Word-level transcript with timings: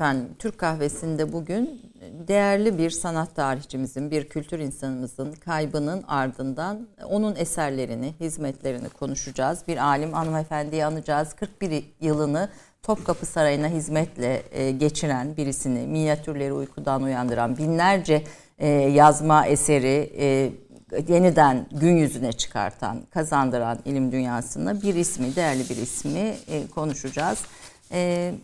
Efendim. 0.00 0.28
Türk 0.38 0.58
Kahvesi'nde 0.58 1.32
bugün 1.32 1.92
değerli 2.28 2.78
bir 2.78 2.90
sanat 2.90 3.36
tarihçimizin, 3.36 4.10
bir 4.10 4.28
kültür 4.28 4.58
insanımızın 4.58 5.32
kaybının 5.32 6.04
ardından 6.08 6.88
onun 7.04 7.36
eserlerini, 7.36 8.14
hizmetlerini 8.20 8.88
konuşacağız. 8.88 9.62
Bir 9.68 9.76
alim 9.76 10.12
hanımefendiyi 10.12 10.84
anacağız. 10.84 11.34
41 11.34 11.84
yılını 12.00 12.48
Topkapı 12.82 13.26
Sarayı'na 13.26 13.68
hizmetle 13.68 14.42
e, 14.50 14.70
geçiren 14.70 15.36
birisini, 15.36 15.86
minyatürleri 15.86 16.52
uykudan 16.52 17.02
uyandıran 17.02 17.56
binlerce 17.56 18.24
e, 18.58 18.68
yazma 18.68 19.46
eseri 19.46 20.12
e, 20.18 20.52
yeniden 21.08 21.66
gün 21.72 21.96
yüzüne 21.96 22.32
çıkartan, 22.32 23.02
kazandıran 23.10 23.78
ilim 23.84 24.12
dünyasında 24.12 24.82
bir 24.82 24.94
ismi, 24.94 25.36
değerli 25.36 25.68
bir 25.68 25.76
ismi 25.76 26.34
konuşacağız. 26.74 27.38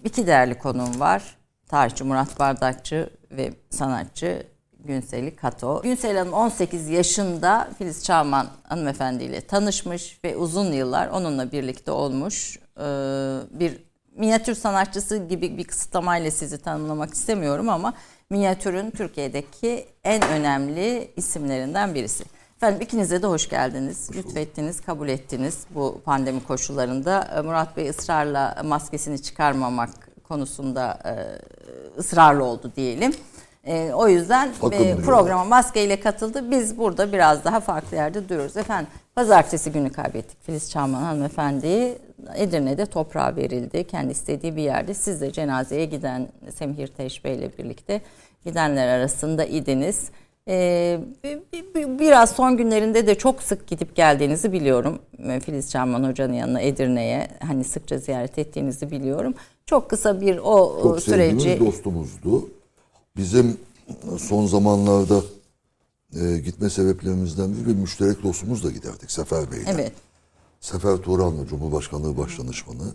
İki 0.05 0.27
değerli 0.27 0.59
konuğum 0.59 1.01
var. 1.01 1.37
Tarihçi 1.69 2.05
Murat 2.05 2.39
Bardakçı 2.39 3.11
ve 3.31 3.53
sanatçı 3.71 4.47
Günseli 4.85 5.37
Kato. 5.37 5.83
Günsel 5.83 6.17
Hanım 6.17 6.33
18 6.33 6.89
yaşında 6.89 7.69
Filiz 7.79 8.05
Çağman 8.05 8.47
hanımefendiyle 8.63 9.41
tanışmış 9.41 10.19
ve 10.25 10.37
uzun 10.37 10.73
yıllar 10.73 11.09
onunla 11.09 11.53
birlikte 11.53 11.91
olmuş 11.91 12.59
bir 13.51 13.87
minyatür 14.17 14.55
sanatçısı 14.55 15.17
gibi 15.17 15.59
bir 15.59 15.65
kısıtlamayla 15.65 16.31
sizi 16.31 16.59
tanımlamak 16.59 17.15
istemiyorum 17.15 17.69
ama 17.69 17.95
minyatürün 18.31 18.91
Türkiye'deki 18.91 19.87
en 20.05 20.23
önemli 20.29 21.11
isimlerinden 21.17 21.95
birisi. 21.95 22.25
Efendim 22.57 22.81
ikinize 22.81 23.23
de 23.23 23.27
hoş 23.27 23.49
geldiniz. 23.49 24.11
Lütfettiniz, 24.15 24.81
kabul 24.81 25.09
ettiniz 25.09 25.59
bu 25.71 26.01
pandemi 26.05 26.45
koşullarında. 26.45 27.43
Murat 27.45 27.77
Bey 27.77 27.89
ısrarla 27.89 28.63
maskesini 28.65 29.23
çıkarmamak 29.23 30.06
konusunda 30.29 30.99
e, 31.05 31.13
ısrarlı 31.99 32.45
oldu 32.45 32.73
diyelim. 32.77 33.13
E, 33.67 33.93
o 33.95 34.09
yüzden 34.09 34.49
e, 34.73 34.97
programa 34.97 35.45
maskeyle 35.45 36.01
katıldı. 36.01 36.51
Biz 36.51 36.79
burada 36.79 37.13
biraz 37.13 37.45
daha 37.45 37.61
farklı 37.61 37.97
yerde 37.97 38.29
duruyoruz. 38.29 38.57
Efendim 38.57 38.87
pazartesi 39.15 39.73
günü 39.73 39.93
kaybettik 39.93 40.43
Filiz 40.43 40.71
Çağman 40.71 41.03
hanımefendiyi. 41.03 41.99
Edirne'de 42.35 42.87
toprağa 42.87 43.37
verildi. 43.37 43.85
Kendi 43.85 44.13
istediği 44.13 44.57
bir 44.57 44.63
yerde. 44.63 44.95
Siz 44.95 45.21
de 45.21 45.33
cenazeye 45.33 45.85
giden 45.85 46.29
Semhir 46.55 46.87
Teş 46.87 47.25
Bey 47.25 47.35
ile 47.35 47.59
birlikte 47.59 48.01
gidenler 48.45 48.89
arasında 48.89 49.45
idiniz. 49.45 50.11
Ee, 50.49 51.01
biraz 51.75 52.31
son 52.31 52.57
günlerinde 52.57 53.07
de 53.07 53.15
çok 53.15 53.43
sık 53.43 53.67
gidip 53.67 53.97
geldiğinizi 53.97 54.53
biliyorum. 54.53 54.99
Filiz 55.45 55.71
Çağman 55.71 56.05
Hoca'nın 56.11 56.33
yanına 56.33 56.61
Edirne'ye 56.61 57.29
hani 57.41 57.65
sıkça 57.65 57.99
ziyaret 57.99 58.39
ettiğinizi 58.39 58.91
biliyorum. 58.91 59.35
Çok 59.67 59.91
kısa 59.91 60.21
bir 60.21 60.39
o 60.39 60.83
çok 60.83 61.03
süreci... 61.03 61.59
Çok 61.59 61.67
dostumuzdu. 61.67 62.49
Bizim 63.17 63.57
son 64.19 64.47
zamanlarda 64.47 65.21
e, 66.21 66.39
gitme 66.39 66.71
sebeplerimizden 66.71 67.53
biri 67.53 67.67
bir 67.67 67.75
müşterek 67.75 68.23
dostumuzla 68.23 68.71
giderdik 68.71 69.11
Sefer 69.11 69.53
Bey'le. 69.53 69.65
Evet. 69.67 69.93
Sefer 70.61 70.97
Turan'la 70.97 71.47
Cumhurbaşkanlığı 71.47 72.19
Başdanışmanı. 72.19 72.95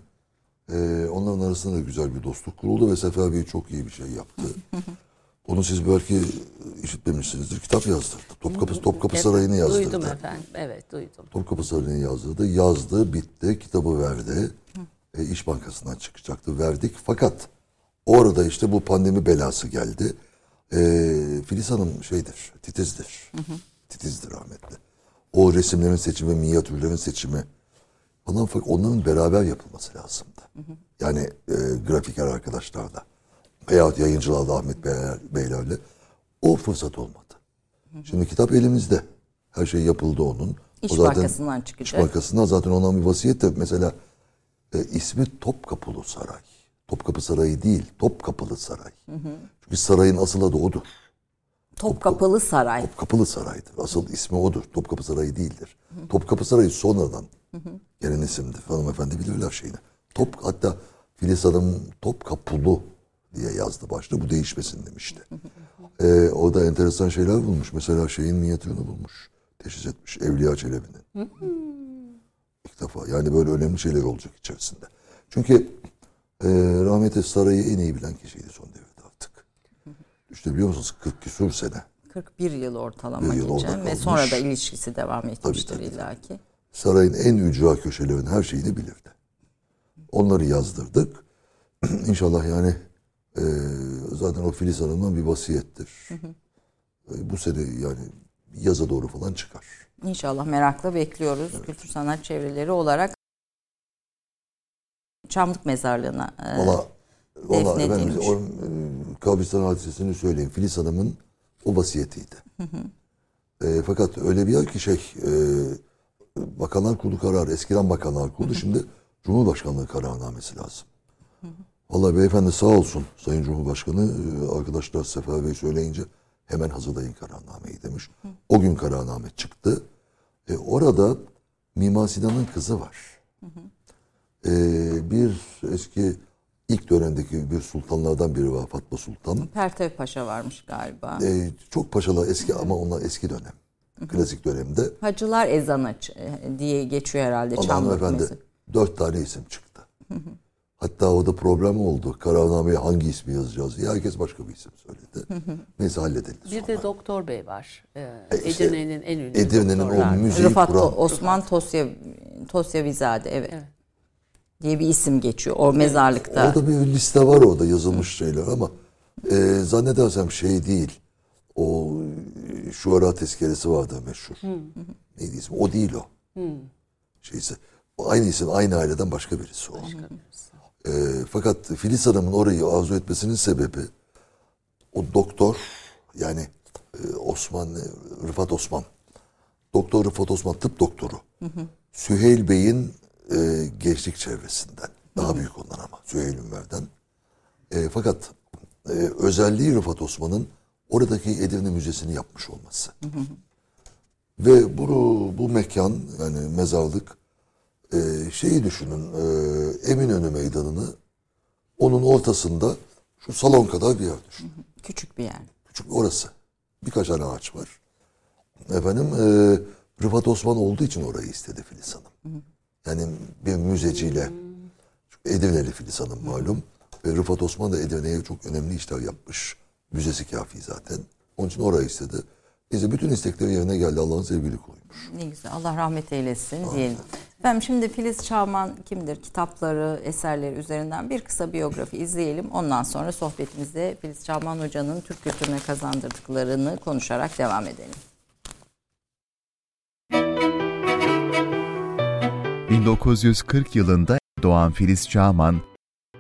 Ee, 0.74 1.08
onların 1.12 1.40
arasında 1.40 1.76
da 1.76 1.80
güzel 1.80 2.16
bir 2.16 2.24
dostluk 2.24 2.58
kuruldu 2.58 2.92
ve 2.92 2.96
Sefer 2.96 3.32
Bey 3.34 3.44
çok 3.44 3.72
iyi 3.72 3.86
bir 3.86 3.92
şey 3.92 4.08
yaptı. 4.08 4.44
Onu 5.48 5.64
siz 5.64 5.88
belki 5.88 6.22
işitmemişsinizdir. 6.84 7.60
Kitap 7.60 7.88
yazdırdı. 7.88 8.22
Topkapı, 8.40 8.82
Topkapı 8.82 9.18
Sarayı'nı 9.18 9.56
yazdırdı. 9.56 9.86
Duydum 9.86 10.06
efendim. 10.06 10.44
Evet 10.54 10.92
duydum. 10.92 11.26
Topkapı 11.32 11.64
Sarayı'nı 11.64 11.98
yazdırdı. 11.98 12.48
Yazdı, 12.48 13.14
bitti. 13.14 13.60
Kitabı 13.60 14.00
verdi. 14.02 14.52
E, 15.18 15.24
İş 15.24 15.48
Bankası'ndan 15.48 15.96
çıkacaktı. 15.96 16.60
Verdik. 16.60 16.96
Fakat 17.06 17.48
orada 18.06 18.46
işte 18.46 18.72
bu 18.72 18.80
pandemi 18.80 19.26
belası 19.26 19.68
geldi. 19.68 20.14
E, 20.74 20.78
Filiz 21.46 21.72
Hanım 21.72 22.04
şeydir, 22.04 22.54
titizdir. 22.62 23.32
Hı 23.36 23.38
hı. 23.38 23.58
Titizdir 23.90 24.32
rahmetli. 24.32 24.76
O 25.34 25.54
resimlerin 25.54 25.96
seçimi, 25.96 26.36
minyatürlerin 26.36 26.96
seçimi 26.96 27.44
falan 28.26 28.46
fakat 28.46 28.70
onların 28.70 29.06
beraber 29.06 29.44
yapılması 29.44 29.98
lazımdı. 29.98 30.42
Hı 30.56 30.60
hı. 30.60 30.76
Yani 31.00 31.20
e, 31.48 31.56
grafiker 31.88 32.28
arkadaşlarla 32.28 33.06
veyahut 33.72 34.00
yayıncılarla 34.00 34.58
Ahmet 34.58 34.86
Beyler, 34.86 35.18
Beylerle 35.36 35.78
o 36.42 36.56
fırsat 36.56 36.98
olmadı. 36.98 37.34
Hı 37.92 38.00
hı. 38.00 38.04
Şimdi 38.06 38.28
kitap 38.28 38.52
elimizde. 38.52 39.04
Her 39.52 39.66
şey 39.66 39.82
yapıldı 39.82 40.24
onun. 40.24 40.56
İş 40.82 40.92
o 40.92 40.96
zaten, 40.96 41.16
Bankası'ndan 41.16 41.62
çıkacak. 41.62 41.94
İş 41.94 42.08
Bankası'ndan 42.08 42.46
zaten 42.46 42.72
ondan 42.72 43.02
bir 43.02 43.06
vasiyet 43.06 43.42
de 43.42 43.52
mesela 43.56 43.94
e, 44.74 44.84
ismi 44.84 45.40
Topkapılı 45.40 46.04
Saray. 46.04 46.40
Topkapı 46.88 47.22
Sarayı 47.22 47.62
değil, 47.62 47.86
Topkapılı 48.00 48.58
Saray. 48.58 48.92
Hı 49.06 49.16
hı. 49.16 49.36
Çünkü 49.64 49.78
sarayın 49.78 50.18
asıl 50.18 50.42
adı 50.42 50.58
odur. 50.58 50.82
Topkapılı 51.76 52.40
Saray. 52.40 52.82
Topkapılı 52.82 53.26
Saray'dır. 53.26 53.72
Asıl 53.78 54.10
ismi 54.10 54.38
odur. 54.38 54.64
Topkapı 54.74 55.04
Sarayı 55.04 55.36
değildir. 55.36 55.76
Hı 55.96 56.02
hı. 56.02 56.08
Topkapı 56.08 56.46
Sarayı 56.46 56.70
sonradan 56.70 57.26
hı 57.52 57.58
hı. 57.58 57.70
gelen 58.02 58.22
isimdir. 58.22 58.62
Hanımefendi 58.68 59.20
bilirler 59.20 59.52
şeyini. 59.52 59.78
Top, 60.16 60.36
hatta 60.42 60.76
Filiz 61.16 61.46
Hanım 61.46 61.82
Topkapılı 62.02 62.80
diye 63.36 63.52
yazdı 63.52 63.90
başta. 63.90 64.22
Bu 64.22 64.30
değişmesin 64.30 64.86
demişti. 64.86 65.22
Ee, 66.00 66.30
o 66.30 66.54
da 66.54 66.66
enteresan 66.66 67.10
şeyler 67.10 67.36
bulmuş. 67.36 67.74
Mesela 67.74 68.08
şeyin 68.08 68.36
minyatürünü 68.36 68.88
bulmuş. 68.88 69.30
Teşhis 69.60 69.86
etmiş. 69.86 70.18
Evliya 70.18 70.56
Çelebi'nin. 70.56 71.30
İlk 72.66 72.82
defa. 72.82 73.08
Yani 73.08 73.34
böyle 73.34 73.50
önemli 73.50 73.80
şeyler 73.80 74.04
olacak 74.04 74.34
içerisinde. 74.38 74.86
Çünkü 75.30 75.54
e, 76.44 76.50
rahmetli 76.86 77.24
sarayı 77.24 77.64
en 77.64 77.78
iyi 77.78 77.96
bilen 77.96 78.14
kişiydi 78.14 78.48
son 78.52 78.66
devirde 78.66 79.08
artık. 79.14 79.46
İşte 80.32 80.54
biliyor 80.54 80.68
musunuz 80.68 80.96
40 81.02 81.22
küsur 81.22 81.52
sene. 81.52 81.84
41 82.14 82.52
yıl 82.52 82.76
ortalama 82.76 83.34
yıl 83.34 83.58
geçen 83.58 83.86
ve 83.86 83.96
sonra 83.96 84.32
da 84.32 84.38
ilişkisi 84.38 84.96
devam 84.96 85.30
etmiştir 85.30 85.68
tabii, 85.68 85.86
tabii. 85.86 85.96
illaki. 85.96 86.40
Sarayın 86.72 87.14
en 87.14 87.38
ücra 87.38 87.76
köşelerin 87.76 88.26
her 88.26 88.44
şeyini 88.44 88.78
bilirdi. 88.78 89.10
Onları 90.12 90.46
yazdırdık. 90.46 91.26
İnşallah 92.08 92.50
yani 92.50 92.76
e, 93.38 93.44
zaten 94.12 94.42
o 94.42 94.52
Filiz 94.52 94.82
Hanım'dan 94.82 95.16
bir 95.16 95.22
vasiyettir. 95.22 95.90
Hı 96.08 96.14
hı. 96.14 96.28
E, 97.16 97.30
bu 97.30 97.38
sene 97.38 97.62
yani 97.80 98.00
yaza 98.56 98.90
doğru 98.90 99.08
falan 99.08 99.34
çıkar. 99.34 99.66
İnşallah 100.04 100.46
merakla 100.46 100.96
bekliyoruz. 100.96 101.52
Evet. 101.56 101.66
Kültür 101.66 101.90
sanat 101.90 102.24
çevreleri 102.24 102.72
olarak 102.72 103.16
Çamlık 105.30 105.66
Mezarlığı'na 105.66 106.32
e, 106.46 106.58
Valla 106.58 106.86
Valla 107.36 107.82
efendim 107.82 108.20
o, 108.28 108.34
e, 108.34 108.40
kabristan 109.20 109.64
hadisesini 109.64 110.14
söyleyeyim. 110.14 110.50
Filiz 110.50 110.78
Hanım'ın 110.78 111.18
o 111.66 111.76
vasiyetiydi. 111.76 112.36
Hı 112.58 112.64
hı. 112.64 113.68
E, 113.68 113.82
fakat 113.82 114.18
öyle 114.18 114.48
bir 114.48 114.52
yer 114.52 114.66
ki 114.66 114.80
şey 114.80 115.14
e, 115.26 115.32
Bakanlar 116.38 116.98
Kurulu 116.98 117.20
kararı, 117.20 117.52
eskiden 117.52 117.90
Bakanlar 117.90 118.36
Kurulu, 118.36 118.56
şimdi 118.56 118.86
Cumhurbaşkanlığı 119.24 119.88
kararnamesi 119.88 120.58
lazım. 120.58 120.88
Hı 121.92 121.98
hı. 121.98 122.02
Vallahi 122.02 122.18
beyefendi 122.18 122.52
sağ 122.52 122.66
olsun 122.66 123.06
Sayın 123.18 123.44
Cumhurbaşkanı 123.44 124.02
e, 124.02 124.58
arkadaşlar 124.58 125.04
Sefer 125.04 125.46
Bey 125.46 125.54
söyleyince 125.54 126.02
hemen 126.46 126.70
hazırlayın 126.70 127.14
kararnameyi 127.14 127.84
demiş. 127.84 128.10
Hı. 128.22 128.28
O 128.50 128.60
gün 128.60 128.76
kararname 128.76 129.30
çıktı. 129.38 129.84
E, 130.50 130.58
orada 130.58 131.18
Mimar 131.76 132.08
Sinan'ın 132.08 132.46
kızı 132.54 132.80
var. 132.80 132.98
Hı 133.40 133.46
hı. 133.46 134.52
E, 134.52 135.12
bir 135.12 135.42
eski 135.74 136.16
ilk 136.68 136.90
dönemdeki 136.90 137.52
bir 137.52 137.62
sultanlardan 137.62 138.36
biri 138.36 138.54
var 138.54 138.68
Fatma 138.68 138.98
Sultan. 138.98 139.48
Pertev 139.48 139.90
Paşa 139.90 140.26
varmış 140.26 140.64
galiba. 140.68 141.20
E, 141.24 141.50
çok 141.70 141.92
paşalar 141.92 142.28
eski 142.28 142.54
ama 142.54 142.76
onlar 142.76 143.02
eski 143.02 143.30
dönem. 143.30 143.54
Klasik 144.08 144.46
dönemde. 144.46 144.82
Hacılar 145.02 145.48
ezanı 145.48 145.96
diye 146.60 146.84
geçiyor 146.84 147.26
herhalde 147.26 147.56
Çamlık 147.58 147.96
efendi. 147.96 148.24
Dört 148.74 148.98
tane 148.98 149.20
isim 149.20 149.44
çıktı. 149.50 149.82
Hatta 150.82 151.12
o 151.14 151.26
da 151.26 151.36
problem 151.36 151.82
oldu. 151.82 152.16
Kararnameye 152.20 152.78
hangi 152.78 153.10
ismi 153.10 153.34
yazacağız 153.34 153.78
diye. 153.78 153.90
Herkes 153.90 154.20
başka 154.20 154.48
bir 154.48 154.54
isim 154.54 154.72
söyledi. 154.76 155.44
Neyse 155.80 156.02
halledildi 156.02 156.46
Bir 156.46 156.60
sonra. 156.60 156.68
de 156.68 156.84
Doktor 156.84 157.28
Bey 157.28 157.48
var. 157.48 157.86
Ee, 157.96 158.02
e 158.32 158.38
işte, 158.46 158.64
Edirne'nin 158.64 159.02
en 159.02 159.20
ünlü 159.20 159.38
Edirne'nin 159.38 159.80
o 159.80 160.16
müziği 160.16 160.48
Rıfat 160.48 160.68
kuran. 160.68 161.02
Osman 161.02 161.46
Tosya, 161.46 161.88
Tosya 162.48 162.84
Vizade 162.84 163.30
evet. 163.30 163.50
evet. 163.54 163.64
Diye 164.62 164.80
bir 164.80 164.88
isim 164.88 165.22
geçiyor 165.22 165.56
o 165.60 165.74
mezarlıkta. 165.74 166.48
Orada 166.48 166.68
bir 166.68 166.74
liste 166.74 167.28
var 167.28 167.42
orada 167.42 167.66
yazılmış 167.66 168.18
şeyler 168.18 168.48
ama 168.48 168.72
e, 169.32 169.36
zannedersem 169.60 170.32
şey 170.32 170.66
değil. 170.66 171.00
O 171.56 171.94
şu 172.72 172.96
ara 172.96 173.14
tezkeresi 173.14 173.70
vardı 173.70 173.96
meşhur. 174.06 174.36
Hı. 174.36 174.58
Neydi 175.20 175.38
ismi? 175.38 175.58
O 175.58 175.72
değil 175.72 175.94
o. 175.94 176.06
Hı. 176.40 176.48
Şeyse, 177.22 177.56
aynı 177.98 178.26
isim, 178.26 178.50
aynı 178.50 178.76
aileden 178.78 179.12
başka 179.12 179.40
birisi 179.40 179.72
o. 179.72 179.76
Başka 179.84 179.98
birisi. 179.98 180.52
E, 180.88 180.92
fakat 181.30 181.66
Filiz 181.66 182.08
Hanım'ın 182.08 182.34
orayı 182.34 182.66
arzu 182.66 182.96
etmesinin 182.96 183.36
sebebi 183.36 183.80
o 184.94 185.06
doktor 185.14 185.56
yani 186.16 186.48
e, 187.04 187.16
Osman, 187.16 187.70
Rıfat 188.28 188.52
Osman. 188.52 188.84
Doktor 189.74 190.06
Rıfat 190.06 190.32
Osman 190.32 190.54
tıp 190.54 190.80
doktoru. 190.80 191.16
Hı 191.40 191.46
hı. 191.46 191.68
Süheyl 191.94 192.48
Bey'in 192.48 192.94
e, 193.32 193.68
gençlik 193.80 194.18
çevresinden. 194.18 194.90
Daha 195.18 195.30
hı. 195.30 195.36
büyük 195.36 195.58
ondan 195.58 195.80
ama 195.80 196.00
Süheyl 196.04 196.38
Ünver'den. 196.38 196.84
E, 197.72 197.90
fakat 197.90 198.32
e, 198.90 198.94
özelliği 199.20 199.76
Rıfat 199.76 200.02
Osman'ın 200.02 200.48
oradaki 200.90 201.30
Edirne 201.30 201.70
Müzesi'ni 201.70 202.14
yapmış 202.14 202.50
olması. 202.50 202.92
Ve 204.40 204.78
bu, 204.78 204.88
bu 205.38 205.50
mekan 205.50 206.00
yani 206.20 206.40
mezarlık 206.40 207.18
e, 207.94 208.32
şeyi 208.32 208.64
düşünün 208.64 209.14
e, 209.14 209.92
Eminönü 209.92 210.30
Meydanı'nı 210.30 210.96
onun 211.78 212.04
ortasında 212.04 212.76
şu 213.20 213.34
salon 213.34 213.66
kadar 213.66 214.00
bir 214.00 214.06
yer 214.06 214.16
düşünün. 214.30 214.52
Küçük 214.84 215.18
bir 215.18 215.24
yer. 215.24 215.42
Küçük 215.66 215.96
orası. 215.96 216.30
Birkaç 216.86 217.08
tane 217.08 217.24
ağaç 217.26 217.56
var. 217.56 217.70
Efendim 218.70 219.06
e, 219.06 219.24
Rıfat 220.04 220.28
Osman 220.28 220.58
olduğu 220.58 220.84
için 220.84 221.04
orayı 221.04 221.28
istedi 221.28 221.64
Filiz 221.64 221.96
Hanım. 221.96 222.44
Yani 222.86 223.08
bir 223.46 223.56
müzeciyle 223.56 224.30
çünkü 225.10 225.38
Edirneli 225.38 225.72
Filiz 225.72 226.00
Hanım 226.00 226.26
malum. 226.26 226.64
Ve 227.06 227.16
Rıfat 227.16 227.44
Osman 227.44 227.74
da 227.74 227.80
Edirne'ye 227.80 228.24
çok 228.24 228.46
önemli 228.46 228.76
işler 228.76 229.00
yapmış. 229.00 229.58
Müzesi 229.92 230.30
kafi 230.30 230.62
zaten. 230.62 230.98
Onun 231.38 231.48
için 231.50 231.62
orayı 231.62 231.88
istedi. 231.88 232.16
Neyse 232.72 232.92
bütün 232.92 233.10
istekleri 233.10 233.54
yerine 233.54 233.78
geldi. 233.78 234.00
Allah'ın 234.00 234.24
sevgili 234.24 234.58
kuluymuş. 234.58 235.10
Ne 235.16 235.26
güzel. 235.26 235.52
Allah 235.54 235.78
rahmet 235.78 236.14
eylesin 236.14 236.72
diyelim. 236.76 236.98
Efendim 237.42 237.62
şimdi 237.62 237.90
Filiz 237.90 238.26
Çağman 238.26 238.72
kimdir? 238.86 239.22
Kitapları, 239.22 240.00
eserleri 240.04 240.56
üzerinden 240.56 241.10
bir 241.10 241.22
kısa 241.22 241.54
biyografi 241.54 241.98
izleyelim. 241.98 242.52
Ondan 242.52 242.84
sonra 242.84 243.12
sohbetimize 243.12 243.98
Filiz 244.02 244.26
Çağman 244.26 244.60
Hoca'nın 244.60 245.02
Türk 245.02 245.24
kültürüne 245.24 245.60
kazandırdıklarını 245.60 246.78
konuşarak 246.78 247.38
devam 247.38 247.64
edelim. 247.68 247.96
1940 252.70 253.76
yılında 253.76 254.18
doğan 254.44 254.72
Filiz 254.72 255.10
Çağman, 255.10 255.62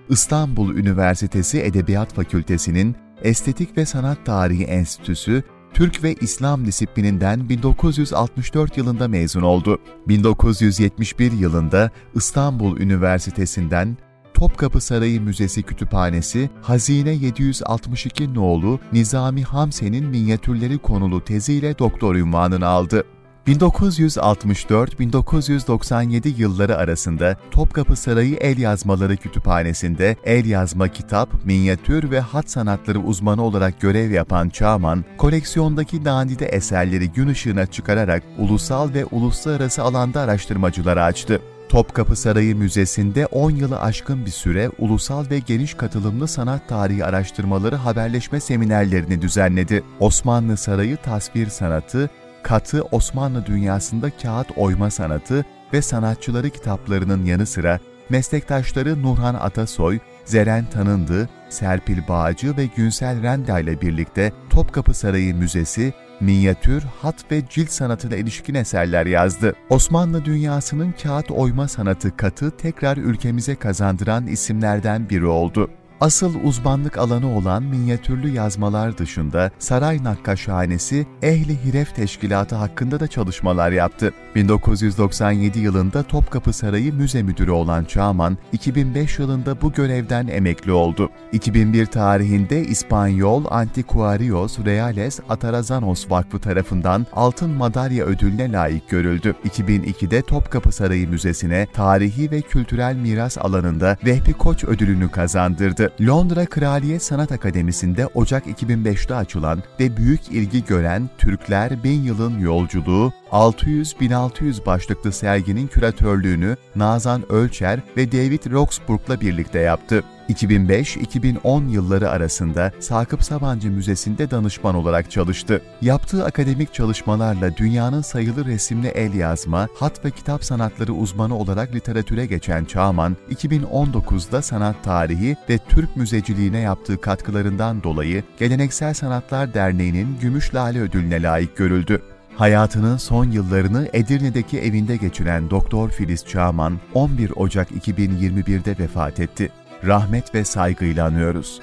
İstanbul 0.09 0.75
Üniversitesi 0.75 1.61
Edebiyat 1.61 2.13
Fakültesi'nin 2.13 2.95
Estetik 3.23 3.77
ve 3.77 3.85
Sanat 3.85 4.25
Tarihi 4.25 4.63
Enstitüsü 4.63 5.43
Türk 5.73 6.03
ve 6.03 6.15
İslam 6.21 6.65
disiplininden 6.65 7.49
1964 7.49 8.77
yılında 8.77 9.07
mezun 9.07 9.41
oldu. 9.41 9.79
1971 10.07 11.31
yılında 11.31 11.91
İstanbul 12.15 12.77
Üniversitesi'nden 12.77 13.97
Topkapı 14.33 14.81
Sarayı 14.81 15.21
Müzesi 15.21 15.63
Kütüphanesi 15.63 16.49
Hazine 16.61 17.11
762 17.11 18.33
nolu 18.33 18.79
Nizami 18.93 19.43
Hamse'nin 19.43 20.05
minyatürleri 20.05 20.77
konulu 20.77 21.23
teziyle 21.23 21.79
doktor 21.79 22.15
unvanını 22.15 22.67
aldı. 22.67 23.03
1964-1997 23.47 26.37
yılları 26.37 26.77
arasında 26.77 27.37
Topkapı 27.51 27.95
Sarayı 27.95 28.35
El 28.35 28.57
Yazmaları 28.57 29.17
Kütüphanesi'nde 29.17 30.15
el 30.23 30.45
yazma 30.45 30.87
kitap, 30.87 31.45
minyatür 31.45 32.11
ve 32.11 32.19
hat 32.19 32.49
sanatları 32.49 32.99
uzmanı 32.99 33.43
olarak 33.43 33.81
görev 33.81 34.11
yapan 34.11 34.49
Çağman, 34.49 35.05
koleksiyondaki 35.17 36.05
dandide 36.05 36.45
eserleri 36.45 37.11
gün 37.11 37.27
ışığına 37.27 37.65
çıkararak 37.65 38.23
ulusal 38.37 38.93
ve 38.93 39.05
uluslararası 39.05 39.83
alanda 39.83 40.21
araştırmacılara 40.21 41.03
açtı. 41.03 41.41
Topkapı 41.71 42.15
Sarayı 42.15 42.55
Müzesi'nde 42.55 43.25
10 43.25 43.51
yılı 43.51 43.79
aşkın 43.79 44.25
bir 44.25 44.31
süre 44.31 44.69
ulusal 44.79 45.29
ve 45.29 45.39
geniş 45.39 45.73
katılımlı 45.73 46.27
sanat 46.27 46.69
tarihi 46.69 47.05
araştırmaları 47.05 47.75
haberleşme 47.75 48.39
seminerlerini 48.39 49.21
düzenledi. 49.21 49.83
Osmanlı 49.99 50.57
Sarayı 50.57 50.97
tasvir 50.97 51.47
sanatı, 51.47 52.09
katı 52.43 52.81
Osmanlı 52.81 53.45
dünyasında 53.45 54.09
kağıt 54.09 54.47
oyma 54.57 54.91
sanatı 54.91 55.45
ve 55.73 55.81
sanatçıları 55.81 56.49
kitaplarının 56.49 57.25
yanı 57.25 57.45
sıra 57.45 57.79
meslektaşları 58.09 59.03
Nurhan 59.03 59.35
Atasoy, 59.35 59.99
Zeren 60.25 60.65
Tanındı, 60.65 61.29
Serpil 61.49 62.07
Bağcı 62.07 62.57
ve 62.57 62.65
Günsel 62.75 63.21
Renda 63.21 63.59
ile 63.59 63.81
birlikte 63.81 64.33
Topkapı 64.49 64.93
Sarayı 64.93 65.35
Müzesi, 65.35 65.93
minyatür, 66.19 66.83
hat 67.01 67.31
ve 67.31 67.41
cilt 67.49 67.69
sanatına 67.69 68.15
ilişkin 68.15 68.55
eserler 68.55 69.05
yazdı. 69.05 69.55
Osmanlı 69.69 70.25
dünyasının 70.25 70.93
kağıt 71.03 71.31
oyma 71.31 71.67
sanatı 71.67 72.17
katı 72.17 72.57
tekrar 72.57 72.97
ülkemize 72.97 73.55
kazandıran 73.55 74.27
isimlerden 74.27 75.09
biri 75.09 75.25
oldu. 75.25 75.69
Asıl 76.01 76.35
uzmanlık 76.43 76.97
alanı 76.97 77.37
olan 77.37 77.63
minyatürlü 77.63 78.29
yazmalar 78.29 78.97
dışında 78.97 79.51
Saray 79.59 80.03
Nakkaşhanesi 80.03 81.07
Ehli 81.21 81.65
Hiref 81.65 81.95
Teşkilatı 81.95 82.55
hakkında 82.55 82.99
da 82.99 83.07
çalışmalar 83.07 83.71
yaptı. 83.71 84.13
1997 84.35 85.59
yılında 85.59 86.03
Topkapı 86.03 86.53
Sarayı 86.53 86.93
Müze 86.93 87.23
Müdürü 87.23 87.51
olan 87.51 87.83
Çağman, 87.83 88.37
2005 88.51 89.19
yılında 89.19 89.61
bu 89.61 89.71
görevden 89.71 90.27
emekli 90.27 90.71
oldu. 90.71 91.09
2001 91.31 91.85
tarihinde 91.85 92.61
İspanyol 92.61 93.45
Antiquarios 93.49 94.59
Reales 94.59 95.19
Atarazanos 95.29 96.11
Vakfı 96.11 96.39
tarafından 96.39 97.05
Altın 97.13 97.49
Madalya 97.49 98.05
ödülüne 98.05 98.51
layık 98.51 98.89
görüldü. 98.89 99.35
2002'de 99.45 100.21
Topkapı 100.21 100.71
Sarayı 100.71 101.09
Müzesi'ne 101.09 101.67
tarihi 101.73 102.31
ve 102.31 102.41
kültürel 102.41 102.95
miras 102.95 103.37
alanında 103.37 103.97
Vehbi 104.05 104.33
Koç 104.33 104.63
ödülünü 104.63 105.11
kazandırdı. 105.11 105.90
Londra 105.99 106.45
Kraliyet 106.45 107.03
Sanat 107.03 107.31
Akademisi'nde 107.31 108.07
Ocak 108.07 108.47
2005'te 108.47 109.15
açılan 109.15 109.63
ve 109.79 109.97
büyük 109.97 110.21
ilgi 110.31 110.65
gören 110.65 111.09
Türkler 111.17 111.83
Bin 111.83 112.03
Yılın 112.03 112.39
Yolculuğu 112.39 113.13
600-1600 113.31 114.65
başlıklı 114.65 115.11
serginin 115.11 115.67
küratörlüğünü 115.67 116.57
Nazan 116.75 117.31
Ölçer 117.31 117.79
ve 117.97 118.11
David 118.11 118.51
Roxburgh'la 118.51 119.21
birlikte 119.21 119.59
yaptı. 119.59 120.03
2005-2010 120.29 121.69
yılları 121.69 122.09
arasında 122.09 122.71
Sakıp 122.79 123.23
Sabancı 123.23 123.71
Müzesi'nde 123.71 124.31
danışman 124.31 124.75
olarak 124.75 125.11
çalıştı. 125.11 125.61
Yaptığı 125.81 126.25
akademik 126.25 126.73
çalışmalarla 126.73 127.57
dünyanın 127.57 128.01
sayılı 128.01 128.45
resimli 128.45 128.87
el 128.87 129.13
yazma, 129.13 129.67
hat 129.75 130.05
ve 130.05 130.11
kitap 130.11 130.43
sanatları 130.43 130.93
uzmanı 130.93 131.37
olarak 131.37 131.75
literatüre 131.75 132.25
geçen 132.25 132.65
Çağman, 132.65 133.17
2019'da 133.31 134.41
sanat 134.41 134.83
tarihi 134.83 135.37
ve 135.49 135.57
Türk 135.57 135.97
müzeciliğine 135.97 136.59
yaptığı 136.59 137.01
katkılarından 137.01 137.83
dolayı 137.83 138.23
Geleneksel 138.39 138.93
Sanatlar 138.93 139.53
Derneği'nin 139.53 140.17
Gümüş 140.21 140.55
Lale 140.55 140.81
Ödülüne 140.81 141.21
layık 141.21 141.57
görüldü. 141.57 142.01
Hayatının 142.41 142.97
son 142.97 143.31
yıllarını 143.31 143.89
Edirne'deki 143.93 144.59
evinde 144.59 144.97
geçiren 144.97 145.49
Doktor 145.49 145.89
Filiz 145.89 146.25
Çağman 146.25 146.79
11 146.93 147.31
Ocak 147.35 147.71
2021'de 147.71 148.83
vefat 148.83 149.19
etti. 149.19 149.51
Rahmet 149.85 150.35
ve 150.35 150.45
saygıyla 150.45 151.07
anıyoruz. 151.07 151.61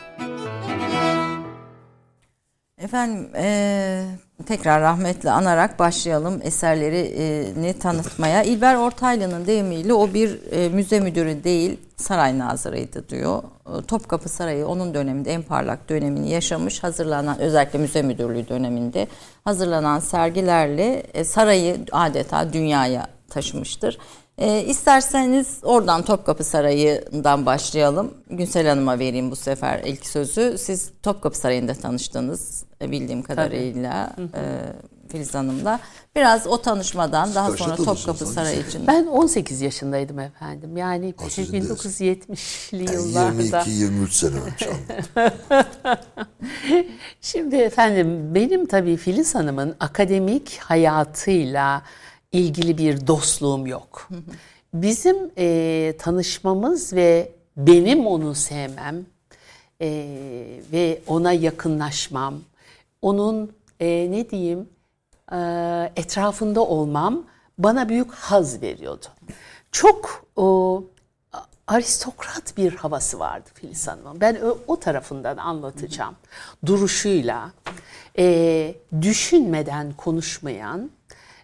Efendim 2.80 3.30
e, 3.36 4.04
tekrar 4.46 4.82
rahmetle 4.82 5.30
anarak 5.30 5.78
başlayalım 5.78 6.40
eserlerini 6.42 7.78
tanıtmaya. 7.78 8.42
İlber 8.42 8.74
Ortaylı'nın 8.74 9.46
deyimiyle 9.46 9.92
o 9.92 10.14
bir 10.14 10.52
e, 10.52 10.68
müze 10.68 11.00
müdürü 11.00 11.44
değil 11.44 11.80
saray 11.96 12.38
nazırıydı 12.38 13.08
diyor. 13.08 13.42
E, 13.66 13.86
Topkapı 13.86 14.28
Sarayı 14.28 14.66
onun 14.66 14.94
döneminde 14.94 15.32
en 15.32 15.42
parlak 15.42 15.88
dönemini 15.88 16.30
yaşamış. 16.30 16.82
Hazırlanan 16.82 17.38
özellikle 17.38 17.78
müze 17.78 18.02
müdürlüğü 18.02 18.48
döneminde 18.48 19.06
hazırlanan 19.44 20.00
sergilerle 20.00 21.02
e, 21.14 21.24
sarayı 21.24 21.76
adeta 21.92 22.52
dünyaya 22.52 23.06
taşımıştır. 23.30 23.98
E, 24.38 24.64
isterseniz 24.64 25.58
oradan 25.62 26.02
Topkapı 26.02 26.44
Sarayı'ndan 26.44 27.46
başlayalım. 27.46 28.14
Günsel 28.30 28.66
Hanım'a 28.68 28.98
vereyim 28.98 29.30
bu 29.30 29.36
sefer 29.36 29.80
ilk 29.84 30.06
sözü. 30.06 30.56
Siz 30.58 30.90
Topkapı 31.02 31.38
Sarayı'nda 31.38 31.74
tanıştınız 31.74 32.64
e, 32.82 32.90
bildiğim 32.90 33.22
kadarıyla 33.22 34.16
e, 34.18 34.42
Filiz 35.12 35.34
Hanım'la. 35.34 35.80
Biraz 36.16 36.46
o 36.46 36.62
tanışmadan 36.62 37.34
daha 37.34 37.50
sonra 37.56 37.76
Topkapı? 37.76 38.26
Sarayı 38.26 38.60
için. 38.68 38.86
Ben 38.86 39.06
18 39.06 39.60
yaşındaydım 39.60 40.18
efendim. 40.18 40.76
Yani 40.76 41.14
Ha, 41.16 41.30
sizin 41.30 41.52
de- 41.52 41.66
1970'li 41.66 42.84
Yani 42.84 42.94
yıllarda. 42.94 43.62
22-23 43.62 44.08
sene 44.10 44.34
önce. 44.40 44.70
Şimdi 47.20 47.56
efendim 47.56 48.34
benim 48.34 48.66
tabii 48.66 48.96
Filiz 48.96 49.34
Hanım'ın 49.34 49.76
akademik 49.80 50.58
hayatıyla 50.62 51.82
ilgili 52.32 52.78
bir 52.78 53.06
dostluğum 53.06 53.66
yok. 53.66 54.08
Bizim 54.74 55.16
e, 55.38 55.94
tanışmamız 55.98 56.92
ve 56.92 57.32
benim 57.56 58.06
onu 58.06 58.34
sevmem 58.34 59.06
e, 59.80 59.88
ve 60.72 61.00
ona 61.06 61.32
yakınlaşmam, 61.32 62.34
onun 63.02 63.52
e, 63.80 64.10
ne 64.10 64.30
diyeyim 64.30 64.68
e, 65.32 65.36
etrafında 65.96 66.60
olmam 66.60 67.24
bana 67.58 67.88
büyük 67.88 68.12
haz 68.12 68.62
veriyordu. 68.62 69.06
Çok 69.72 70.24
o, 70.36 70.84
aristokrat 71.66 72.56
bir 72.56 72.74
havası 72.74 73.18
vardı 73.18 73.48
Filiz 73.54 73.88
Hanım'ın. 73.88 74.20
Ben 74.20 74.36
o, 74.44 74.58
o 74.66 74.80
tarafından 74.80 75.36
anlatacağım. 75.36 76.14
Duruşuyla, 76.66 77.52
e, 78.18 78.74
düşünmeden 79.02 79.92
konuşmayan, 79.92 80.90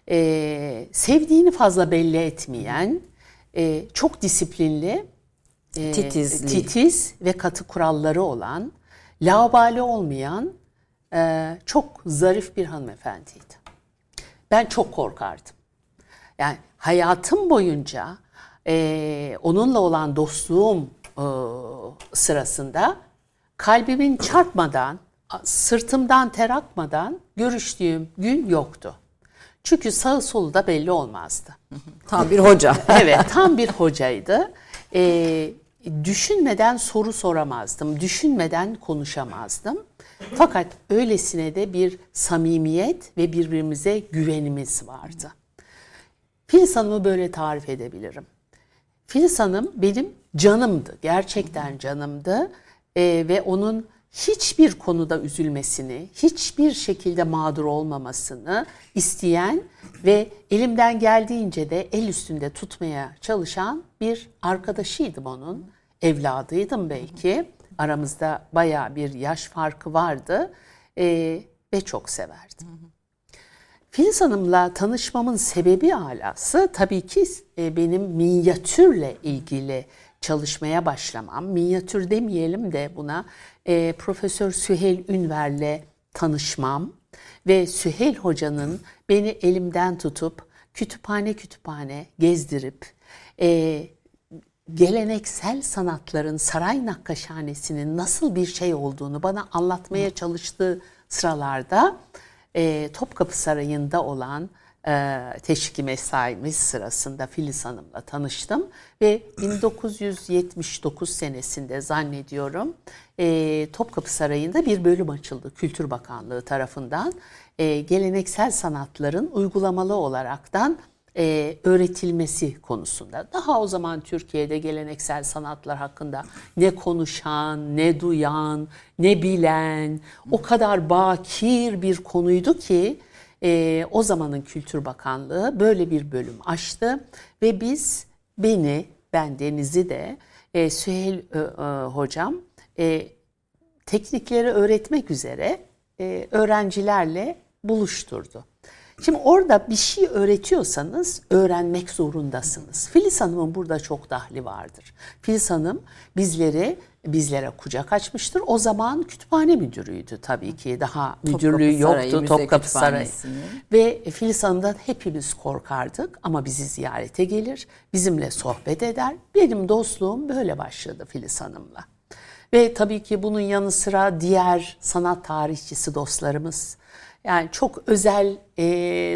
e, 0.09 0.87
sevdiğini 0.91 1.51
fazla 1.51 1.91
belli 1.91 2.17
etmeyen, 2.17 3.01
e, 3.55 3.85
çok 3.93 4.21
disiplinli 4.21 5.05
e, 5.77 5.91
titiz 6.47 7.13
ve 7.21 7.33
katı 7.33 7.63
kuralları 7.63 8.23
olan, 8.23 8.71
laubali 9.21 9.81
olmayan 9.81 10.53
e, 11.13 11.51
çok 11.65 12.01
zarif 12.05 12.57
bir 12.57 12.65
hanımefendiydi. 12.65 13.55
Ben 14.51 14.65
çok 14.65 14.91
korkardım. 14.91 15.55
Yani 16.37 16.57
hayatım 16.77 17.49
boyunca 17.49 18.17
e, 18.67 19.37
onunla 19.43 19.79
olan 19.79 20.15
dostluğum 20.15 20.87
e, 21.17 21.25
sırasında 22.13 22.97
kalbimin 23.57 24.17
çarpmadan, 24.17 24.99
sırtımdan 25.43 26.31
ter 26.31 26.49
akmadan 26.49 27.19
görüştüğüm 27.35 28.09
gün 28.17 28.49
yoktu. 28.49 28.95
Çünkü 29.65 29.91
sağı 29.91 30.21
solu 30.21 30.53
da 30.53 30.67
belli 30.67 30.91
olmazdı. 30.91 31.55
Tam 32.07 32.29
bir 32.29 32.39
hoca. 32.39 32.75
Evet, 33.01 33.19
tam 33.29 33.57
bir 33.57 33.69
hocaydı. 33.69 34.51
Ee, 34.93 35.53
düşünmeden 36.03 36.77
soru 36.77 37.13
soramazdım, 37.13 37.99
düşünmeden 37.99 38.75
konuşamazdım. 38.75 39.77
Fakat 40.35 40.67
öylesine 40.89 41.55
de 41.55 41.73
bir 41.73 41.97
samimiyet 42.13 43.17
ve 43.17 43.33
birbirimize 43.33 43.99
güvenimiz 43.99 44.87
vardı. 44.87 45.31
Filiz 46.47 46.75
Hanım'ı 46.75 47.03
böyle 47.03 47.31
tarif 47.31 47.69
edebilirim. 47.69 48.25
Filiz 49.07 49.39
Hanım 49.39 49.71
benim 49.75 50.09
canımdı, 50.35 50.97
gerçekten 51.01 51.77
canımdı 51.77 52.51
Ee, 52.97 53.25
ve 53.27 53.41
onun 53.41 53.87
hiçbir 54.15 54.79
konuda 54.79 55.21
üzülmesini, 55.21 56.09
hiçbir 56.13 56.71
şekilde 56.71 57.23
mağdur 57.23 57.65
olmamasını 57.65 58.65
isteyen 58.95 59.63
ve 60.05 60.29
elimden 60.51 60.99
geldiğince 60.99 61.69
de 61.69 61.81
el 61.91 62.07
üstünde 62.07 62.49
tutmaya 62.49 63.15
çalışan 63.21 63.83
bir 64.01 64.29
arkadaşıydım 64.41 65.25
onun. 65.25 65.71
Evladıydım 66.01 66.89
belki. 66.89 67.51
Aramızda 67.77 68.45
baya 68.53 68.95
bir 68.95 69.13
yaş 69.13 69.43
farkı 69.43 69.93
vardı 69.93 70.53
Ee, 70.97 71.43
ve 71.73 71.81
çok 71.81 72.09
severdim. 72.09 72.67
Filiz 73.91 74.21
Hanım'la 74.21 74.73
tanışmamın 74.73 75.35
sebebi 75.35 75.95
alası 75.95 76.69
tabii 76.73 77.01
ki 77.01 77.23
e, 77.57 77.75
benim 77.75 78.01
minyatürle 78.01 79.17
ilgili 79.23 79.85
çalışmaya 80.21 80.85
başlamam. 80.85 81.45
Minyatür 81.45 82.09
demeyelim 82.09 82.71
de 82.71 82.91
buna 82.95 83.25
e, 83.67 83.93
Profesör 83.97 84.51
Süheyl 84.51 85.03
Ünver'le 85.07 85.83
tanışmam 86.13 86.93
ve 87.47 87.67
Süheyl 87.67 88.15
Hoca'nın 88.15 88.81
beni 89.09 89.27
elimden 89.27 89.97
tutup 89.97 90.45
kütüphane 90.73 91.33
kütüphane 91.33 92.07
gezdirip 92.19 92.85
e, 93.41 93.81
geleneksel 94.73 95.61
sanatların 95.61 96.37
saray 96.37 96.85
nakkaşhanesinin 96.85 97.97
nasıl 97.97 98.35
bir 98.35 98.45
şey 98.45 98.73
olduğunu 98.73 99.23
bana 99.23 99.47
anlatmaya 99.51 100.09
çalıştığı 100.09 100.81
sıralarda 101.09 101.97
e, 102.55 102.89
Topkapı 102.93 103.37
Sarayı'nda 103.37 104.03
olan 104.03 104.49
e, 104.87 105.21
teşviki 105.43 105.83
mesaimiz 105.83 106.55
sırasında 106.55 107.27
Filiz 107.27 107.65
Hanım'la 107.65 108.01
tanıştım 108.01 108.67
ve 109.01 109.21
1979 109.41 111.09
senesinde 111.09 111.81
zannediyorum 111.81 112.73
e, 113.19 113.67
Topkapı 113.73 114.13
Sarayı'nda 114.13 114.65
bir 114.65 114.83
bölüm 114.83 115.09
açıldı 115.09 115.53
Kültür 115.55 115.89
Bakanlığı 115.89 116.41
tarafından 116.41 117.13
e, 117.59 117.81
geleneksel 117.81 118.51
sanatların 118.51 119.31
uygulamalı 119.33 119.95
olaraktan 119.95 120.77
e, 121.17 121.57
öğretilmesi 121.63 122.61
konusunda. 122.61 123.27
Daha 123.33 123.61
o 123.61 123.67
zaman 123.67 124.01
Türkiye'de 124.01 124.57
geleneksel 124.57 125.23
sanatlar 125.23 125.77
hakkında 125.77 126.23
ne 126.57 126.75
konuşan, 126.75 127.77
ne 127.77 127.99
duyan, 127.99 128.67
ne 128.99 129.21
bilen 129.21 129.99
o 130.31 130.41
kadar 130.41 130.89
bakir 130.89 131.81
bir 131.81 131.97
konuydu 131.97 132.59
ki 132.59 132.99
e, 133.45 133.85
o 133.91 134.03
zamanın 134.03 134.41
Kültür 134.41 134.85
Bakanlığı 134.85 135.59
böyle 135.59 135.91
bir 135.91 136.11
bölüm 136.11 136.37
açtı 136.45 137.03
ve 137.41 137.61
biz 137.61 138.05
beni, 138.37 138.85
ben 139.13 139.39
Deniz'i 139.39 139.89
de 139.89 140.17
e, 140.53 140.69
Süheyl 140.69 141.17
e, 141.17 141.39
e, 141.39 141.85
hocam 141.85 142.35
e, 142.79 143.07
teknikleri 143.85 144.47
öğretmek 144.47 145.11
üzere 145.11 145.59
e, 145.99 146.27
öğrencilerle 146.31 147.37
buluşturdu. 147.63 148.45
Şimdi 149.01 149.19
orada 149.23 149.67
bir 149.69 149.75
şey 149.75 150.07
öğretiyorsanız 150.11 151.21
öğrenmek 151.29 151.89
zorundasınız. 151.89 152.89
Filiz 152.89 153.21
Hanım'ın 153.21 153.55
burada 153.55 153.79
çok 153.79 154.09
dahli 154.09 154.45
vardır. 154.45 154.93
Filiz 155.21 155.51
Hanım 155.51 155.83
bizleri 156.17 156.79
bizlere 157.07 157.49
kucak 157.49 157.93
açmıştır. 157.93 158.41
O 158.47 158.57
zaman 158.57 159.03
kütüphane 159.03 159.55
müdürüydü 159.55 160.21
tabii 160.21 160.55
ki. 160.55 160.79
Daha 160.79 161.17
müdürlüğü 161.23 161.79
Sarayı, 161.79 161.79
yoktu 161.79 162.21
Müze 162.21 162.25
Topkapı 162.25 162.69
Sarayı. 162.69 163.07
Ve 163.71 164.03
Filiz 164.11 164.43
Hanım'dan 164.43 164.75
hepimiz 164.85 165.33
korkardık 165.33 166.19
ama 166.23 166.45
bizi 166.45 166.65
ziyarete 166.65 167.23
gelir, 167.25 167.67
bizimle 167.93 168.31
sohbet 168.31 168.83
eder. 168.83 169.15
Benim 169.35 169.69
dostluğum 169.69 170.29
böyle 170.29 170.57
başladı 170.57 171.05
Filiz 171.09 171.41
Hanım'la. 171.41 171.85
Ve 172.53 172.73
tabii 172.73 173.03
ki 173.03 173.23
bunun 173.23 173.39
yanı 173.39 173.71
sıra 173.71 174.21
diğer 174.21 174.77
sanat 174.79 175.25
tarihçisi 175.25 175.95
dostlarımız, 175.95 176.77
yani 177.23 177.49
çok 177.51 177.83
özel 177.87 178.37
e, 178.57 178.63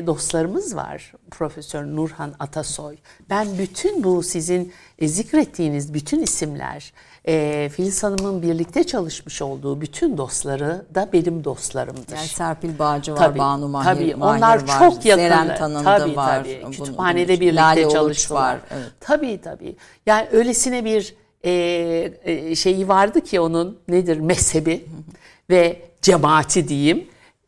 dostlarımız 0.08 0.76
var. 0.76 1.14
Profesör 1.32 1.86
Nurhan 1.86 2.34
Atasoy. 2.40 2.98
Ben 3.30 3.48
bütün 3.58 4.04
bu 4.04 4.24
sizin 4.24 4.74
e, 5.00 5.08
zikrettiğiniz 5.08 5.94
bütün 5.94 6.22
isimler, 6.22 6.94
e, 7.28 7.70
Filiz 7.76 8.04
Hanım'ın 8.04 8.42
birlikte 8.42 8.84
çalışmış 8.84 9.42
olduğu 9.42 9.82
bütün 9.82 10.18
dostları 10.18 10.86
da 10.96 11.10
benim 11.14 11.44
dostlarımdır. 11.44 12.16
Yani 12.16 12.28
Serpil 12.28 12.80
Bağcı 12.80 13.14
var, 13.14 13.18
Tabii, 13.18 13.40
Banu 13.40 13.68
Mahir, 13.68 13.86
tabii. 13.96 14.16
Mahir 14.16 14.38
Onlar 14.38 14.68
var, 14.68 14.80
çok 14.80 15.06
yakınlar. 15.06 15.30
Seren 15.30 15.58
Tanındı 15.58 15.84
tabii, 15.84 16.16
var. 16.16 16.44
Tabii. 16.44 16.72
Kütüphanede 16.72 17.34
bunu- 17.34 17.40
birlikte 17.40 17.56
Lale 17.62 17.90
çalıştılar. 17.90 18.42
var. 18.54 18.60
Evet. 18.72 18.88
Tabii 19.00 19.40
tabii. 19.44 19.76
Yani 20.06 20.28
öylesine 20.32 20.86
bir 20.86 21.16
e, 21.46 21.52
e, 22.24 22.56
şeyi 22.56 22.88
vardı 22.88 23.22
ki 23.22 23.40
onun 23.40 23.78
nedir 23.88 24.18
mezhebi 24.20 24.86
ve 25.50 25.82
cemaati 26.02 26.68
diyeyim. 26.68 27.08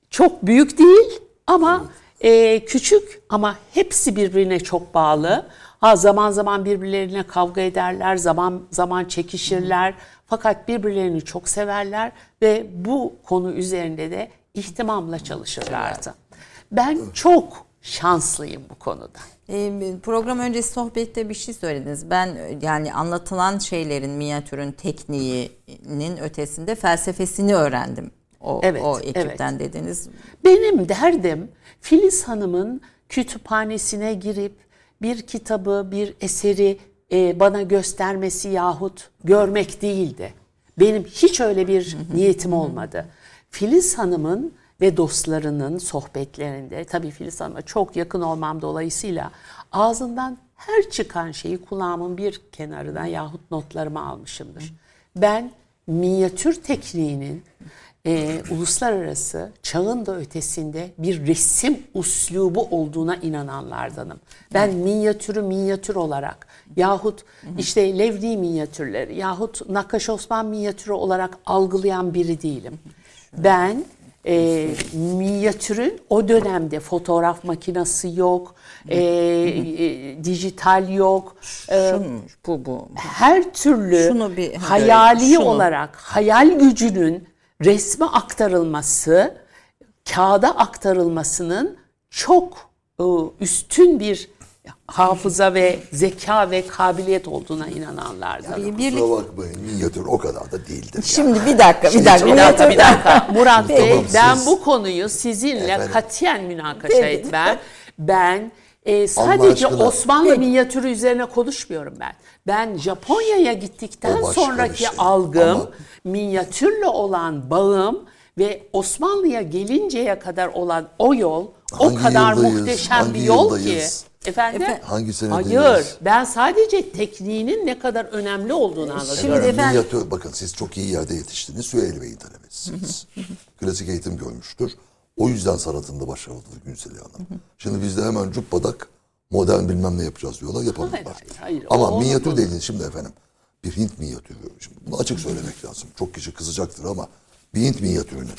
Çok 0.09 0.45
büyük 0.45 0.77
değil 0.77 1.19
ama 1.47 1.85
e, 2.21 2.59
küçük 2.65 3.21
ama 3.29 3.55
hepsi 3.73 4.15
birbirine 4.15 4.59
çok 4.59 4.93
bağlı. 4.93 5.45
Ha 5.81 5.95
zaman 5.95 6.31
zaman 6.31 6.65
birbirlerine 6.65 7.23
kavga 7.23 7.61
ederler, 7.61 8.15
zaman 8.15 8.61
zaman 8.71 9.05
çekişirler. 9.05 9.93
Fakat 10.27 10.67
birbirlerini 10.67 11.21
çok 11.21 11.49
severler 11.49 12.11
ve 12.41 12.67
bu 12.85 13.15
konu 13.25 13.51
üzerinde 13.51 14.11
de 14.11 14.31
ihtimamla 14.53 15.19
çalışırlardı. 15.19 16.13
Ben 16.71 16.99
çok 17.13 17.65
şanslıyım 17.81 18.63
bu 18.69 18.75
konuda. 18.75 19.19
Program 20.03 20.39
öncesi 20.39 20.73
sohbette 20.73 21.29
bir 21.29 21.33
şey 21.33 21.53
söylediniz. 21.53 22.09
Ben 22.09 22.37
yani 22.61 22.93
anlatılan 22.93 23.57
şeylerin 23.57 24.11
minyatürün 24.11 24.71
tekniğinin 24.71 26.17
ötesinde 26.21 26.75
felsefesini 26.75 27.55
öğrendim. 27.55 28.11
O, 28.41 28.61
Evet, 28.63 28.81
o 28.85 28.99
ekipten 28.99 29.59
dediniz. 29.59 30.09
Benim 30.45 30.89
derdim 30.89 31.51
Filiz 31.81 32.27
Hanım'ın 32.27 32.81
kütüphanesine 33.09 34.13
girip 34.13 34.70
bir 35.01 35.21
kitabı, 35.21 35.87
bir 35.91 36.13
eseri 36.21 36.77
e, 37.11 37.39
bana 37.39 37.61
göstermesi 37.61 38.49
yahut 38.49 39.09
görmek 39.23 39.81
değildi. 39.81 40.33
Benim 40.79 41.03
hiç 41.03 41.41
öyle 41.41 41.67
bir 41.67 41.97
niyetim 42.13 42.53
olmadı. 42.53 43.05
Filiz 43.49 43.97
Hanım'ın 43.97 44.53
ve 44.81 44.97
dostlarının 44.97 45.77
sohbetlerinde, 45.77 46.83
tabii 46.83 47.11
Filiz 47.11 47.41
Hanım'a 47.41 47.61
çok 47.61 47.95
yakın 47.95 48.21
olmam 48.21 48.61
dolayısıyla 48.61 49.31
ağzından 49.71 50.37
her 50.55 50.89
çıkan 50.89 51.31
şeyi 51.31 51.57
kulağımın 51.57 52.17
bir 52.17 52.41
kenarına 52.51 53.07
yahut 53.07 53.51
notlarıma 53.51 54.05
almışımdır. 54.05 54.73
Ben 55.15 55.51
minyatür 55.87 56.53
tekniğinin 56.53 57.43
e, 58.05 58.41
uluslararası 58.51 59.51
çağın 59.63 60.05
da 60.05 60.17
ötesinde 60.17 60.89
bir 60.97 61.27
resim 61.27 61.79
uslubu 61.93 62.67
olduğuna 62.71 63.15
inananlardanım. 63.15 64.19
Ben 64.53 64.69
minyatürü 64.73 65.41
minyatür 65.41 65.95
olarak 65.95 66.47
yahut 66.77 67.23
işte 67.57 67.97
Levni 67.99 68.37
minyatürleri 68.37 69.15
yahut 69.17 69.69
Nakkaş 69.69 70.09
Osman 70.09 70.45
minyatürü 70.45 70.93
olarak 70.93 71.37
algılayan 71.45 72.13
biri 72.13 72.41
değilim. 72.41 72.79
Ben 73.37 73.83
e, 74.27 74.67
minyatürün 74.93 76.01
o 76.09 76.27
dönemde 76.27 76.79
fotoğraf 76.79 77.43
makinesi 77.43 78.11
yok, 78.15 78.55
e, 78.89 78.97
e, 79.03 80.23
dijital 80.23 80.89
yok, 80.89 81.35
e, 81.69 81.89
Şunu, 81.89 82.05
bu 82.47 82.65
bu. 82.65 82.87
her 82.95 83.53
türlü 83.53 84.07
Şunu 84.07 84.37
bir- 84.37 84.53
hayali 84.55 85.33
şunu. 85.33 85.45
olarak 85.45 85.95
hayal 85.95 86.59
gücünün 86.59 87.30
resme 87.65 88.05
aktarılması, 88.05 89.37
kağıda 90.13 90.57
aktarılmasının 90.57 91.77
çok 92.09 92.57
e, 92.99 93.03
üstün 93.39 93.99
bir 93.99 94.29
hafıza 94.87 95.53
ve 95.53 95.79
zeka 95.91 96.51
ve 96.51 96.67
kabiliyet 96.67 97.27
olduğuna 97.27 97.67
inananlardan. 97.67 98.77
Bir, 98.77 98.91
Kusura 98.91 99.11
bakmayın 99.11 99.61
minyatür 99.61 100.05
o 100.05 100.17
kadar 100.17 100.51
da 100.51 100.67
değildir. 100.67 101.03
Şimdi 101.05 101.39
bir 101.45 101.57
dakika, 101.57 101.99
bir 101.99 102.05
dakika. 102.05 102.25
Bir 102.27 102.37
dakika, 102.37 102.69
bir 102.69 102.77
dakika. 102.77 103.27
Murat 103.33 103.69
Bey, 103.69 103.89
Tamam, 103.89 104.05
ben 104.13 104.35
siz- 104.35 104.47
bu 104.47 104.63
konuyu 104.63 105.09
sizinle 105.09 105.63
Efendim? 105.63 105.89
katiyen 105.93 106.43
münakaşa 106.43 107.05
etmem. 107.05 107.59
Ben 107.99 108.51
e, 108.85 109.07
sadece. 109.07 109.67
Osmanlı 109.67 110.27
Peki. 110.29 110.39
minyatürü 110.39 110.89
üzerine 110.89 111.25
konuşmuyorum 111.25 111.93
ben. 111.99 112.13
Ben 112.47 112.77
Japonya'ya 112.77 113.53
gittikten 113.53 114.21
O 114.21 114.33
sonraki 114.33 114.77
şey. 114.79 114.87
algım, 114.97 115.49
Ama- 115.49 115.69
minyatürle 116.03 116.87
olan 116.87 117.49
bağım 117.49 117.99
ve 118.37 118.63
Osmanlı'ya 118.73 119.41
gelinceye 119.41 120.19
kadar 120.19 120.47
olan 120.47 120.87
o 120.99 121.15
yol 121.15 121.47
o 121.79 121.85
Hangi 121.85 121.97
kadar 122.03 122.33
yıldayız, 122.35 122.55
muhteşem 122.59 122.97
hangi 122.97 123.13
bir 123.13 123.21
yol 123.23 123.43
yıldayız? 123.57 124.01
ki. 124.01 124.29
Efendim? 124.29 124.61
Efe- 124.61 124.81
Hangi 124.81 125.13
senedeyiz? 125.13 125.59
Hayır. 125.61 125.85
Ben 126.01 126.23
sadece 126.23 126.91
tekniğinin 126.91 127.65
ne 127.67 127.79
kadar 127.79 128.05
önemli 128.05 128.53
olduğunu 128.53 128.91
anlatıyorum. 128.93 129.21
Şimdi 129.21 129.35
efendim- 129.47 129.65
Minyatür, 129.81 130.11
bakın 130.11 130.31
siz 130.33 130.53
çok 130.55 130.77
iyi 130.77 130.91
yerde 130.91 131.13
yetiştiniz. 131.13 131.65
Süheyl 131.65 132.01
Bey'in 132.01 132.15
talebesiniz. 132.15 133.07
Klasik 133.59 133.89
eğitim 133.89 134.17
görmüştür. 134.17 134.71
O 135.17 135.29
yüzden 135.29 135.55
sanatında 135.57 136.07
başarılıdır 136.07 136.61
Günseli 136.65 136.93
Hanım. 136.93 137.27
Şimdi 137.57 137.81
biz 137.81 137.97
de 137.97 138.03
hemen 138.03 138.31
cuppadak 138.31 138.89
modern 139.31 139.69
bilmem 139.69 139.97
ne 139.97 140.03
yapacağız 140.03 140.41
diyorlar 140.41 140.63
yapamıyorlar. 140.63 141.03
Hayır, 141.15 141.35
hayır. 141.39 141.65
Ama 141.69 141.89
O- 141.89 141.99
minyatür 141.99 142.37
değil 142.37 142.59
şimdi 142.59 142.83
efendim. 142.83 143.11
Bir 143.63 143.77
Hint 143.77 143.99
minyatürü. 143.99 144.37
Şimdi 144.59 144.77
bunu 144.87 144.99
açık 144.99 145.19
söylemek 145.19 145.65
lazım. 145.65 145.89
Çok 145.99 146.13
kişi 146.13 146.33
kızacaktır 146.33 146.83
ama 146.85 147.07
bir 147.55 147.61
Hint 147.61 147.81
minyatürünün 147.81 148.29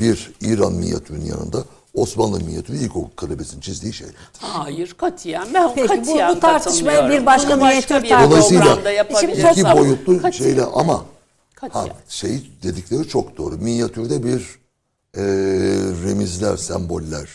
bir 0.00 0.32
İran 0.40 0.72
minyatürünün 0.72 1.24
yanında 1.24 1.64
Osmanlı 1.94 2.40
minyatürü 2.40 2.76
ilkokul 2.76 3.10
talebesinin 3.16 3.60
çizdiği 3.60 3.92
şeyler. 3.92 4.14
Hayır 4.38 4.94
katiyen 4.98 5.48
ben 5.54 5.74
Peki, 5.74 5.88
bu- 5.88 5.96
katiyen 5.96 6.36
bu 6.36 6.40
tartışmaya 6.40 6.94
katılmıyorum. 6.94 7.10
bir 7.22 7.26
başka 7.26 7.56
minyatür 7.56 8.10
Dolayısıyla 8.10 9.52
iki 9.52 9.66
ama 9.68 9.80
boyutlu 9.80 10.22
katiyen. 10.22 10.30
şeyle 10.30 10.64
ama 10.64 10.92
ha, 10.94 11.04
Katiyen. 11.54 11.96
şey 12.08 12.50
dedikleri 12.62 13.08
çok 13.08 13.36
doğru. 13.36 13.56
Minyatürde 13.56 14.24
bir 14.24 14.58
e, 15.16 15.22
remizler, 16.04 16.56
semboller, 16.56 17.28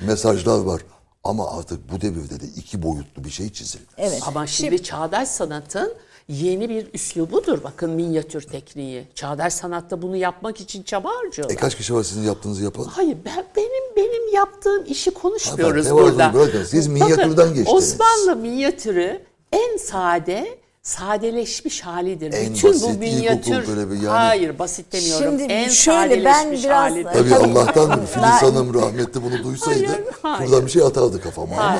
mesajlar 0.00 0.58
var. 0.58 0.80
Ama 1.24 1.58
artık 1.58 1.92
bu 1.92 2.00
devirde 2.00 2.40
de 2.40 2.44
iki 2.56 2.82
boyutlu 2.82 3.24
bir 3.24 3.30
şey 3.30 3.52
çizilmez. 3.52 3.88
Evet. 3.98 4.22
Ama 4.26 4.46
şimdi 4.46 4.82
çağdaş 4.82 5.28
sanatın 5.28 5.94
yeni 6.28 6.68
bir 6.68 6.94
üslubudur. 6.94 7.64
Bakın 7.64 7.90
minyatür 7.90 8.42
tekniği. 8.42 9.08
Çağdaş 9.14 9.52
sanatta 9.52 10.02
bunu 10.02 10.16
yapmak 10.16 10.60
için 10.60 10.82
çaba 10.82 11.08
harcıyorlar. 11.10 11.54
E 11.54 11.58
kaç 11.58 11.76
kişi 11.76 11.94
var 11.94 12.02
sizin 12.02 12.22
yaptığınızı 12.22 12.64
yapan? 12.64 12.84
Hayır 12.84 13.16
ben 13.24 13.44
benim 13.56 13.96
benim 13.96 14.34
yaptığım 14.34 14.84
işi 14.84 15.10
konuşmuyoruz 15.10 15.86
Hanımefendi, 15.86 16.12
burada. 16.18 16.34
bırakın. 16.34 16.64
Siz 16.64 16.90
Bakın, 16.90 17.06
minyatürden 17.06 17.54
geçtiniz. 17.54 17.68
Osmanlı 17.82 18.36
minyatürü 18.36 19.22
en 19.52 19.76
sade 19.76 20.58
sadeleşmiş 20.86 21.80
halidir. 21.80 22.32
En 22.32 22.54
Bütün 22.54 22.70
basit, 22.70 22.84
bu 22.94 22.98
minyatür 22.98 23.68
böyle 23.68 23.90
bir 23.90 23.94
yani- 23.96 24.06
Hayır 24.08 24.58
basit 24.58 24.92
demiyorum. 24.92 25.38
Şimdi 25.38 25.52
en 25.52 25.68
şöyle, 25.68 26.24
ben 26.24 26.52
biraz- 26.52 26.64
halidir. 26.76 27.04
Tabii 27.12 27.30
Tabii. 27.30 27.50
Allah'tan 27.58 28.06
Filiz 28.06 28.42
Hanım 28.42 28.74
rahmetli 28.74 29.22
bunu 29.22 29.44
duysaydı 29.44 29.86
Hayır, 29.86 30.00
hayır. 30.22 30.50
buradan 30.50 30.66
bir 30.66 30.70
şey 30.70 30.82
atardı 30.82 31.20
kafama 31.20 31.56
ama 31.56 31.78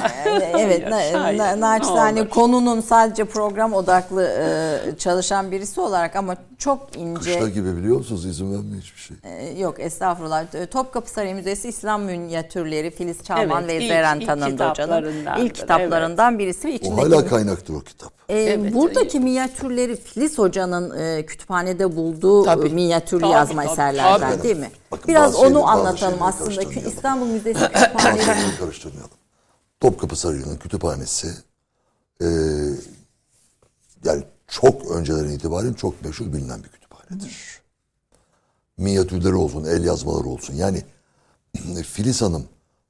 evet, 0.58 0.88
na, 0.90 0.96
Hayır, 1.22 1.38
na, 1.38 1.60
naçizane 1.60 2.28
konunun 2.28 2.80
sadece 2.80 3.24
program 3.24 3.72
odaklı 3.74 4.24
e, 4.24 4.98
çalışan 4.98 5.50
birisi 5.50 5.80
olarak 5.80 6.16
ama 6.16 6.36
çok 6.58 6.96
ince 6.96 7.20
kışla 7.20 7.48
gibi 7.48 7.76
biliyor 7.76 7.96
musunuz 7.96 8.26
izin 8.26 8.52
vermiyor 8.54 8.82
hiçbir 8.82 9.00
şey. 9.00 9.16
e, 9.24 9.58
yok 9.60 9.80
estağfurullah 9.80 10.54
E, 10.54 10.66
Topkapı 10.66 11.10
Sarayı 11.10 11.34
Müzesi 11.34 11.68
İslam 11.68 12.02
minyatürleri 12.02 12.90
Filiz 12.90 13.22
Çalman 13.24 13.64
Evet, 13.64 13.68
ve 13.68 13.84
ilk- 13.84 13.88
Zeren 13.92 14.20
ilk 14.20 14.26
Tanındı 14.26 14.68
Hoca'nın 14.68 15.14
ilk 15.44 15.54
kitaplarından 15.54 16.38
birisi 16.38 16.68
ve 16.68 16.78
O 16.88 16.96
hala 16.96 17.26
kaynaktır 17.26 17.74
o 17.74 17.80
kitap. 17.80 18.12
E, 18.28 18.38
Evet, 18.40 18.74
buradaki 18.96 19.20
minyatürleri 19.20 19.96
Filiz 19.96 20.38
Hoca'nın 20.38 20.98
e, 20.98 21.26
kütüphanede 21.26 21.96
bulduğu 21.96 22.44
Tabii. 22.44 22.70
minyatürlü 22.70 23.20
Tabii, 23.20 23.32
yazma 23.32 23.62
tabii, 23.62 23.72
eserlerden 23.72 24.30
tabii. 24.32 24.42
değil 24.42 24.56
mi? 24.56 24.70
Bakın 24.90 25.08
Biraz 25.08 25.34
onu 25.34 25.68
anlatalım 25.68 26.22
aslında. 26.22 26.62
İstanbul 26.62 27.26
Müzesi 27.26 27.60
kütüphanesi 27.72 28.58
karıştırmayalım. 28.58 29.10
Topkapı 29.80 30.16
Sarayı'nın 30.16 30.56
kütüphanesi 30.56 31.28
e, 32.22 32.26
yani 34.04 34.24
çok 34.48 34.90
önceden 34.90 35.28
itibaren 35.28 35.72
çok 35.72 36.04
meşhur 36.04 36.32
bilinen 36.32 36.64
bir 36.64 36.68
kütüphanedir. 36.68 37.60
Minyatürleri 38.78 39.34
olsun, 39.34 39.64
el 39.64 39.84
yazmaları 39.84 40.28
olsun. 40.28 40.54
Yani 40.54 40.82
Filiz 41.82 42.22
Hanım 42.22 42.44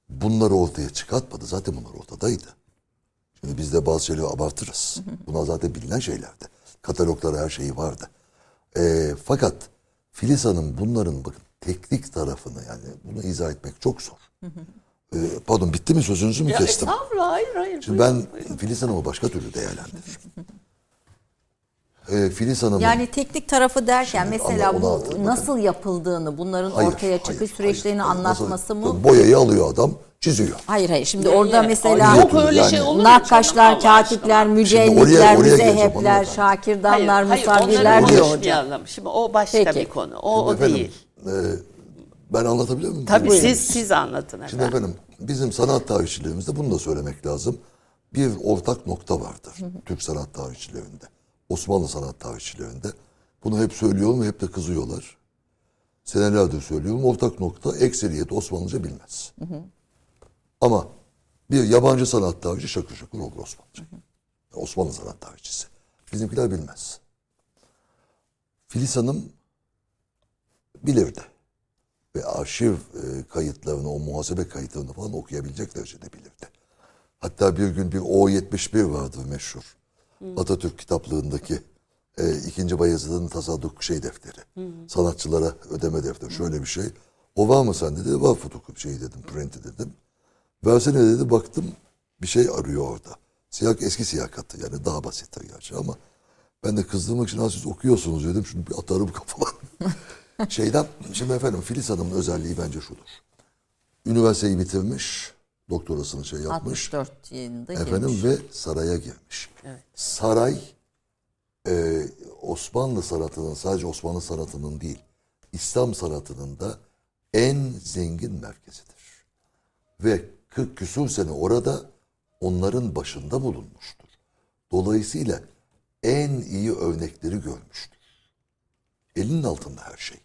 bunları 0.09 0.55
ortaya 0.55 0.91
çıkartmadı. 0.91 1.47
Zaten 1.47 1.75
bunlar 1.77 2.01
ortadaydı. 2.01 2.47
Şimdi 3.41 3.59
biz 3.59 3.73
de 3.73 3.87
bazı 3.87 4.05
şeyleri 4.05 4.27
abartırız. 4.27 5.01
Bunlar 5.27 5.47
zaten 5.47 5.75
bilinen 5.75 5.99
şeylerdi. 5.99 6.45
Katalogları 6.83 7.37
her 7.39 7.49
şeyi 7.51 7.77
vardı. 7.77 8.11
E, 8.79 9.11
fakat 9.25 9.55
Filiz 10.13 10.45
Hanım 10.45 10.77
bunların 10.79 11.25
bakın 11.25 11.43
teknik 11.61 12.13
tarafını 12.13 12.65
yani 12.69 12.83
bunu 13.05 13.23
izah 13.23 13.51
etmek 13.51 13.81
çok 13.81 14.03
zor. 14.03 14.17
E, 15.15 15.19
pardon 15.47 15.73
bitti 15.73 15.95
mi 15.95 16.03
sözünüzü 16.03 16.45
mü 16.45 16.51
Ya 16.51 16.59
kestim? 16.59 16.89
estağfurullah 16.89 17.31
hayır 17.33 17.55
hayır. 17.55 17.83
Şimdi 17.83 17.99
ben 17.99 18.23
Filiz 18.59 18.83
Hanım'ı 18.83 19.05
başka 19.05 19.29
türlü 19.29 19.55
değerlendiririm. 19.55 20.21
E, 22.09 22.31
Filiz 22.31 22.63
Hanım'ın 22.63 22.81
Yani 22.81 23.07
teknik 23.07 23.49
tarafı 23.49 23.87
derken 23.87 24.23
Şimdi 24.25 24.39
mesela 24.43 24.83
bu 24.83 25.03
nasıl 25.25 25.59
yapıldığını, 25.59 26.39
bunların 26.39 26.71
Hayır, 26.71 26.89
ortaya 26.89 27.19
çıkış 27.19 27.39
hayır, 27.39 27.51
süreçlerini 27.55 28.01
hayır, 28.03 28.19
anlatması 28.19 28.51
Nasıl- 28.51 28.95
mı? 28.95 29.05
Boyayı 29.05 29.39
alıyor 29.39 29.73
adam, 29.73 29.93
çiziyor. 30.21 30.59
Hayır 30.67 30.91
hayır. 30.91 31.07
Şimdi 31.07 31.29
orada 31.29 31.57
Yani, 31.57 31.67
mesela 31.67 32.11
ay, 32.11 32.19
yok 32.19 32.35
öyle 32.35 32.59
Yani- 32.59 32.71
şey 32.71 32.81
olur 32.81 33.05
nakkaşlar, 33.05 33.81
katipler, 33.81 34.47
mücellitler, 34.47 35.35
Şimdi 35.37 35.51
müzehepler, 35.51 36.25
şakirdanlar, 36.25 37.23
musavvirler 37.23 38.09
diyor. 38.09 38.27
Şimdi 38.87 39.09
o 39.09 39.35
başka 39.35 39.65
Peki. 39.65 39.81
bir 39.81 39.85
konu. 39.85 40.17
O, 40.19 40.47
o 40.47 40.55
Efendim, 40.55 40.75
değil. 40.77 40.93
e, 41.27 41.33
ben 42.31 42.45
anlatabiliyor 42.45 42.93
muyum? 42.93 43.07
Tabii 43.07 43.29
Buyurun. 43.29 43.47
siz 43.49 43.61
siz 43.61 43.93
anlatın 43.93 44.41
Şimdi 44.51 44.63
efendim. 44.63 44.67
efendim 44.79 44.95
bizim 45.21 45.53
sanat 45.53 45.89
tarihçilerimizde 45.89 46.57
bunu 46.57 46.71
da 46.75 46.79
söylemek 46.79 47.27
lazım. 47.27 47.59
Bir 48.15 48.31
ortak 48.45 48.87
nokta 48.87 49.21
vardır 49.21 49.53
Türk 49.87 50.03
sanat 50.03 50.35
tarihçilerinde. 50.35 51.05
Osmanlı 51.49 51.89
sanat 51.89 52.21
tarihçilerinde. 52.21 52.89
Bunu 53.45 53.63
hep 53.63 53.73
söylüyorum 53.73 54.23
ve 54.23 54.27
hep 54.27 54.41
de 54.41 54.51
kızıyorlar. 54.51 55.17
Senelerdir 56.05 56.61
söylüyorum. 56.61 57.05
Ortak 57.05 57.41
nokta 57.41 57.77
ekseriyet 57.77 58.33
Osmanlıca 58.33 58.85
bilmez. 58.85 59.33
Ama 60.61 60.89
bir 61.51 61.65
yabancı 61.65 62.07
sanat 62.07 62.43
tarihi 62.43 62.69
şakır 62.69 62.97
şakır 62.97 63.19
olur 63.19 63.39
Osmanlıca. 63.39 63.85
Osmanlı 64.55 64.93
sanat 64.93 65.21
tarihçisi. 65.21 65.67
Bizimkiler 66.13 66.51
bilmez. 66.51 67.01
Filiz 68.69 68.97
Hanım 68.97 69.33
bilirdi 70.83 71.21
ve 72.17 72.25
arşiv 72.25 72.73
e, 72.73 73.23
kayıtlarını, 73.29 73.91
o 73.91 73.99
muhasebe 73.99 74.49
kayıtlarını 74.49 74.93
falan 74.93 75.13
okuyabilecek 75.15 75.75
derecede 75.75 76.13
bilirdi. 76.13 76.49
Hatta 77.19 77.57
bir 77.57 77.69
gün 77.69 77.93
bir 77.93 77.99
O71 77.99 78.93
vardır 78.93 79.25
meşhur. 79.25 79.77
Atatürk 80.37 80.79
kitaplığındaki 80.79 81.63
e, 82.19 82.37
ikinci 82.39 82.79
Bayezid'in 82.79 83.29
tasadduk 83.29 83.83
şey 83.85 84.03
defteri. 84.03 84.41
Sanatçılara 84.89 85.55
ödeme 85.71 86.05
defteri. 86.05 86.33
Şöyle 86.33 86.61
bir 86.61 86.67
şey. 86.67 86.85
O 87.35 87.49
var 87.49 87.65
mı 87.65 87.75
sende 87.75 88.01
dedi. 88.05 88.23
Var 88.23 88.35
fotokopi 88.35 88.81
şey 88.81 89.01
dedim, 89.01 89.23
printi 89.23 89.65
dedim. 89.65 89.93
Versene 90.67 90.99
dedi 91.01 91.31
baktım 91.31 91.65
bir 92.23 92.27
şey 92.27 92.49
arıyor 92.49 92.89
orada. 92.91 93.17
Siyah 93.51 93.83
eski 93.83 94.05
siyah 94.05 94.31
katı 94.31 94.61
yani 94.61 94.85
daha 94.85 95.05
basittir 95.05 95.49
gerçi 95.49 95.75
ama 95.77 95.95
ben 96.65 96.77
de 96.77 96.83
kızdırmak 96.87 97.29
için 97.29 97.39
"Ha, 97.39 97.51
siz 97.51 97.67
okuyorsunuz 97.67 98.25
dedim. 98.27 98.47
Şunu 98.47 98.67
bir 98.67 98.73
atarım 98.79 99.13
kafadan. 99.13 99.53
Şeyden 100.49 100.87
şimdi 101.13 101.33
efendim 101.33 101.61
Filiz 101.61 101.91
Hanım'ın 101.91 102.11
özelliği 102.19 102.57
bence 102.59 102.81
şudur. 102.81 103.09
Üniversiteyi 104.07 104.59
bitirmiş, 104.59 105.33
doktorasını 105.71 106.25
şey 106.25 106.41
yapmış. 106.41 106.95
64 106.95 107.33
yılında 107.33 107.73
Efendim 107.73 108.09
girmiş. 108.09 108.25
ve 108.25 108.37
saraya 108.51 108.97
girmiş. 108.97 109.51
Saray 109.95 110.61
e, 111.69 112.03
Osmanlı 112.43 113.03
sanatının 113.03 113.55
sadece 113.55 113.87
Osmanlı 113.87 114.21
sanatının 114.21 114.81
değil 114.81 114.99
İslam 115.53 115.95
sanatının 115.95 116.59
da 116.61 116.79
en 117.35 117.73
zengin 117.83 118.33
merkezidir. 118.33 118.97
Ve 120.01 120.25
40 120.49 120.77
küsur 120.77 121.09
sene 121.09 121.31
orada 121.31 121.91
onların 122.41 122.97
başında 122.97 123.43
bulunmuştur. 123.43 124.09
Dolayısıyla 124.73 125.41
en 126.03 126.41
iyi 126.41 126.73
örnekleri 126.73 127.41
görmüştür. 127.41 127.99
Elinin 129.17 129.43
altında 129.43 129.81
her 129.83 129.97
şey. 129.97 130.19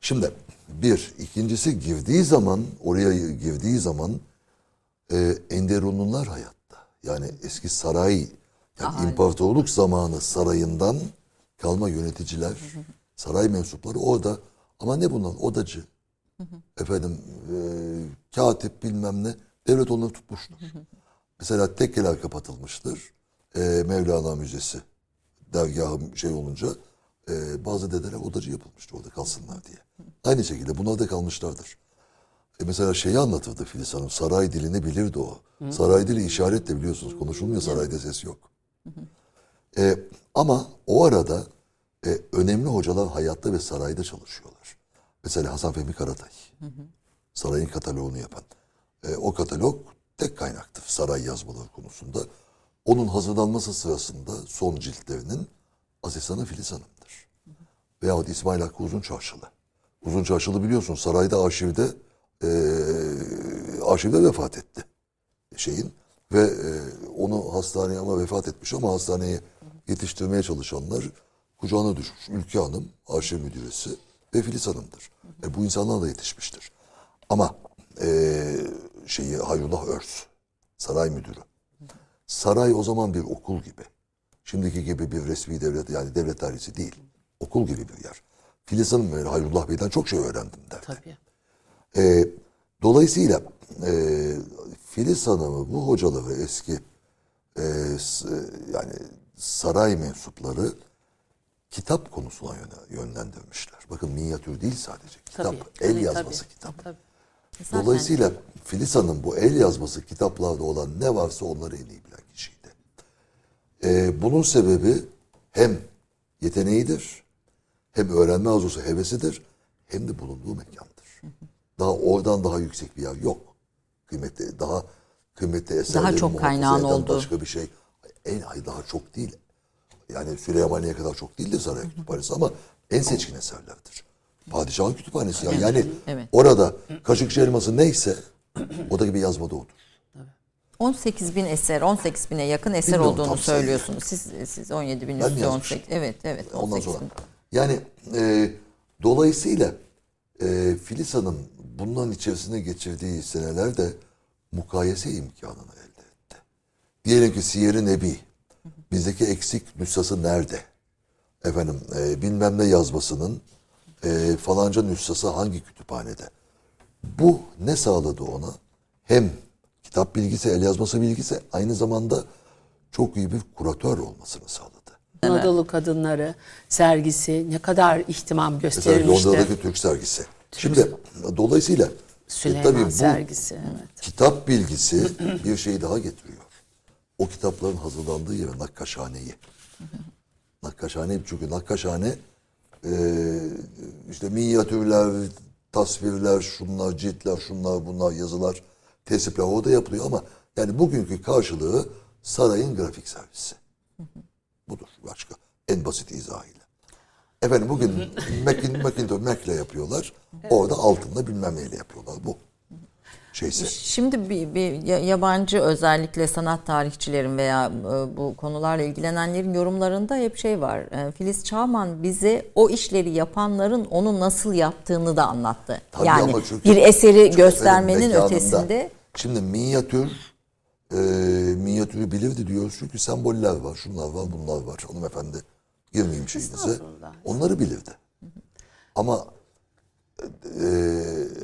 Şimdi 0.00 0.30
bir, 0.68 1.14
ikincisi 1.18 1.80
girdiği 1.80 2.24
zaman, 2.24 2.66
oraya 2.84 3.30
girdiği 3.30 3.78
zaman 3.78 4.20
e, 5.12 5.38
Enderunlular 5.50 6.26
hayatta. 6.28 6.76
Yani 7.02 7.30
eski 7.42 7.68
saray, 7.68 8.28
yani 8.80 9.10
imparatorluk 9.10 9.68
zamanı 9.70 10.20
sarayından 10.20 10.98
kalma 11.58 11.88
yöneticiler, 11.88 12.56
saray 13.16 13.48
mensupları 13.48 13.98
orada. 13.98 14.38
Ama 14.80 14.96
ne 14.96 15.10
bunlar? 15.10 15.34
Odacı, 15.40 15.84
efendim 16.80 17.18
e, 17.52 17.56
katip 18.34 18.82
bilmem 18.82 19.24
ne. 19.24 19.34
Devlet 19.66 19.90
onları 19.90 20.12
tutmuştur. 20.12 20.56
Mesela 21.40 21.74
tekkeler 21.74 22.20
kapatılmıştır. 22.20 23.12
Ee, 23.56 23.82
Mevlana 23.86 24.34
Müzesi 24.34 24.80
dergahı 25.52 25.98
şey 26.14 26.32
olunca 26.32 26.68
e, 27.30 27.64
bazı 27.64 27.90
dedeler 27.90 28.16
odacı 28.16 28.50
yapılmıştır 28.50 28.96
orada 28.96 29.10
kalsınlar 29.10 29.64
diye. 29.64 29.76
Aynı 30.24 30.44
şekilde 30.44 30.78
bunlar 30.78 30.98
da 30.98 31.06
kalmışlardır. 31.06 31.78
E 32.60 32.64
mesela 32.64 32.94
şeyi 32.94 33.18
anlatırdı 33.18 33.64
Filiz 33.64 33.94
Hanım. 33.94 34.10
Saray 34.10 34.52
dilini 34.52 34.82
bilirdi 34.82 35.18
o. 35.18 35.38
Saray 35.70 36.08
dili 36.08 36.26
işaretle 36.26 36.76
biliyorsunuz. 36.76 37.18
Konuşulmuyor 37.18 37.62
sarayda 37.62 37.98
ses 37.98 38.24
yok. 38.24 38.38
E, 39.78 39.98
ama 40.34 40.66
o 40.86 41.04
arada 41.04 41.42
e, 42.06 42.20
önemli 42.32 42.66
hocalar 42.66 43.08
hayatta 43.08 43.52
ve 43.52 43.58
sarayda 43.58 44.04
çalışıyorlar. 44.04 44.76
Mesela 45.24 45.52
Hasan 45.52 45.72
Fehmi 45.72 45.92
Karatay. 45.92 46.30
Sarayın 47.34 47.66
kataloğunu 47.66 48.18
yapan. 48.18 48.42
E, 49.04 49.16
o 49.16 49.34
katalog 49.34 49.80
tek 50.18 50.38
kaynaktır 50.38 50.82
saray 50.86 51.22
yazmaları 51.24 51.68
konusunda. 51.68 52.18
Onun 52.84 53.06
hazırlanması 53.06 53.74
sırasında 53.74 54.32
son 54.46 54.76
ciltlerinin 54.76 55.46
asistanı 56.02 56.44
Filiz 56.44 56.72
Hanım'dır. 56.72 57.28
Veyahut 58.02 58.28
İsmail 58.28 58.60
Hakkı 58.60 58.82
Uzun 58.82 59.00
Çarşılı. 59.00 59.50
Uzun 60.02 60.24
Çarşılı 60.24 60.62
biliyorsun 60.62 60.94
sarayda 60.94 61.42
arşivde 61.42 61.88
e, 62.42 62.48
arşivde 63.84 64.24
vefat 64.24 64.58
etti. 64.58 64.84
Şeyin 65.56 65.94
ve 66.32 66.40
e, 66.40 66.70
onu 67.16 67.54
hastaneye 67.54 67.98
ama 67.98 68.18
vefat 68.18 68.48
etmiş 68.48 68.74
ama 68.74 68.92
hastaneye 68.92 69.40
yetiştirmeye 69.88 70.42
çalışanlar 70.42 71.10
kucağına 71.58 71.96
düşmüş. 71.96 72.28
Ülke 72.28 72.58
Hanım, 72.58 72.88
arşiv 73.06 73.40
müdüresi 73.40 73.90
ve 74.34 74.42
Filiz 74.42 74.66
Hanım'dır. 74.66 75.10
E, 75.44 75.54
bu 75.54 75.64
insanlar 75.64 76.02
da 76.02 76.08
yetişmiştir. 76.08 76.72
Ama 77.28 77.54
e, 78.00 78.56
şeyi 79.06 79.36
Hayrullah 79.36 79.86
Örs, 79.86 80.22
saray 80.78 81.10
müdürü. 81.10 81.40
Saray 82.26 82.74
o 82.74 82.82
zaman 82.82 83.14
bir 83.14 83.24
okul 83.24 83.62
gibi. 83.62 83.82
Şimdiki 84.44 84.84
gibi 84.84 85.12
bir 85.12 85.24
resmi 85.24 85.60
devlet 85.60 85.90
yani 85.90 86.14
devlet 86.14 86.40
dairesi 86.40 86.74
değil. 86.74 86.94
Okul 87.40 87.66
gibi 87.66 87.88
bir 87.88 88.04
yer. 88.04 88.22
Filiz 88.66 88.92
Hanım 88.92 89.12
ve 89.12 89.28
Hayrullah 89.28 89.68
Bey'den 89.68 89.88
çok 89.88 90.08
şey 90.08 90.18
öğrendim 90.18 90.60
derdi. 90.70 90.86
Tabii. 90.86 91.16
E, 91.96 92.28
dolayısıyla 92.82 93.42
e, 93.86 93.92
Filiz 94.86 95.26
Hanım'ı 95.26 95.72
bu 95.72 95.88
hocaları 95.88 96.32
eski 96.34 96.78
e, 97.58 97.62
s- 97.98 98.28
yani 98.74 98.92
saray 99.36 99.96
mensupları 99.96 100.72
kitap 101.70 102.10
konusuna 102.12 102.54
yönlendirmişler. 102.90 103.78
Bakın 103.90 104.10
minyatür 104.10 104.60
değil 104.60 104.74
sadece. 104.76 105.18
Kitap, 105.26 105.44
Tabii, 105.46 105.58
el 105.80 105.92
tabii, 105.92 106.04
yazması 106.04 106.38
tabii. 106.44 106.48
kitap. 106.54 106.84
Tabii. 106.84 106.96
Zaten- 107.64 107.84
Dolayısıyla 107.86 108.32
Filiz 108.64 108.96
Hanım 108.96 109.22
bu 109.24 109.36
el 109.36 109.56
yazması 109.56 110.04
kitaplarda 110.06 110.62
olan 110.62 111.00
ne 111.00 111.14
varsa 111.14 111.44
onları 111.46 111.76
en 111.76 111.80
iyi 111.84 112.04
bilen 112.04 112.20
kişiydi. 112.34 112.56
Ee, 113.84 114.22
bunun 114.22 114.42
sebebi 114.42 115.04
hem 115.52 115.78
yeteneğidir, 116.40 117.22
hem 117.92 118.08
öğrenme 118.10 118.50
arzusu 118.50 118.82
hevesidir, 118.82 119.42
hem 119.86 120.08
de 120.08 120.18
bulunduğu 120.18 120.54
mekandır. 120.54 120.95
Daha 121.78 121.92
oradan 121.92 122.44
daha 122.44 122.58
yüksek 122.58 122.96
bir 122.96 123.02
yer 123.02 123.14
yok. 123.14 123.40
Kıymetli, 124.06 124.58
daha 124.58 124.84
kıymetli 125.34 125.78
eserlerin 125.78 126.16
çok 126.16 126.32
muhafaza 126.32 126.48
kaynağın 126.48 126.82
olduğu. 126.82 127.16
Başka 127.16 127.40
bir 127.40 127.46
şey. 127.46 127.66
En 128.24 128.40
ay 128.40 128.66
daha 128.66 128.82
çok 128.82 129.16
değil. 129.16 129.36
Yani 130.12 130.38
Süleymaniye 130.38 130.92
kadar 130.92 131.14
çok 131.14 131.38
değildir 131.38 131.60
saray 131.60 131.82
kütüphanesi 131.82 132.34
ama 132.34 132.50
en 132.90 133.02
seçkin 133.02 133.34
eserlerdir. 133.34 134.04
Padişahın 134.50 134.94
kütüphanesi. 134.94 135.46
Yani, 135.46 135.60
yani 135.60 135.86
Evet. 136.06 136.28
orada 136.32 136.72
kaşıkçı 137.02 137.40
elması 137.40 137.76
neyse 137.76 138.16
o 138.90 138.98
da 138.98 139.06
gibi 139.06 139.20
yazmada 139.20 139.54
odur. 139.54 139.66
18 140.78 141.36
bin 141.36 141.44
eser, 141.44 141.80
18 141.80 142.30
bine 142.30 142.42
yakın 142.42 142.72
eser 142.72 142.94
Bilmiyorum 142.94 143.20
olduğunu 143.20 143.36
söylüyorsunuz. 143.36 144.04
Siz 144.04 144.26
siz 144.46 144.70
17 144.70 145.08
bin 145.08 145.18
üstü 145.18 145.40
yazmışım? 145.40 145.50
18. 145.50 145.82
Evet, 145.90 146.16
evet. 146.24 146.46
Ondan 146.54 146.70
18 146.70 146.84
sonra. 146.84 147.00
bin. 147.00 147.10
Yani 147.52 147.80
e, 148.14 148.50
dolayısıyla 149.02 149.72
e, 150.42 150.76
Filiz 150.84 151.14
Hanım 151.14 151.38
bunların 151.78 152.12
içerisine 152.12 152.60
geçirdiği 152.60 153.22
senelerde 153.22 153.92
mukayese 154.52 155.10
imkanını 155.10 155.72
elde 155.72 156.02
etti. 156.02 156.36
Diyelim 157.04 157.32
ki 157.32 157.42
Siyer-i 157.42 157.86
Nebi. 157.86 158.18
Bizdeki 158.92 159.24
eksik 159.24 159.80
nüshası 159.80 160.22
nerede? 160.22 160.60
Efendim 161.44 161.80
e, 161.98 162.22
bilmem 162.22 162.58
ne 162.58 162.64
yazmasının 162.64 163.40
e, 164.04 164.36
falanca 164.36 164.82
nüshası 164.82 165.28
hangi 165.28 165.60
kütüphanede? 165.60 166.30
Bu 167.18 167.40
ne 167.60 167.76
sağladı 167.76 168.22
ona? 168.22 168.54
Hem 169.04 169.30
kitap 169.82 170.16
bilgisi, 170.16 170.48
el 170.48 170.62
yazması 170.62 171.02
bilgisi 171.02 171.40
aynı 171.52 171.74
zamanda 171.74 172.24
çok 172.92 173.16
iyi 173.16 173.32
bir 173.32 173.40
kuratör 173.54 173.98
olmasını 173.98 174.48
sağladı. 174.48 174.76
Anadolu 175.22 175.66
Kadınları 175.66 176.34
sergisi 176.68 177.50
ne 177.50 177.58
kadar 177.58 178.02
ihtimam 178.08 178.52
Mesela 178.62 178.68
gösterilmişti. 178.68 179.28
Londra'daki 179.28 179.62
Türk 179.62 179.78
sergisi. 179.78 180.26
Şimdi 180.52 180.92
dolayısıyla 181.36 181.86
e, 181.86 181.90
Süleyman 182.28 182.62
tabii 182.62 182.86
bu 182.86 182.90
sergisi. 182.90 183.54
Evet. 183.54 184.00
kitap 184.00 184.48
bilgisi 184.48 185.18
bir 185.44 185.56
şeyi 185.56 185.80
daha 185.82 185.98
getiriyor. 185.98 186.42
O 187.18 187.28
kitapların 187.28 187.76
hazırlandığı 187.76 188.34
yere 188.34 188.58
Nakkaşhane'yi. 188.58 189.34
Nakkaşhane 190.62 191.18
çünkü 191.26 191.50
Nakkaşhane 191.50 192.14
e, 192.84 192.92
işte 194.10 194.28
minyatürler, 194.28 195.28
tasvirler, 195.72 196.40
şunlar, 196.40 196.96
ciltler, 196.96 197.36
şunlar, 197.36 197.86
bunlar, 197.86 198.12
yazılar, 198.12 198.62
tesipler 199.04 199.44
orada 199.44 199.70
yapılıyor 199.70 200.06
ama 200.06 200.24
yani 200.56 200.78
bugünkü 200.78 201.22
karşılığı 201.22 201.88
sarayın 202.22 202.76
grafik 202.76 203.08
servisi. 203.08 203.54
Budur 204.68 204.86
başka. 205.06 205.34
En 205.68 205.84
basit 205.84 206.10
izahıyla. 206.10 206.65
Efendim 207.46 207.68
bugün 207.68 207.92
Mac- 208.46 208.82
Macintosh 208.82 209.22
Mac'le 209.22 209.48
yapıyorlar. 209.58 210.12
Orada 210.50 210.74
altında 210.74 211.26
bilmem 211.26 211.56
neyle 211.56 211.76
yapıyorlar. 211.76 212.14
Bu 212.24 212.36
şeyse. 213.32 213.66
Şimdi 213.66 214.30
bir, 214.30 214.54
bir 214.54 214.82
ya- 214.82 214.98
yabancı 214.98 215.60
özellikle 215.60 216.26
sanat 216.26 216.66
tarihçilerin 216.66 217.38
veya 217.38 217.66
e, 217.66 218.16
bu 218.16 218.36
konularla 218.36 218.82
ilgilenenlerin 218.84 219.54
yorumlarında 219.54 220.16
hep 220.16 220.36
şey 220.36 220.60
var. 220.60 220.78
E, 220.78 221.12
Filiz 221.12 221.44
Çağman 221.44 222.02
bize 222.02 222.46
o 222.54 222.68
işleri 222.70 223.10
yapanların 223.10 223.84
onu 223.84 224.20
nasıl 224.20 224.52
yaptığını 224.52 225.16
da 225.16 225.26
anlattı. 225.26 225.80
Tabii 225.92 226.06
yani 226.06 226.22
ama 226.22 226.42
çünkü- 226.48 226.64
bir 226.70 226.76
eseri 226.76 227.30
göstermenin 227.30 228.10
ötesinde 228.10 228.90
Şimdi 229.16 229.40
minyatür 229.40 230.10
e, 230.92 230.96
minyatürü 231.56 232.12
bilirdi 232.12 232.46
diyoruz 232.46 232.74
çünkü 232.78 232.98
semboller 232.98 233.56
var, 233.56 233.74
şunlar 233.74 234.08
var, 234.08 234.24
bunlar 234.32 234.62
var. 234.62 234.84
Hanımefendi 234.88 235.36
girmeyeyim 235.96 236.28
şeyinize. 236.28 236.78
Onları 237.24 237.58
bilirdi. 237.58 237.90
Ama 238.94 239.26
e, 240.44 240.68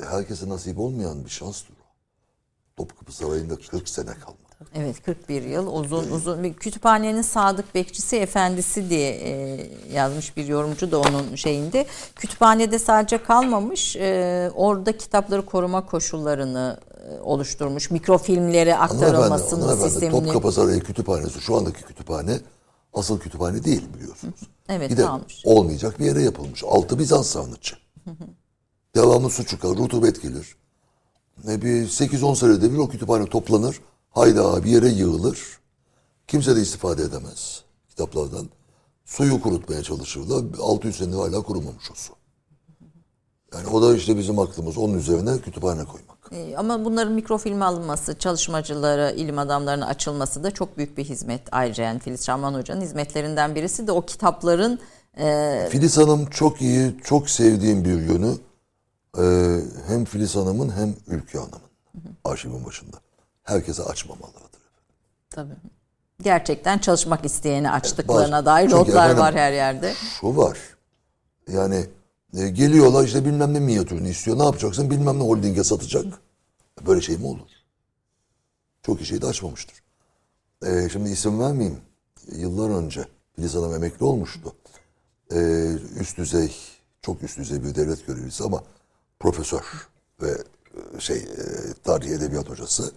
herkese 0.09 0.49
nasip 0.49 0.79
olmayan 0.79 1.25
bir 1.25 1.29
şanstır 1.29 1.73
o. 1.73 1.83
Topkapı 2.77 3.11
Sarayı'nda 3.11 3.55
40 3.55 3.89
sene 3.89 4.05
kalmadı. 4.05 4.43
Evet 4.75 5.03
41 5.03 5.43
yıl 5.43 5.73
uzun 5.73 6.11
uzun 6.11 6.43
bir 6.43 6.53
kütüphanenin 6.53 7.21
sadık 7.21 7.75
bekçisi 7.75 8.17
efendisi 8.17 8.89
diye 8.89 9.11
e, 9.11 9.67
yazmış 9.93 10.37
bir 10.37 10.45
yorumcu 10.45 10.91
da 10.91 10.99
onun 10.99 11.35
şeyinde. 11.35 11.85
Kütüphanede 12.15 12.79
sadece 12.79 13.23
kalmamış 13.23 13.95
e, 13.95 14.51
orada 14.55 14.97
kitapları 14.97 15.45
koruma 15.45 15.85
koşullarını 15.85 16.77
e, 17.07 17.21
oluşturmuş. 17.21 17.91
Mikrofilmlere 17.91 18.75
aktarılmasının 18.77 19.75
sistemini. 19.75 20.25
Topkapı 20.25 20.51
Sarayı 20.51 20.79
kütüphanesi 20.79 21.41
şu 21.41 21.55
andaki 21.55 21.83
kütüphane 21.83 22.39
asıl 22.93 23.19
kütüphane 23.19 23.63
değil 23.63 23.83
biliyorsunuz. 23.97 24.39
Evet, 24.69 24.91
bir 24.91 24.97
de 24.97 25.01
kalmış. 25.01 25.41
olmayacak 25.45 25.99
bir 25.99 26.05
yere 26.05 26.21
yapılmış. 26.21 26.63
Altı 26.63 26.99
Bizans 26.99 27.27
sarnıcı. 27.27 27.75
Devamlı 28.95 29.29
su 29.29 29.45
çıkar, 29.45 29.69
rutubet 29.69 30.21
gelir. 30.21 30.55
Ne 31.43 31.61
bir 31.61 31.87
8-10 31.87 32.35
senede 32.35 32.73
bir 32.73 32.77
o 32.77 32.89
kütüphane 32.89 33.25
toplanır. 33.25 33.79
Hayda 34.09 34.63
bir 34.63 34.69
yere 34.69 34.87
yığılır. 34.87 35.39
Kimse 36.27 36.55
de 36.55 36.61
istifade 36.61 37.03
edemez 37.03 37.63
kitaplardan. 37.89 38.49
Suyu 39.05 39.41
kurutmaya 39.41 39.83
çalışırlar. 39.83 40.45
600 40.59 40.95
senedir 40.95 41.17
hala 41.17 41.41
kurumamış 41.41 41.91
o 41.91 41.95
su. 41.95 42.13
Yani 43.53 43.67
o 43.67 43.81
da 43.81 43.95
işte 43.95 44.17
bizim 44.17 44.39
aklımız 44.39 44.77
onun 44.77 44.93
üzerine 44.97 45.41
kütüphane 45.41 45.85
koymak. 45.85 46.12
E, 46.33 46.55
Ama 46.57 46.85
bunların 46.85 47.13
mikrofilme 47.13 47.65
alınması, 47.65 48.19
çalışmacılara, 48.19 49.11
ilim 49.11 49.37
adamlarına 49.39 49.85
açılması 49.87 50.43
da 50.43 50.51
çok 50.51 50.77
büyük 50.77 50.97
bir 50.97 51.03
hizmet. 51.05 51.41
Ayrıca 51.51 51.83
yani 51.83 51.99
Filiz 51.99 52.25
Şahman 52.25 52.53
Hoca'nın 52.53 52.81
hizmetlerinden 52.81 53.55
birisi 53.55 53.87
de 53.87 53.91
o 53.91 54.01
kitapların 54.05 54.79
e, 55.17 55.67
Filiz 55.71 55.97
Hanım 55.97 56.25
çok 56.25 56.61
iyi, 56.61 56.95
çok 57.03 57.29
sevdiğim 57.29 57.85
bir 57.85 58.01
yönü 58.01 58.33
e, 59.17 59.23
hem 59.87 60.05
Filiz 60.05 60.35
Hanım'ın 60.35 60.69
hem 60.77 60.95
Ülke 61.07 61.37
Hanım'ın 61.37 61.61
arşivin 62.25 62.65
başında. 62.65 62.97
Herkese 63.43 63.83
açmamalıdır. 63.83 64.43
Tabii. 65.29 65.53
gerçekten 66.21 66.77
çalışmak 66.77 67.25
isteyeni 67.25 67.71
açtıklarına 67.71 68.35
Bazı- 68.35 68.45
dair 68.45 68.69
notlar 68.71 69.17
var 69.17 69.35
her 69.35 69.51
yerde. 69.53 69.93
Şu 70.21 70.37
var. 70.37 70.57
Yani 71.51 71.85
e, 72.37 72.49
geliyorlar 72.49 73.05
işte 73.05 73.25
bilmem 73.25 73.53
ne 73.53 73.59
minyatürünü 73.59 74.09
istiyor. 74.09 74.39
Ne 74.39 74.43
yapacaksın? 74.43 74.89
Bilmem 74.89 75.19
ne 75.19 75.23
holdinge 75.23 75.63
satacak. 75.63 76.05
Böyle 76.87 77.01
şey 77.01 77.17
mi 77.17 77.25
olur? 77.25 77.49
Çok 78.83 79.01
iyi 79.01 79.05
şey 79.05 79.21
de 79.21 79.25
açmamıştır. 79.25 79.83
Ee, 80.65 80.89
şimdi 80.91 81.09
isim 81.09 81.39
vermeyeyim. 81.39 81.79
Yıllar 82.31 82.69
önce 82.69 83.07
Filiz 83.35 83.55
Hanım 83.55 83.73
emekli 83.73 84.05
olmuştu. 84.05 84.55
Ee, 85.31 85.71
üst 85.99 86.17
düzey, 86.17 86.55
çok 87.01 87.23
üst 87.23 87.37
düzey 87.37 87.63
bir 87.63 87.75
devlet 87.75 88.07
görevlisi 88.07 88.43
ama 88.43 88.63
profesör 89.19 89.87
ve 90.21 90.37
e, 90.97 90.99
şey 90.99 91.17
e, 91.17 91.73
tarih 91.83 92.09
edebiyat 92.09 92.49
hocası. 92.49 92.91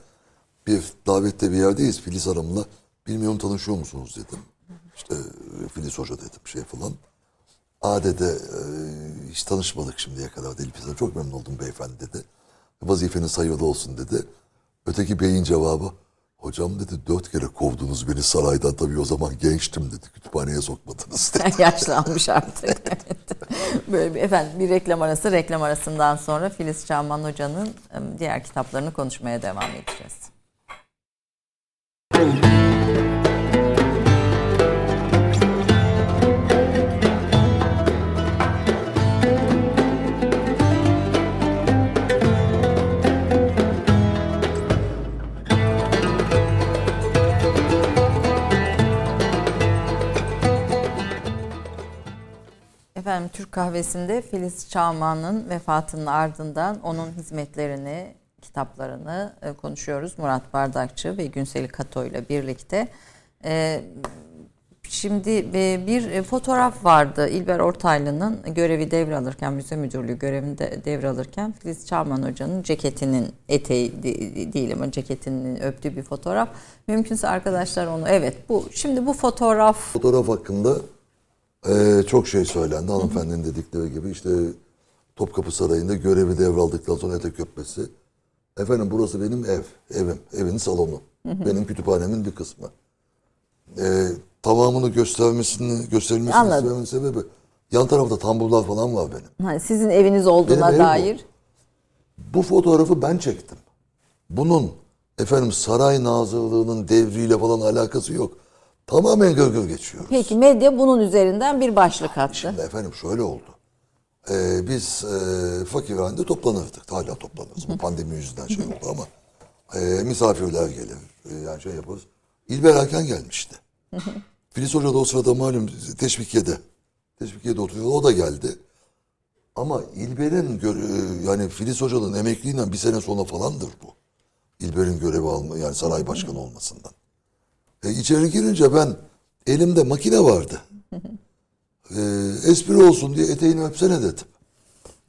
Bir 0.67 0.93
davette 1.07 1.53
bir 1.53 1.57
yerdeyiz 1.57 2.01
Filiz 2.01 2.27
Hanım'la. 2.27 2.65
Bilmiyorum 3.07 3.39
tanışıyor 3.39 3.79
musunuz 3.79 4.17
dedim. 4.17 4.39
İşte 4.97 5.15
e, 5.15 5.69
Filiz 5.69 5.99
Hoca 5.99 6.19
dedim 6.19 6.41
şey 6.45 6.63
falan. 6.63 6.93
Aa 7.83 8.05
dedi 8.05 8.25
e, 8.25 8.59
hiç 9.31 9.43
tanışmadık 9.43 9.99
şimdiye 9.99 10.29
kadar. 10.29 10.55
Filiz 10.57 10.85
Hanım. 10.85 10.95
Çok 10.97 11.17
memnun 11.17 11.33
oldum 11.33 11.59
beyefendi 11.61 12.01
dedi. 12.01 12.25
Vazifeniz 12.83 13.39
hayırlı 13.39 13.67
olsun 13.67 13.99
dedi. 13.99 14.27
Öteki 14.87 15.21
beyin 15.21 15.45
cevabı 15.45 15.93
hocam 16.37 16.81
dedi 16.81 17.07
dört 17.07 17.31
kere 17.33 17.47
kovdunuz 17.47 18.09
beni 18.09 18.23
saraydan 18.23 18.75
tabii 18.75 18.99
o 18.99 19.05
zaman 19.05 19.39
gençtim 19.39 19.91
dedi. 19.93 20.07
Kütüphaneye 20.15 20.61
sokmadınız 20.61 21.33
dedi. 21.39 21.63
Yaşlanmış 21.63 22.29
artık. 22.29 22.83
Böyle 23.93 24.15
bir 24.15 24.21
efendim 24.21 24.61
bir 24.61 24.69
reklam 24.69 25.03
arası 25.03 25.33
reklam 25.33 25.63
arasından 25.63 26.17
sonra 26.17 26.51
Filiz 26.51 26.87
Çağman 26.87 27.25
Hoca'nın 27.25 27.69
diğer 28.19 28.45
kitaplarını 28.45 28.93
konuşmaya 28.93 29.43
devam 29.43 29.71
edeceğiz. 29.71 30.17
Efendim 53.07 53.31
Türk 53.33 53.53
kahvesinde 53.53 54.23
Filiz 54.23 54.71
Çağman'ın 54.71 55.51
vefatının 55.51 56.07
ardından 56.07 56.81
onun 56.83 57.13
hizmetlerini, 57.13 58.15
kitaplarını 58.43 59.33
e, 59.43 59.53
konuşuyoruz. 59.53 60.19
Murat 60.19 60.53
Bardakçı 60.53 61.19
ve 61.19 61.27
Günseli 61.27 61.69
Kato 61.69 62.05
ile 62.05 62.29
birlikte. 62.29 62.89
E, 63.45 63.81
Şimdi 64.89 65.31
e, 65.55 65.87
bir 65.87 66.23
fotoğraf 66.23 66.85
vardı 66.85 67.29
İlber 67.29 67.59
Ortaylı'nın 67.59 68.55
görevi 68.55 68.91
devralırken, 68.91 69.53
müze 69.53 69.77
müdürlüğü 69.77 70.19
görevini 70.19 70.59
de 70.59 70.81
devralırken 70.85 71.53
Filiz 71.53 71.87
Çağman 71.87 72.23
Hoca'nın 72.31 72.63
ceketinin 72.63 73.29
eteği 73.49 74.03
de- 74.03 74.53
değil 74.53 74.91
ceketinin 74.91 75.63
öptüğü 75.63 75.97
bir 75.97 76.03
fotoğraf. 76.03 76.49
Mümkünse 76.89 77.29
arkadaşlar 77.29 77.87
onu 77.87 78.09
evet 78.09 78.37
bu 78.49 78.65
şimdi 78.73 79.07
bu 79.07 79.13
fotoğraf 79.13 79.77
Fotoğraf 79.77 80.29
hakkında 80.29 80.77
e, 81.69 82.03
çok 82.07 82.29
şey 82.29 82.45
söylendi. 82.45 82.93
Hanımefendinin 82.93 83.45
dedikleri 83.45 83.93
gibi 83.93 84.11
işte 84.11 84.31
Topkapı 85.17 85.53
Sarayı'nda 85.53 85.95
görevi 85.95 86.39
devraldıktan 86.39 86.95
sonra 86.97 87.17
etek 87.17 87.41
öpmesi. 87.41 87.83
Efendim 88.59 88.89
burası 88.91 89.21
benim 89.23 89.45
ev, 89.45 89.63
evim, 89.91 90.19
evin 90.33 90.57
salonu. 90.57 91.01
Benim 91.25 91.67
kütüphanemin 91.67 92.25
bir 92.25 92.31
kısmı. 92.35 92.69
E, 93.79 94.07
tamamını 94.43 94.89
göstermesini, 94.89 95.89
gösterilmesini 95.91 96.35
Anladım. 96.41 96.65
istememin 96.65 96.85
sebebi 96.85 97.27
yan 97.73 97.87
tarafta 97.87 98.19
tamburlar 98.19 98.65
falan 98.65 98.95
var 98.97 99.09
benim. 99.13 99.61
sizin 99.61 99.91
eviniz 99.91 100.27
olduğuna 100.27 100.57
Benim 100.61 100.65
evim 100.69 100.79
bu. 100.79 100.83
dair 100.85 101.27
Bu 102.19 102.43
fotoğrafı 102.43 103.03
ben 103.03 103.19
çektim. 103.19 103.59
Bunun 104.31 104.71
efendim 105.19 105.53
saray 105.53 106.05
nazırlığının 106.05 106.89
devriyle 106.89 107.39
falan 107.39 107.61
alakası 107.61 108.13
yok. 108.13 108.33
Tamamen 108.87 109.35
gırgır 109.35 109.69
geçiyoruz. 109.69 110.11
Peki 110.11 110.35
medya 110.35 110.79
bunun 110.79 111.01
üzerinden 111.01 111.61
bir 111.61 111.77
başlık 111.77 112.19
attı. 112.19 112.35
Şimdi 112.35 112.61
efendim 112.61 112.95
şöyle 112.95 113.23
oldu. 113.23 113.57
Ee, 114.31 114.69
biz 114.69 115.05
e, 115.05 115.65
fakirhanede 115.65 116.25
toplanırdık. 116.25 116.93
Hala 116.93 117.15
toplanırız. 117.15 117.69
Bu 117.69 117.79
pandemi 117.79 118.17
yüzünden 118.17 118.47
şey 118.47 118.65
oldu 118.65 118.91
ama 118.91 119.07
e, 119.75 120.03
misafirler 120.03 120.69
gelir. 120.69 120.97
E, 121.31 121.35
yani 121.35 121.63
şey 121.63 121.73
yaparız. 121.73 122.03
İlber 122.49 122.75
Hakan 122.75 123.07
gelmişti. 123.07 123.57
Filiz 124.51 124.75
Hoca 124.75 124.89
da 124.89 124.99
o 124.99 125.05
sırada 125.05 125.35
malum 125.35 125.71
teşvikiyede. 125.99 126.59
Teşvikiyede 127.19 127.61
oturuyor. 127.61 127.87
O 127.87 128.05
da 128.05 128.13
geldi. 128.13 128.59
Ama 129.57 129.83
İlber'in 129.95 130.61
e, 130.61 131.27
yani 131.27 131.49
Filiz 131.49 131.83
Hoca'nın 131.83 132.15
emekliliğinden 132.15 132.73
bir 132.73 132.77
sene 132.77 133.01
sonra 133.01 133.25
falandır 133.25 133.69
bu. 133.83 133.95
İlber'in 134.61 135.01
görevi 135.01 135.29
alma 135.29 135.59
yani 135.59 135.75
saray 135.75 136.07
başkanı 136.07 136.39
olmasından. 136.39 136.93
E, 137.87 137.91
içeri 137.93 138.31
girince 138.31 138.75
ben 138.75 138.97
elimde 139.47 139.83
makine 139.83 140.21
vardı. 140.21 140.61
E, 141.91 142.01
espri 142.47 142.77
olsun 142.77 143.17
diye 143.17 143.27
eteğini 143.27 143.65
öpsene 143.65 144.03
dedim. 144.03 144.27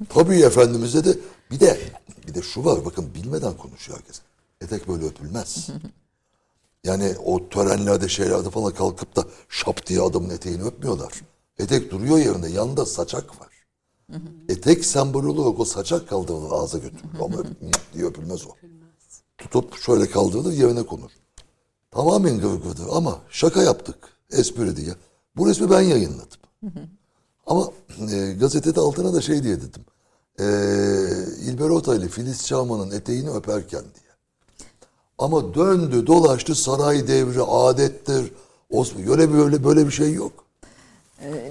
Tabii 0.10 0.36
efendimiz 0.36 0.94
dedi. 0.94 1.20
Bir 1.52 1.60
de 1.60 1.80
bir 2.28 2.34
de 2.34 2.42
şu 2.42 2.66
var 2.66 2.86
bakın 2.86 3.14
bilmeden 3.16 3.58
konuşuyor 3.58 4.00
herkes. 4.00 4.22
Etek 4.62 4.88
böyle 4.88 5.06
öpülmez. 5.06 5.68
Yani 6.84 7.16
o 7.26 7.50
törenlerde 7.50 8.08
şeylerde 8.08 8.50
falan 8.50 8.74
kalkıp 8.74 9.16
da 9.16 9.26
şap 9.50 9.88
diye 9.88 10.02
adamın 10.02 10.30
eteğini 10.30 10.64
öpmüyorlar. 10.64 11.14
Etek 11.60 11.92
duruyor 11.92 12.18
yerinde 12.18 12.50
yanında 12.50 12.86
saçak 12.86 13.42
var. 13.42 13.50
Etek 14.50 14.86
sembolü 14.86 15.28
olarak 15.28 15.60
o 15.60 15.66
saçak 15.66 16.10
kaldırılır 16.10 16.52
ağza 16.52 16.78
götürülür. 16.78 17.20
Ama 17.22 17.38
diye 17.94 18.06
öpülmez 18.06 18.48
o. 18.48 18.50
Tutup 19.38 19.78
şöyle 19.78 20.10
kaldırılır 20.10 20.54
yerine 20.54 20.84
konur. 20.84 21.12
Tamamen 21.92 22.40
gırgırdır 22.40 22.88
ama 22.92 23.20
şaka 23.30 23.64
yaptık. 23.64 23.96
Espri 24.32 24.76
diye. 24.76 24.92
Bu 25.38 25.48
resmi 25.50 25.70
ben 25.72 25.82
yayınladım. 25.82 26.40
Ama 27.48 27.72
e, 28.12 28.34
gazetede 28.34 28.80
altına 28.80 29.14
da 29.14 29.22
şey 29.22 29.44
diye 29.44 29.58
dedim. 29.62 29.86
E, 30.40 30.46
İlber 31.52 31.70
Ortaylı 31.70 32.08
Filiz 32.08 32.46
Çağman'ın 32.48 32.92
eteğini 32.92 33.30
öperken 33.30 33.82
diye. 33.82 34.08
Ama 35.18 35.54
döndü 35.54 36.08
dolaştı 36.08 36.56
saray 36.56 37.08
devri 37.08 37.42
adettir. 37.42 38.32
Osman, 38.70 39.08
öyle 39.08 39.34
böyle 39.34 39.64
böyle 39.64 39.86
bir 39.86 39.92
şey 39.92 40.14
yok. 40.14 40.48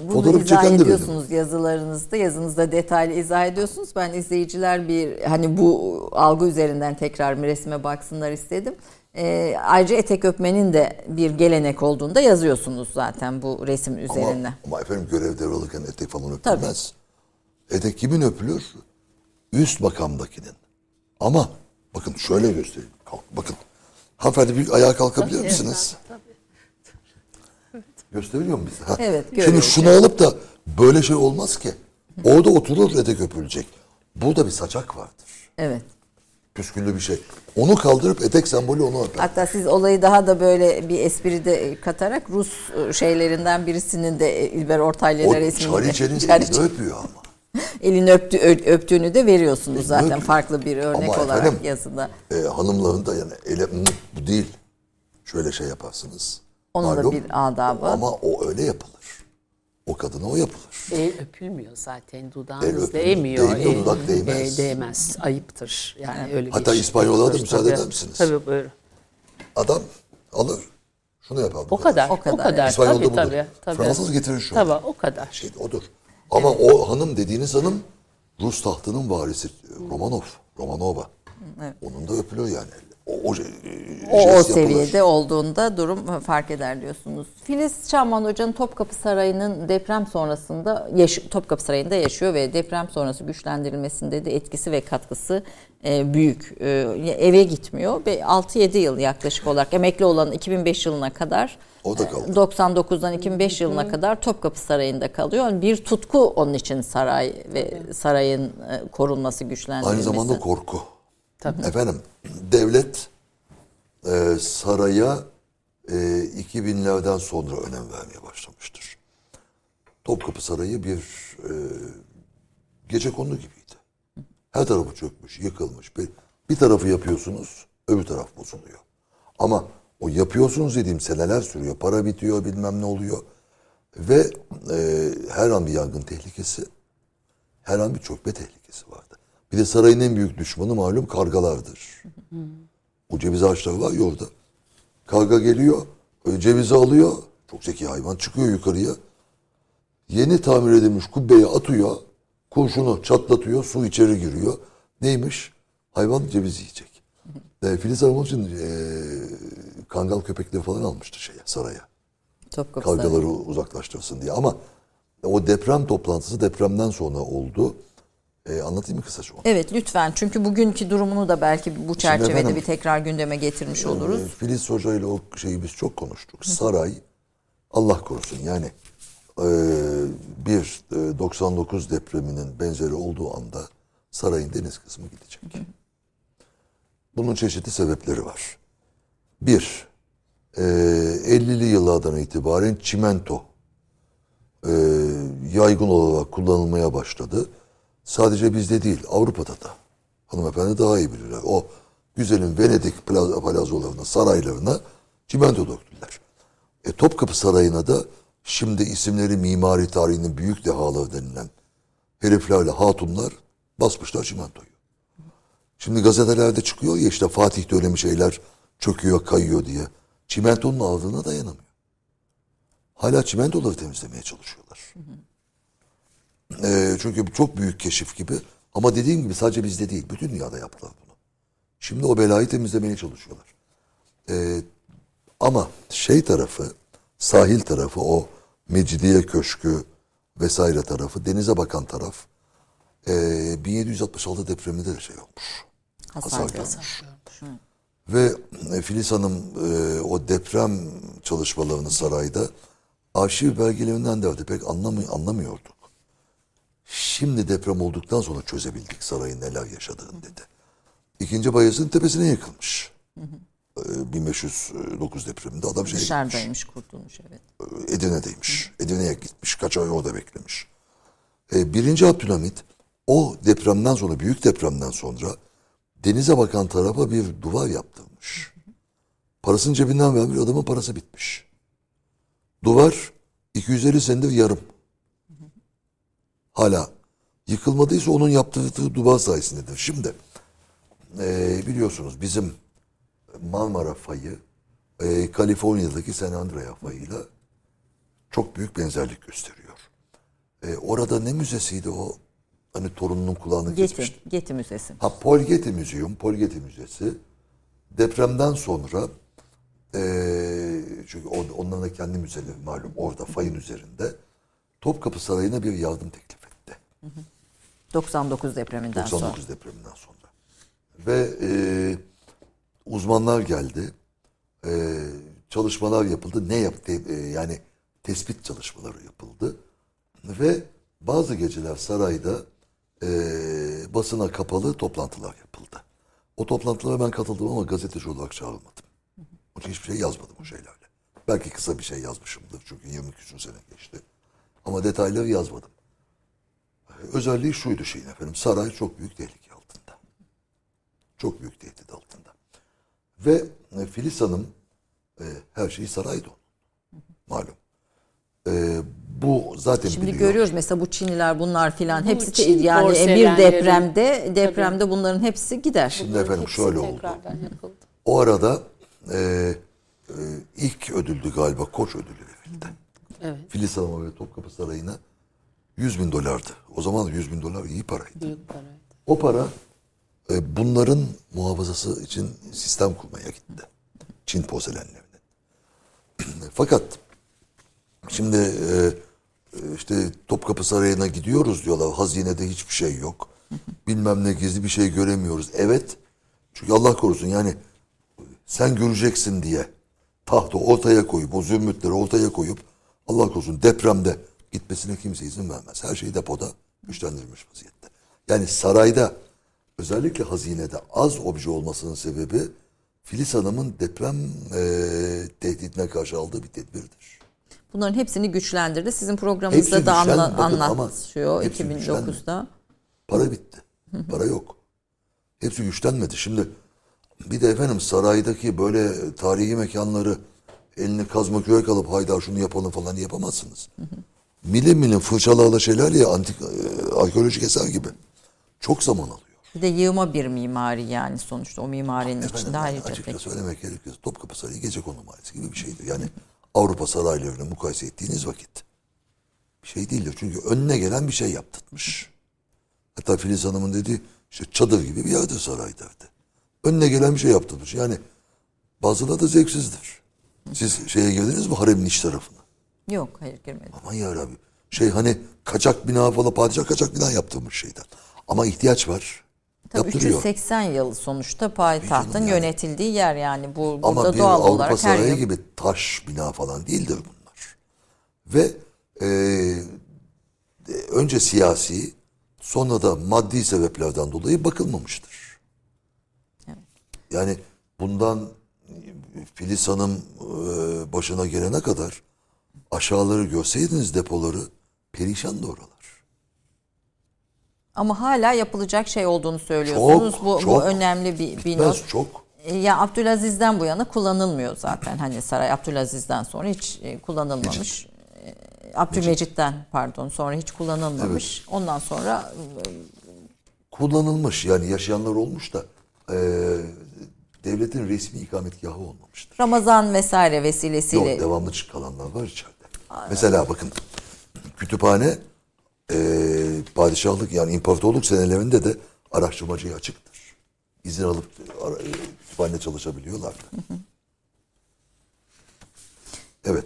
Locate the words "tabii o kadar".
74.59-75.27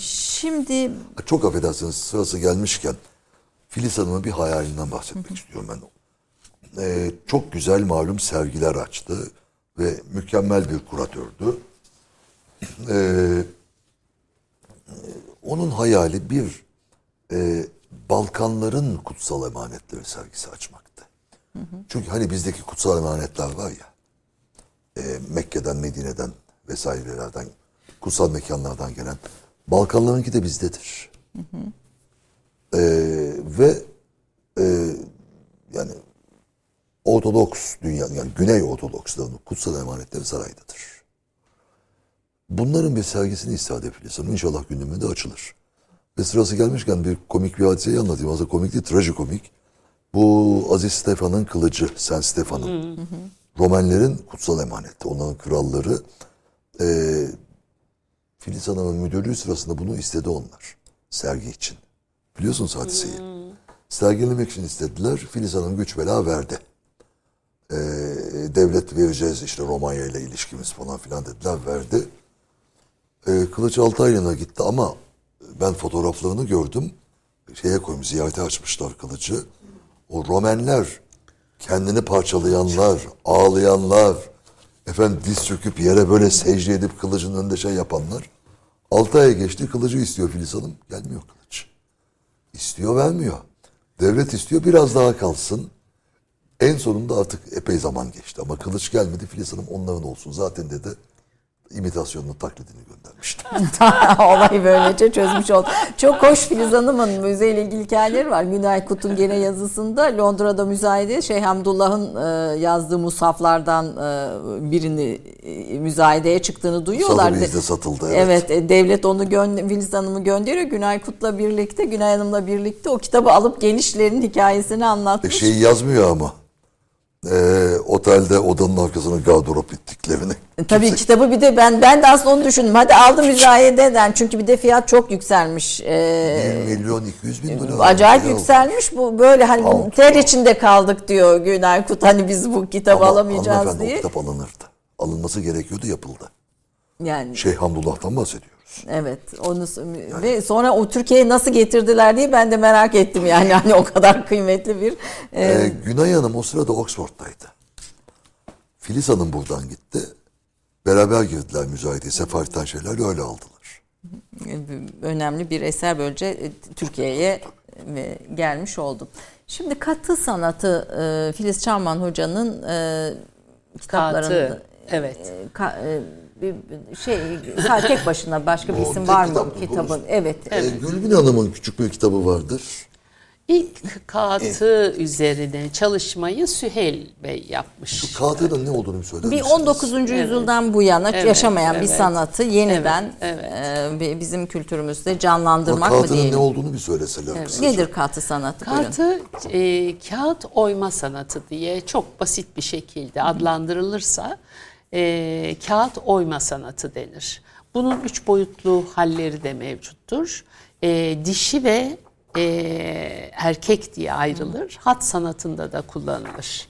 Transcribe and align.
Şimdi 0.00 0.90
Çok 1.26 1.44
affedersiniz 1.44 1.96
sırası 1.96 2.38
gelmişken 2.38 2.96
Filiz 3.68 3.98
Hanım'ın 3.98 4.24
bir 4.24 4.30
hayalinden 4.30 4.90
bahsetmek 4.90 5.38
istiyorum 5.38 5.68
ben. 5.68 5.80
Ee, 6.82 7.10
çok 7.26 7.52
güzel 7.52 7.82
malum 7.82 8.18
sergiler 8.18 8.74
açtı 8.74 9.30
ve 9.78 10.00
mükemmel 10.12 10.70
bir 10.70 10.86
kuratördü. 10.86 11.58
Ee, 12.90 13.42
onun 15.46 15.70
hayali 15.70 16.30
bir 16.30 16.64
e, 17.32 17.66
Balkanların 18.10 18.96
kutsal 18.96 19.46
emanetleri 19.50 20.04
sergisi 20.04 20.50
açmaktı. 20.50 21.04
Çünkü 21.88 22.08
hani 22.10 22.30
bizdeki 22.30 22.62
kutsal 22.62 22.98
emanetler 22.98 23.52
var 23.52 23.70
ya 23.70 23.96
e, 24.96 25.18
Mekke'den, 25.30 25.76
Medine'den 25.76 26.32
vesairelerden, 26.68 27.46
kutsal 28.00 28.30
mekanlardan 28.30 28.94
gelen 28.94 29.16
Balkanlarınki 29.68 30.32
de 30.32 30.42
bizdedir. 30.42 31.10
E, 32.74 32.80
ve 33.58 33.82
e, 34.58 34.96
yani 35.74 35.92
Ortodoks 37.04 37.76
dünya, 37.82 38.06
yani 38.06 38.30
Güney 38.36 38.62
Ortodoksların 38.62 39.38
kutsal 39.44 39.80
emanetleri 39.80 40.24
saraydadır. 40.24 41.04
Bunların 42.48 42.96
bir 42.96 43.02
sergisini 43.02 43.54
istihade 43.54 43.90
Filiz 43.90 44.18
Hanım. 44.18 44.32
İnşallah 44.32 44.68
gündeminde 44.68 45.06
açılır. 45.06 45.54
Ve 46.18 46.24
sırası 46.24 46.56
gelmişken 46.56 47.04
bir 47.04 47.18
komik 47.28 47.58
bir 47.58 47.64
hadiseyi 47.64 47.98
anlatayım. 48.00 48.32
Aslında 48.32 48.48
komik 48.48 48.72
değil, 48.72 48.84
trajikomik. 48.84 49.50
Bu 50.14 50.66
Aziz 50.70 50.92
Stefan'ın 50.92 51.44
kılıcı, 51.44 51.88
Sen 51.96 52.20
Stefan'ın. 52.20 52.98
Romenlerin 53.58 54.16
kutsal 54.16 54.60
emaneti. 54.60 55.08
Onların 55.08 55.36
kralları. 55.38 56.02
E, 56.80 56.86
Filiz 58.38 58.68
Hanım'ın 58.68 58.96
müdürlüğü 58.96 59.36
sırasında 59.36 59.78
bunu 59.78 59.96
istedi 59.96 60.28
onlar. 60.28 60.76
Sergi 61.10 61.50
için. 61.50 61.78
Biliyorsunuz 62.38 62.76
hadiseyi. 62.76 63.14
Sergilemek 63.88 64.50
için 64.50 64.64
istediler. 64.64 65.16
Filiz 65.16 65.54
Hanım 65.54 65.76
güç 65.76 65.98
bela 65.98 66.26
verdi. 66.26 66.58
Ee, 67.72 67.76
devlet 68.54 68.96
vereceğiz 68.96 69.42
işte 69.42 69.62
Romanya 69.62 70.06
ile 70.06 70.20
ilişkimiz 70.20 70.72
falan 70.72 70.98
filan 70.98 71.26
dediler 71.26 71.58
verdi. 71.66 72.08
Ee, 73.28 73.46
Kılıç 73.50 73.78
Altayrın'a 73.78 74.34
gitti 74.34 74.62
ama 74.62 74.94
ben 75.60 75.74
fotoğraflarını 75.74 76.44
gördüm. 76.44 76.92
Şeye 77.54 77.78
koymuş 77.78 78.06
ziyarete 78.06 78.42
açmışlar 78.42 78.98
kılıcı. 78.98 79.44
O 80.08 80.24
Romenler 80.24 81.00
kendini 81.58 82.02
parçalayanlar, 82.02 83.00
ağlayanlar, 83.24 84.16
efendim 84.86 85.20
diz 85.24 85.46
çöküp 85.46 85.80
yere 85.80 86.10
böyle 86.10 86.30
secde 86.30 86.74
edip 86.74 87.00
kılıcın 87.00 87.34
önünde 87.34 87.56
şey 87.56 87.72
yapanlar. 87.72 88.30
Altı 88.90 89.18
aya 89.18 89.32
geçti 89.32 89.70
kılıcı 89.70 89.98
istiyor 89.98 90.30
Filiz 90.30 90.54
Hanım. 90.54 90.74
Gelmiyor 90.90 91.20
kılıç. 91.20 91.66
İstiyor 92.52 92.96
vermiyor. 92.96 93.38
Devlet 94.00 94.34
istiyor 94.34 94.64
biraz 94.64 94.94
daha 94.94 95.16
kalsın. 95.16 95.70
En 96.60 96.76
sonunda 96.76 97.16
artık 97.16 97.52
epey 97.52 97.78
zaman 97.78 98.12
geçti 98.12 98.40
ama 98.42 98.56
kılıç 98.56 98.92
gelmedi. 98.92 99.26
Filiz 99.26 99.52
Hanım 99.52 99.66
onların 99.70 100.04
olsun. 100.04 100.32
Zaten 100.32 100.70
dedi 100.70 100.88
imitasyonunu 101.70 102.38
taklidini 102.38 102.76
göndermişti. 102.88 103.44
Olayı 104.22 104.64
böylece 104.64 105.12
çözmüş 105.12 105.50
oldu. 105.50 105.66
Çok 105.96 106.22
hoş 106.22 106.38
Filiz 106.38 106.72
Hanım'ın 106.72 107.08
müzeyle 107.20 107.62
ilgili 107.62 107.84
hikayeleri 107.84 108.30
var. 108.30 108.42
Günay 108.42 108.84
Kut'un 108.84 109.16
gene 109.16 109.36
yazısında 109.36 110.02
Londra'da 110.18 110.64
müzayede 110.64 111.22
Şeyh 111.22 111.42
Hamdullah'ın 111.42 112.16
e, 112.16 112.58
yazdığı 112.58 112.98
musaflardan 112.98 113.86
e, 113.86 114.72
birini 114.72 115.20
e, 115.42 115.78
müzayedeye 115.78 116.38
çıktığını 116.42 116.86
duyuyorlar. 116.86 117.28
Sotheby's'de 117.28 117.60
satıldı, 117.60 118.06
evet. 118.12 118.26
Evet. 118.48 118.50
e, 118.50 118.68
devlet 118.68 119.04
onu 119.04 119.24
gö- 119.24 119.68
Filiz 119.68 119.92
Hanım'ı 119.92 120.24
gönderiyor. 120.24 120.64
Günay 120.66 121.00
Kut'la 121.00 121.38
birlikte, 121.38 121.84
Günay 121.84 122.12
Hanım'la 122.12 122.46
birlikte 122.46 122.90
o 122.90 122.98
kitabı 122.98 123.30
alıp 123.32 123.60
gelişlerin 123.60 124.22
hikayesini 124.22 124.82
E 124.82 124.86
anlatmış. 124.86 125.38
şeyi 125.38 125.58
yazmıyor 125.60 126.10
ama. 126.10 126.32
Ee, 127.32 127.78
otelde 127.86 128.38
odanın 128.38 128.76
arkasına 128.76 129.16
gardırop 129.16 129.72
ettiklerini. 129.72 130.32
E, 130.58 130.64
Tabii 130.64 130.94
kitabı 130.94 131.30
bir 131.30 131.40
de 131.40 131.56
ben 131.56 131.82
ben 131.82 132.02
de 132.02 132.06
aslında 132.08 132.30
onu 132.34 132.44
düşündüm. 132.44 132.74
Hadi 132.74 132.94
aldım 132.94 133.26
müzayededen 133.26 134.12
çünkü 134.12 134.38
bir 134.38 134.46
de 134.46 134.56
fiyat 134.56 134.88
çok 134.88 135.10
yükselmiş. 135.10 135.80
Ee, 135.80 136.64
1 136.68 136.76
milyon 136.76 137.04
200 137.04 137.42
bin 137.42 137.68
dolar. 137.68 137.88
acayip 137.90 138.24
Ya. 138.24 138.30
yükselmiş 138.30 138.96
bu 138.96 139.18
böyle 139.18 139.44
hani 139.44 139.62
Tamam. 139.62 139.90
ter 139.90 140.14
içinde 140.14 140.58
kaldık 140.58 141.08
diyor 141.08 141.36
Günay 141.36 141.86
Kut 141.86 142.02
hani 142.02 142.28
biz 142.28 142.52
bu 142.54 142.70
kitabı 142.70 142.96
Ama 143.04 143.12
alamayacağız 143.12 143.80
diye. 143.80 143.92
O 143.92 143.96
kitap 143.96 144.16
alınırdı. 144.16 144.64
Alınması 144.98 145.40
gerekiyordu 145.40 145.86
yapıldı. 145.86 146.30
Yani 147.04 147.36
Şeyh 147.36 147.56
Hamdullah'tan 147.56 148.16
bahsediyoruz. 148.16 148.55
Evet 148.88 149.20
onu 149.40 149.66
ve 150.22 150.40
sonra 150.40 150.72
o 150.72 150.88
Türkiye'ye 150.88 151.28
nasıl 151.28 151.50
getirdiler 151.52 152.16
diye 152.16 152.32
ben 152.32 152.50
de 152.50 152.56
merak 152.56 152.94
ettim 152.94 153.26
yani 153.26 153.52
hani 153.52 153.74
o 153.74 153.84
kadar 153.84 154.26
kıymetli 154.26 154.80
bir 154.80 154.92
e, 155.32 155.44
Ee, 155.44 155.72
Günay 155.84 156.12
Hanım 156.12 156.36
o 156.36 156.42
sırada 156.42 156.72
Oxford'daydı. 156.72 157.44
Filiz 158.78 159.08
Hanım 159.08 159.32
buradan 159.32 159.68
gitti. 159.68 159.98
Beraber 160.86 161.22
girdiler 161.22 161.66
müzayedeye. 161.66 162.10
Sefaretten 162.10 162.64
şeyler 162.64 163.08
öyle 163.08 163.22
aldılar. 163.22 163.82
önemli 165.02 165.50
bir 165.50 165.60
eser 165.60 165.98
böylece 165.98 166.26
e, 166.26 166.50
Türkiye'ye 166.76 167.40
e, 167.96 168.18
gelmiş 168.34 168.78
oldu. 168.78 169.08
Şimdi 169.46 169.74
katı 169.78 170.16
sanatı 170.16 170.88
e, 171.00 171.32
Filiz 171.32 171.62
Çarman 171.62 171.96
Hoca'nın 171.96 172.62
e, 172.62 173.12
kitaplarında 173.80 174.48
Katı, 174.48 174.62
evet. 174.90 175.16
e, 175.26 175.58
ka- 175.58 175.86
e, 175.88 176.00
bir 176.42 176.54
bir 176.90 176.96
şey 176.96 177.18
sadece 177.66 177.88
tek 177.88 178.06
başına 178.06 178.46
başka 178.46 178.76
bir 178.76 178.82
isim 178.82 179.08
var 179.08 179.24
mı 179.24 179.46
kitabın? 179.60 179.88
Konusu. 179.88 180.00
Evet. 180.08 180.36
Ee, 180.52 180.60
Gülbin 180.80 181.10
Hanım'ın 181.10 181.52
küçük 181.52 181.78
bir 181.80 181.88
kitabı 181.88 182.26
vardır. 182.26 182.62
İlk 183.48 184.06
katı 184.06 184.94
üzerine 184.98 185.72
çalışmayı 185.72 186.46
Süheyl 186.46 187.06
Bey 187.22 187.46
yapmış. 187.48 188.14
Kağıtının 188.18 188.64
ne 188.66 188.70
olduğunu 188.70 188.98
bir 188.98 189.04
söyler 189.04 189.30
Bir 189.30 189.36
misiniz? 189.36 189.52
19. 189.52 189.92
yüzyıldan 190.10 190.74
bu 190.74 190.82
yana 190.82 191.10
Evet, 191.10 191.26
yaşamayan 191.26 191.74
bir 191.74 191.80
evet. 191.80 191.90
sanatı 191.96 192.42
yeniden 192.42 193.12
Evet, 193.20 193.44
e, 193.94 194.00
bi- 194.00 194.20
bizim 194.20 194.46
kültürümüzde 194.46 195.18
canlandırmak 195.18 195.90
mı 195.90 195.96
kağıtının 195.98 196.18
ne 196.18 196.22
diyelim? 196.22 196.38
olduğunu 196.40 196.72
bir 196.72 196.78
söyleseler 196.78 197.44
kısaca. 197.44 197.68
Nedir 197.70 197.92
katı 197.92 198.20
sanatı? 198.20 198.64
Katı 198.64 199.20
e, 199.52 199.98
kağıt 199.98 200.44
oyma 200.54 200.90
sanatı 200.90 201.42
diye 201.50 201.80
çok 201.80 202.20
basit 202.20 202.56
bir 202.56 202.62
şekilde 202.62 203.22
adlandırılırsa 203.22 204.38
e, 204.96 205.56
kağıt 205.66 205.98
oyma 206.06 206.40
sanatı 206.40 206.94
denir. 206.94 207.42
Bunun 207.74 208.00
üç 208.00 208.26
boyutlu 208.26 208.84
halleri 208.94 209.42
de 209.42 209.52
mevcuttur. 209.52 210.44
E, 210.82 211.18
dişi 211.24 211.64
ve 211.64 211.96
e, 212.36 212.42
erkek 213.32 213.96
diye 213.96 214.12
ayrılır. 214.12 214.78
Hat 214.80 215.04
sanatında 215.04 215.72
da 215.72 215.80
kullanılır. 215.80 216.68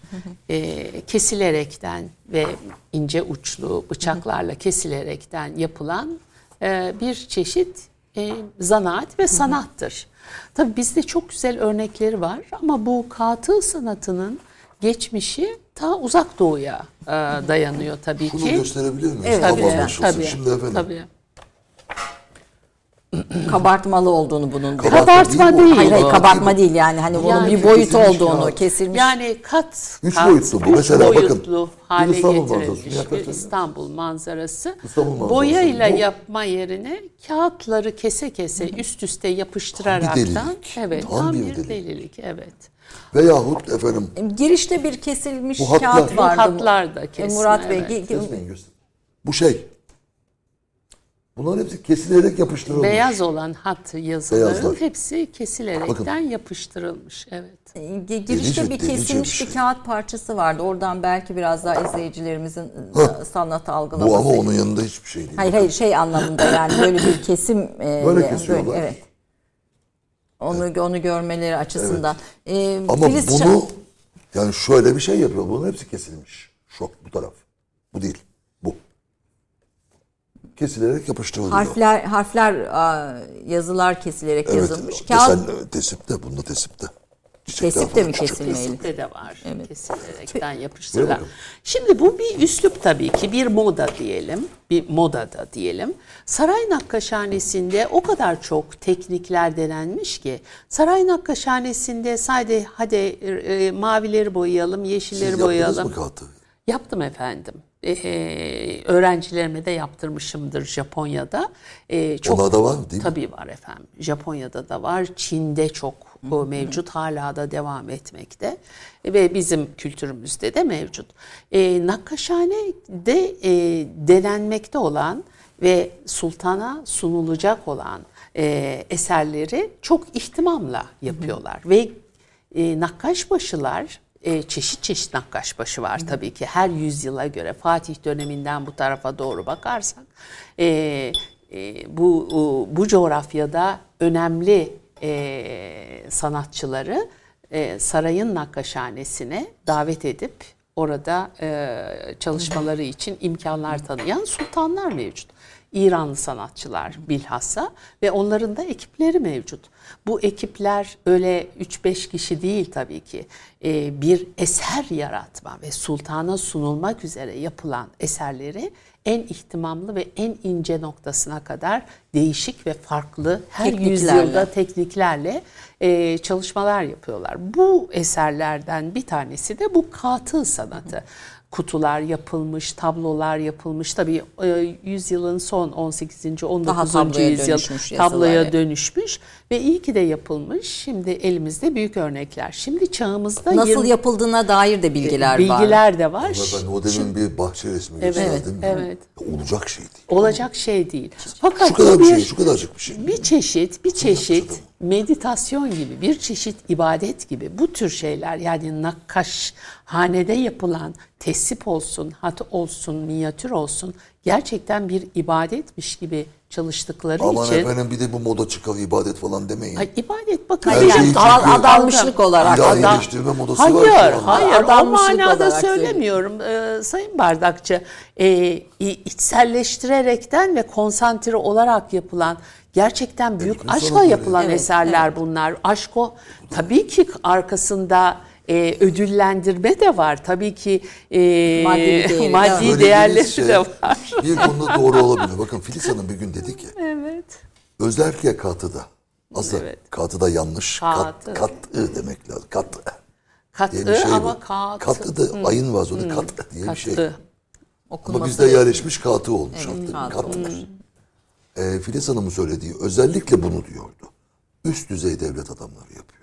E, 0.48 1.00
kesilerekten 1.00 2.08
ve 2.28 2.46
ince 2.92 3.22
uçlu 3.22 3.84
bıçaklarla 3.90 4.54
kesilerekten 4.54 5.56
yapılan 5.56 6.18
e, 6.62 6.94
bir 7.00 7.14
çeşit 7.14 7.88
e, 8.16 8.32
zanaat 8.60 9.18
ve 9.18 9.26
sanattır. 9.26 10.06
Tabii 10.54 10.76
bizde 10.76 11.02
çok 11.02 11.28
güzel 11.28 11.60
örnekleri 11.60 12.20
var 12.20 12.40
ama 12.52 12.86
bu 12.86 13.06
katı 13.08 13.62
sanatının 13.62 14.40
geçmişi 14.80 15.58
ta 15.76 15.94
uzak 15.96 16.38
doğuya 16.38 16.82
e, 17.06 17.10
dayanıyor 17.48 17.98
tabii 18.04 18.30
Bunu 18.32 18.44
ki. 18.44 18.54
gösterebilir 18.54 19.06
miyiz? 19.06 19.24
Evet, 19.26 19.40
Tabii, 19.42 19.64
anlaşılsın. 19.64 20.02
tabii, 20.12 20.24
Şimdi 20.26 20.48
efendim. 20.50 20.74
tabii. 20.74 21.02
Kabartmalı 23.50 24.10
olduğunu 24.10 24.52
bunun. 24.52 24.76
Kabartma 24.76 25.00
Kabartma 25.00 25.52
değil 25.52 25.64
değil. 25.64 25.76
Hayır 25.76 25.90
hayır 25.92 26.08
kabartma 26.08 26.56
değil 26.56 26.74
yani 26.74 27.00
hani 27.00 27.16
bunun 27.18 27.28
Yani 27.28 27.52
bir 27.52 27.62
kesilmiş 27.62 27.94
olduğunu 28.08 28.40
kağıt. 28.40 28.54
kesilmiş. 28.58 28.98
Yani 28.98 29.36
kat, 29.42 29.98
Üç 30.02 30.14
kat, 30.14 30.28
boyutlu 30.30 30.60
bu. 30.60 30.70
üç 30.70 30.76
Mesela 30.76 31.00
bakın, 31.08 31.28
boyutlu 31.28 31.70
hale 31.88 32.16
İstanbul 32.16 32.42
getirilmiş 32.48 32.84
manzarası. 32.96 33.10
bir. 33.26 33.26
İstanbul 33.26 33.88
manzarası. 33.88 34.76
İstanbul 34.84 35.10
manzarası. 35.10 35.34
Boyayla 35.34 35.92
Bu- 35.92 35.96
yapma 35.96 36.44
yerine 36.44 37.00
kağıtları 37.28 37.96
kese 37.96 38.30
kese 38.32 38.68
üst 38.70 39.02
üste 39.02 39.28
yapıştıraraktan 39.28 40.16
delilik. 40.16 40.76
evet 40.78 41.04
Tam 41.10 41.18
tam, 41.18 41.32
bir 41.34 41.38
bir 41.40 41.46
delilik. 41.56 41.68
delilik 41.68 42.18
evet. 42.18 42.54
Veyahut 43.14 43.68
efendim 43.68 44.10
Girişte 44.36 44.84
bir 44.84 45.00
kesilmiş 45.00 45.60
Bu 45.60 45.64
hatlar- 45.72 45.80
kağıt 45.96 46.12
Bu 46.12 46.16
vardı. 46.22 46.40
hatlar 46.40 46.94
da 46.94 47.00
E, 47.00 47.06
kesme, 47.12 47.38
Murat 47.38 47.70
Bey 47.70 47.78
evet. 47.78 48.08
Kesmeyin. 48.08 48.56
Bu 49.26 49.32
şey. 49.32 49.66
Bunların 51.36 51.64
hepsi 51.64 51.82
kesilerek 51.82 52.38
yapıştırılmış. 52.38 52.88
Beyaz 52.88 53.20
olan 53.20 53.52
hat 53.52 53.94
yazıların 53.94 54.52
Beyazlar. 54.54 54.76
hepsi 54.80 55.32
kesilerekten 55.32 55.88
Bakın. 55.88 56.28
yapıştırılmış. 56.28 57.26
Evet. 57.30 57.50
e, 57.74 57.80
gi- 57.80 58.24
girişte 58.24 58.70
bir 58.70 58.78
kesilmiş 58.78 59.40
bir 59.40 59.46
şey. 59.46 59.54
kağıt 59.54 59.84
parçası 59.86 60.36
vardı. 60.36 60.62
Oradan 60.62 61.02
belki 61.02 61.36
biraz 61.36 61.64
daha 61.64 61.74
izleyicilerimizin 61.88 62.62
e, 62.62 63.24
sanatı 63.32 63.72
algılaması. 63.72 64.10
Bu 64.12 64.16
ama 64.16 64.30
onun 64.30 64.52
yanında 64.52 64.82
hiçbir 64.82 65.08
şey 65.08 65.22
değil. 65.26 65.36
Hayır 65.36 65.52
hayır 65.52 65.70
şey 65.70 65.96
anlamında 65.96 66.44
yani 66.44 66.72
böyle 66.82 66.98
bir 66.98 67.22
kesim 67.22 67.58
e, 67.80 68.02
Böyle 68.06 68.28
kesiyorlar. 68.30 68.76
evet. 68.78 69.02
Onu 70.40 70.80
onu 70.80 71.02
görmeleri 71.02 71.56
açısından. 71.56 72.16
E, 72.46 72.80
Ama 72.88 73.06
Filiz 73.06 73.28
bunu 73.28 73.68
yani 74.34 74.54
şöyle 74.54 74.96
bir 74.96 75.00
şey 75.00 75.18
yapıyor. 75.18 75.48
Bunun 75.48 75.66
hepsi 75.66 75.90
kesilmiş. 75.90 76.50
Şok 76.68 77.04
bu 77.04 77.10
taraf. 77.10 77.32
Bu 77.94 78.02
değil. 78.02 78.18
Bu. 78.62 78.74
Kesilerek 80.56 81.08
yapıştırılıyor. 81.08 81.52
harfler 81.52 82.04
harfler 82.04 82.52
yazılar 83.46 84.00
kesilerek 84.00 84.46
evet. 84.48 84.56
yazılmış. 84.56 85.00
Kağıt 85.00 85.48
Desen, 85.48 85.68
tesipte. 85.68 86.22
Bunda 86.22 86.42
tesipte. 86.42 86.86
Kesip 87.46 87.94
de 87.94 88.02
mi 88.02 88.12
kesilmeli? 88.12 88.54
Kesinlikle 88.54 88.96
de 88.96 89.04
var. 89.10 89.42
Kesilerekten 89.68 90.40
Buyurun 90.50 90.62
yapıştırılan. 90.62 91.20
Şimdi 91.64 91.98
bu 91.98 92.18
bir 92.18 92.38
üslup 92.42 92.82
tabii 92.82 93.08
ki 93.08 93.32
bir 93.32 93.46
moda 93.46 93.88
diyelim. 93.98 94.48
Bir 94.70 94.88
moda 94.88 95.32
da 95.32 95.46
diyelim. 95.52 95.94
Saray 96.26 96.70
Nakkaşhanesi'nde 96.70 97.86
o 97.90 98.00
kadar 98.02 98.42
çok 98.42 98.80
teknikler 98.80 99.56
denenmiş 99.56 100.18
ki 100.18 100.40
saray 100.68 101.06
Nakkaşhanesi'nde 101.06 102.16
sadece 102.16 102.66
hadi 102.74 102.96
e, 102.96 103.70
mavileri 103.70 104.34
boyayalım, 104.34 104.84
Siz 104.84 104.92
yeşilleri 104.92 105.24
yaptınız 105.24 105.46
boyayalım. 105.46 105.88
mı 105.88 105.94
kağıtı? 105.94 106.24
Yaptım 106.66 107.02
efendim. 107.02 107.54
Ee, 107.82 108.82
öğrencilerime 108.84 109.64
de 109.64 109.70
yaptırmışımdır 109.70 110.64
Japonya'da. 110.64 111.48
Ee, 111.90 112.18
çok 112.18 112.38
Onlar 112.40 112.52
da 112.52 112.62
var 112.62 112.90
değil 112.90 113.02
mi? 113.02 113.08
Tabii 113.08 113.32
var 113.32 113.46
efendim. 113.46 113.86
Japonya'da 113.98 114.68
da 114.68 114.82
var. 114.82 115.06
Çin'de 115.16 115.68
çok 115.68 115.94
o 116.32 116.46
mevcut. 116.46 116.88
Hala 116.88 117.36
da 117.36 117.50
devam 117.50 117.90
etmekte. 117.90 118.56
Ve 119.04 119.34
bizim 119.34 119.74
kültürümüzde 119.76 120.54
de 120.54 120.62
mevcut. 120.62 121.06
Ee, 121.52 121.86
Nakkaşhane'de 121.86 123.36
e, 123.42 123.86
denenmekte 124.08 124.78
olan 124.78 125.24
ve 125.62 125.90
sultana 126.06 126.82
sunulacak 126.84 127.68
olan 127.68 128.00
e, 128.36 128.84
eserleri 128.90 129.70
çok 129.82 130.16
ihtimamla 130.16 130.86
yapıyorlar. 131.02 131.60
Ve 131.64 131.88
e, 132.54 132.80
nakkaşbaşılar 132.80 134.00
e, 134.22 134.42
çeşit 134.42 134.82
çeşit 134.82 135.14
nakkaşbaşı 135.14 135.82
var 135.82 136.00
tabii 136.08 136.34
ki. 136.34 136.46
Her 136.46 136.68
yüzyıla 136.68 137.26
göre 137.26 137.52
Fatih 137.52 138.04
döneminden 138.04 138.66
bu 138.66 138.76
tarafa 138.76 139.18
doğru 139.18 139.46
bakarsak 139.46 140.04
e, 140.58 140.66
e, 141.52 141.96
bu 141.96 142.28
bu 142.70 142.88
coğrafyada 142.88 143.80
önemli 144.00 144.76
e, 145.02 146.06
sanatçıları 146.08 147.08
e, 147.50 147.78
sarayın 147.78 148.34
nakkaşhanesine 148.34 149.46
davet 149.66 150.04
edip 150.04 150.34
orada 150.76 151.30
e, 151.40 151.80
çalışmaları 152.20 152.82
için 152.82 153.18
imkanlar 153.20 153.86
tanıyan 153.86 154.24
sultanlar 154.24 154.92
mevcut. 154.92 155.36
İranlı 155.72 156.16
sanatçılar 156.16 156.96
bilhassa 157.08 157.72
ve 158.02 158.10
onların 158.10 158.56
da 158.56 158.64
ekipleri 158.64 159.20
mevcut. 159.20 159.60
Bu 160.06 160.20
ekipler 160.20 160.98
öyle 161.06 161.46
3-5 161.60 162.08
kişi 162.08 162.42
değil 162.42 162.70
tabii 162.70 163.00
ki. 163.00 163.26
Ee, 163.64 164.00
bir 164.00 164.26
eser 164.38 164.84
yaratma 164.90 165.58
ve 165.62 165.70
sultana 165.70 166.38
sunulmak 166.38 167.04
üzere 167.04 167.38
yapılan 167.38 167.88
eserleri 168.00 168.72
en 169.06 169.20
ihtimamlı 169.20 169.94
ve 169.94 170.08
en 170.16 170.36
ince 170.42 170.80
noktasına 170.80 171.44
kadar 171.44 171.82
değişik 172.14 172.66
ve 172.66 172.72
farklı 172.74 173.42
her 173.50 173.64
Tekniklerle. 173.64 173.90
yüzyılda 173.90 174.44
tekniklerle 174.44 175.42
e, 175.80 176.18
çalışmalar 176.18 176.82
yapıyorlar. 176.82 177.54
Bu 177.54 177.88
eserlerden 177.92 178.94
bir 178.94 179.06
tanesi 179.06 179.58
de 179.58 179.74
bu 179.74 179.90
katı 179.90 180.44
sanatı. 180.44 181.04
Kutular 181.50 182.00
yapılmış, 182.00 182.72
tablolar 182.72 183.36
yapılmış. 183.36 183.94
Tabii 183.94 184.22
e, 184.42 184.76
yüzyılın 184.84 185.38
son 185.38 185.72
18. 185.72 186.42
19. 186.44 186.92
tabloya 186.92 187.28
yüzyıl 187.28 187.46
dönüşmüş 187.48 187.88
tabloya 187.88 188.42
evet. 188.42 188.52
dönüşmüş 188.52 189.20
ve 189.50 189.60
iyi 189.60 189.82
ki 189.82 189.94
de 189.94 190.00
yapılmış. 190.00 190.66
Şimdi 190.68 191.10
elimizde 191.10 191.74
büyük 191.74 191.96
örnekler. 191.96 192.52
Şimdi 192.52 192.92
çağımızda 192.92 193.56
nasıl 193.56 193.70
20 193.70 193.88
yapıldığına 193.88 194.48
dair 194.48 194.82
de 194.82 194.94
bilgiler, 194.94 195.32
var. 195.32 195.38
bilgiler 195.38 195.98
de 195.98 196.12
var. 196.12 196.38
Ben 196.62 196.66
o 196.66 196.84
demin 196.84 197.16
bir 197.16 197.38
bahçe 197.38 197.68
resmi 197.68 197.98
Evet, 198.02 198.14
gösterdim. 198.14 198.58
evet. 198.62 198.98
Olacak 199.32 199.68
şey 199.68 199.84
değil. 199.84 200.04
Olacak 200.08 200.54
şey 200.54 200.90
değil. 200.90 201.10
Fakat 201.40 201.68
Şu 201.68 201.74
kadar 201.74 201.98
bir 201.98 202.04
bir, 202.04 202.08
şey, 202.08 202.24
şu 202.24 202.36
kadarcık 202.36 202.76
bir 202.76 202.80
şey. 202.82 203.06
bir 203.06 203.22
çeşit, 203.22 203.84
bir 203.84 203.90
çeşit 203.90 204.60
meditasyon 204.80 205.70
gibi 205.70 206.00
bir 206.02 206.18
çeşit 206.18 206.56
ibadet 206.68 207.28
gibi 207.28 207.58
bu 207.58 207.72
tür 207.72 207.90
şeyler 207.90 208.36
yani 208.36 208.82
nakkaş 208.82 209.54
hanede 209.84 210.32
yapılan 210.32 210.94
tesip 211.18 211.68
olsun, 211.68 212.10
hat 212.10 212.42
olsun, 212.50 212.96
minyatür 212.96 213.50
olsun 213.50 213.94
gerçekten 214.24 214.88
bir 214.88 215.06
ibadetmiş 215.14 215.96
gibi 215.96 216.26
çalıştıkları 216.50 217.22
Aman 217.22 217.46
için 217.46 217.54
efendim 217.58 217.88
bir 217.90 218.00
de 218.00 218.12
bu 218.12 218.20
moda 218.20 218.48
çıkar 218.48 218.74
ibadet 218.76 219.16
falan 219.16 219.48
demeyin. 219.48 219.76
Ay, 219.76 219.90
ibadet 219.96 220.50
bakın 220.50 220.70
Her 220.70 220.80
şeyi 220.80 220.92
çünkü- 220.92 221.18
adanmışlık 221.18 222.20
olarak. 222.20 222.58
İlahileştirme 222.58 223.32
modası 223.32 223.62
hayır, 223.62 223.74
var 223.74 224.12
anda. 224.12 224.26
Hayır, 224.26 224.48
o 224.62 224.64
Adanmışlık 224.66 225.18
manada 225.18 225.36
olarak 225.46 225.60
söylemiyorum 225.60 226.40
Ee, 226.40 226.82
Sayın 226.82 227.18
Bardakçı. 227.18 227.82
İ- 228.20 228.66
içselleştirerekten 228.80 230.56
ve 230.56 230.62
konsantre 230.62 231.36
olarak 231.36 231.92
yapılan 231.92 232.36
gerçekten 232.72 233.40
büyük 233.40 233.60
aşkla 233.68 234.04
yapılan 234.04 234.44
Evet, 234.44 234.54
eserler 234.60 235.16
bunlar. 235.16 235.54
Aşk 235.64 235.96
o 235.96 236.14
tabii 236.50 236.86
ki 236.86 237.06
arkasında 237.22 238.16
e, 238.48 238.76
ödüllendirme 238.80 239.80
de 239.80 239.96
var. 239.96 240.24
Tabii 240.24 240.54
ki 240.54 240.80
e, 241.10 241.18
Maddi 241.64 241.78
değeri 241.80 242.08
de 242.08 242.32
var. 242.32 242.48
maddi 242.50 242.78
değerleri 242.80 243.28
şey 243.28 243.48
de 243.48 243.58
var. 243.58 244.12
Bir 244.24 244.36
konuda 244.36 244.74
doğru 244.80 245.02
olabilir. 245.02 245.38
Bakın 245.38 245.60
Filiz 245.60 245.88
Hanım 245.88 246.08
bir 246.08 246.14
gün 246.14 246.34
dedi 246.34 246.56
ki 246.56 246.66
Evet. 246.80 247.24
özellikle 247.80 248.36
katıda. 248.36 248.86
Aslında 249.34 249.62
Evet. 249.62 249.78
katıda 249.90 250.28
yanlış. 250.28 250.80
Katı. 250.80 251.34
Kat, 251.34 251.50
katı 251.62 251.94
demek 251.96 252.30
lazım. 252.30 252.44
Katı 252.50 252.78
Katı 253.52 253.96
şey 253.96 254.12
ama 254.12 254.34
bu. 254.36 254.40
katı. 254.40 254.84
Katı 254.84 255.16
da 255.44 255.48
ayın 255.48 255.74
var 255.74 255.88
orada 255.92 256.08
katı 256.08 256.50
diye 256.54 256.68
bir 256.70 256.76
şey. 256.76 256.94
Katı. 256.94 257.06
Ama 257.06 258.00
Okunması 258.00 258.30
bizde 258.30 258.46
yerleşmiş 258.46 258.98
katı 258.98 259.32
olmuş 259.32 259.58
Evet, 259.70 259.94
artık. 259.94 260.12
katı 260.12 260.26
Katı. 260.26 260.38
olmuş. 260.38 260.52
Ee, 261.56 261.78
Filiz 261.80 262.08
Hanım'ın 262.08 262.30
söylediği 262.30 262.74
özellikle 262.80 263.42
bunu 263.42 263.64
diyordu. 263.66 264.10
Üst 264.64 264.90
düzey 264.90 265.20
devlet 265.20 265.50
adamları 265.50 265.92
yapıyor. 265.96 266.15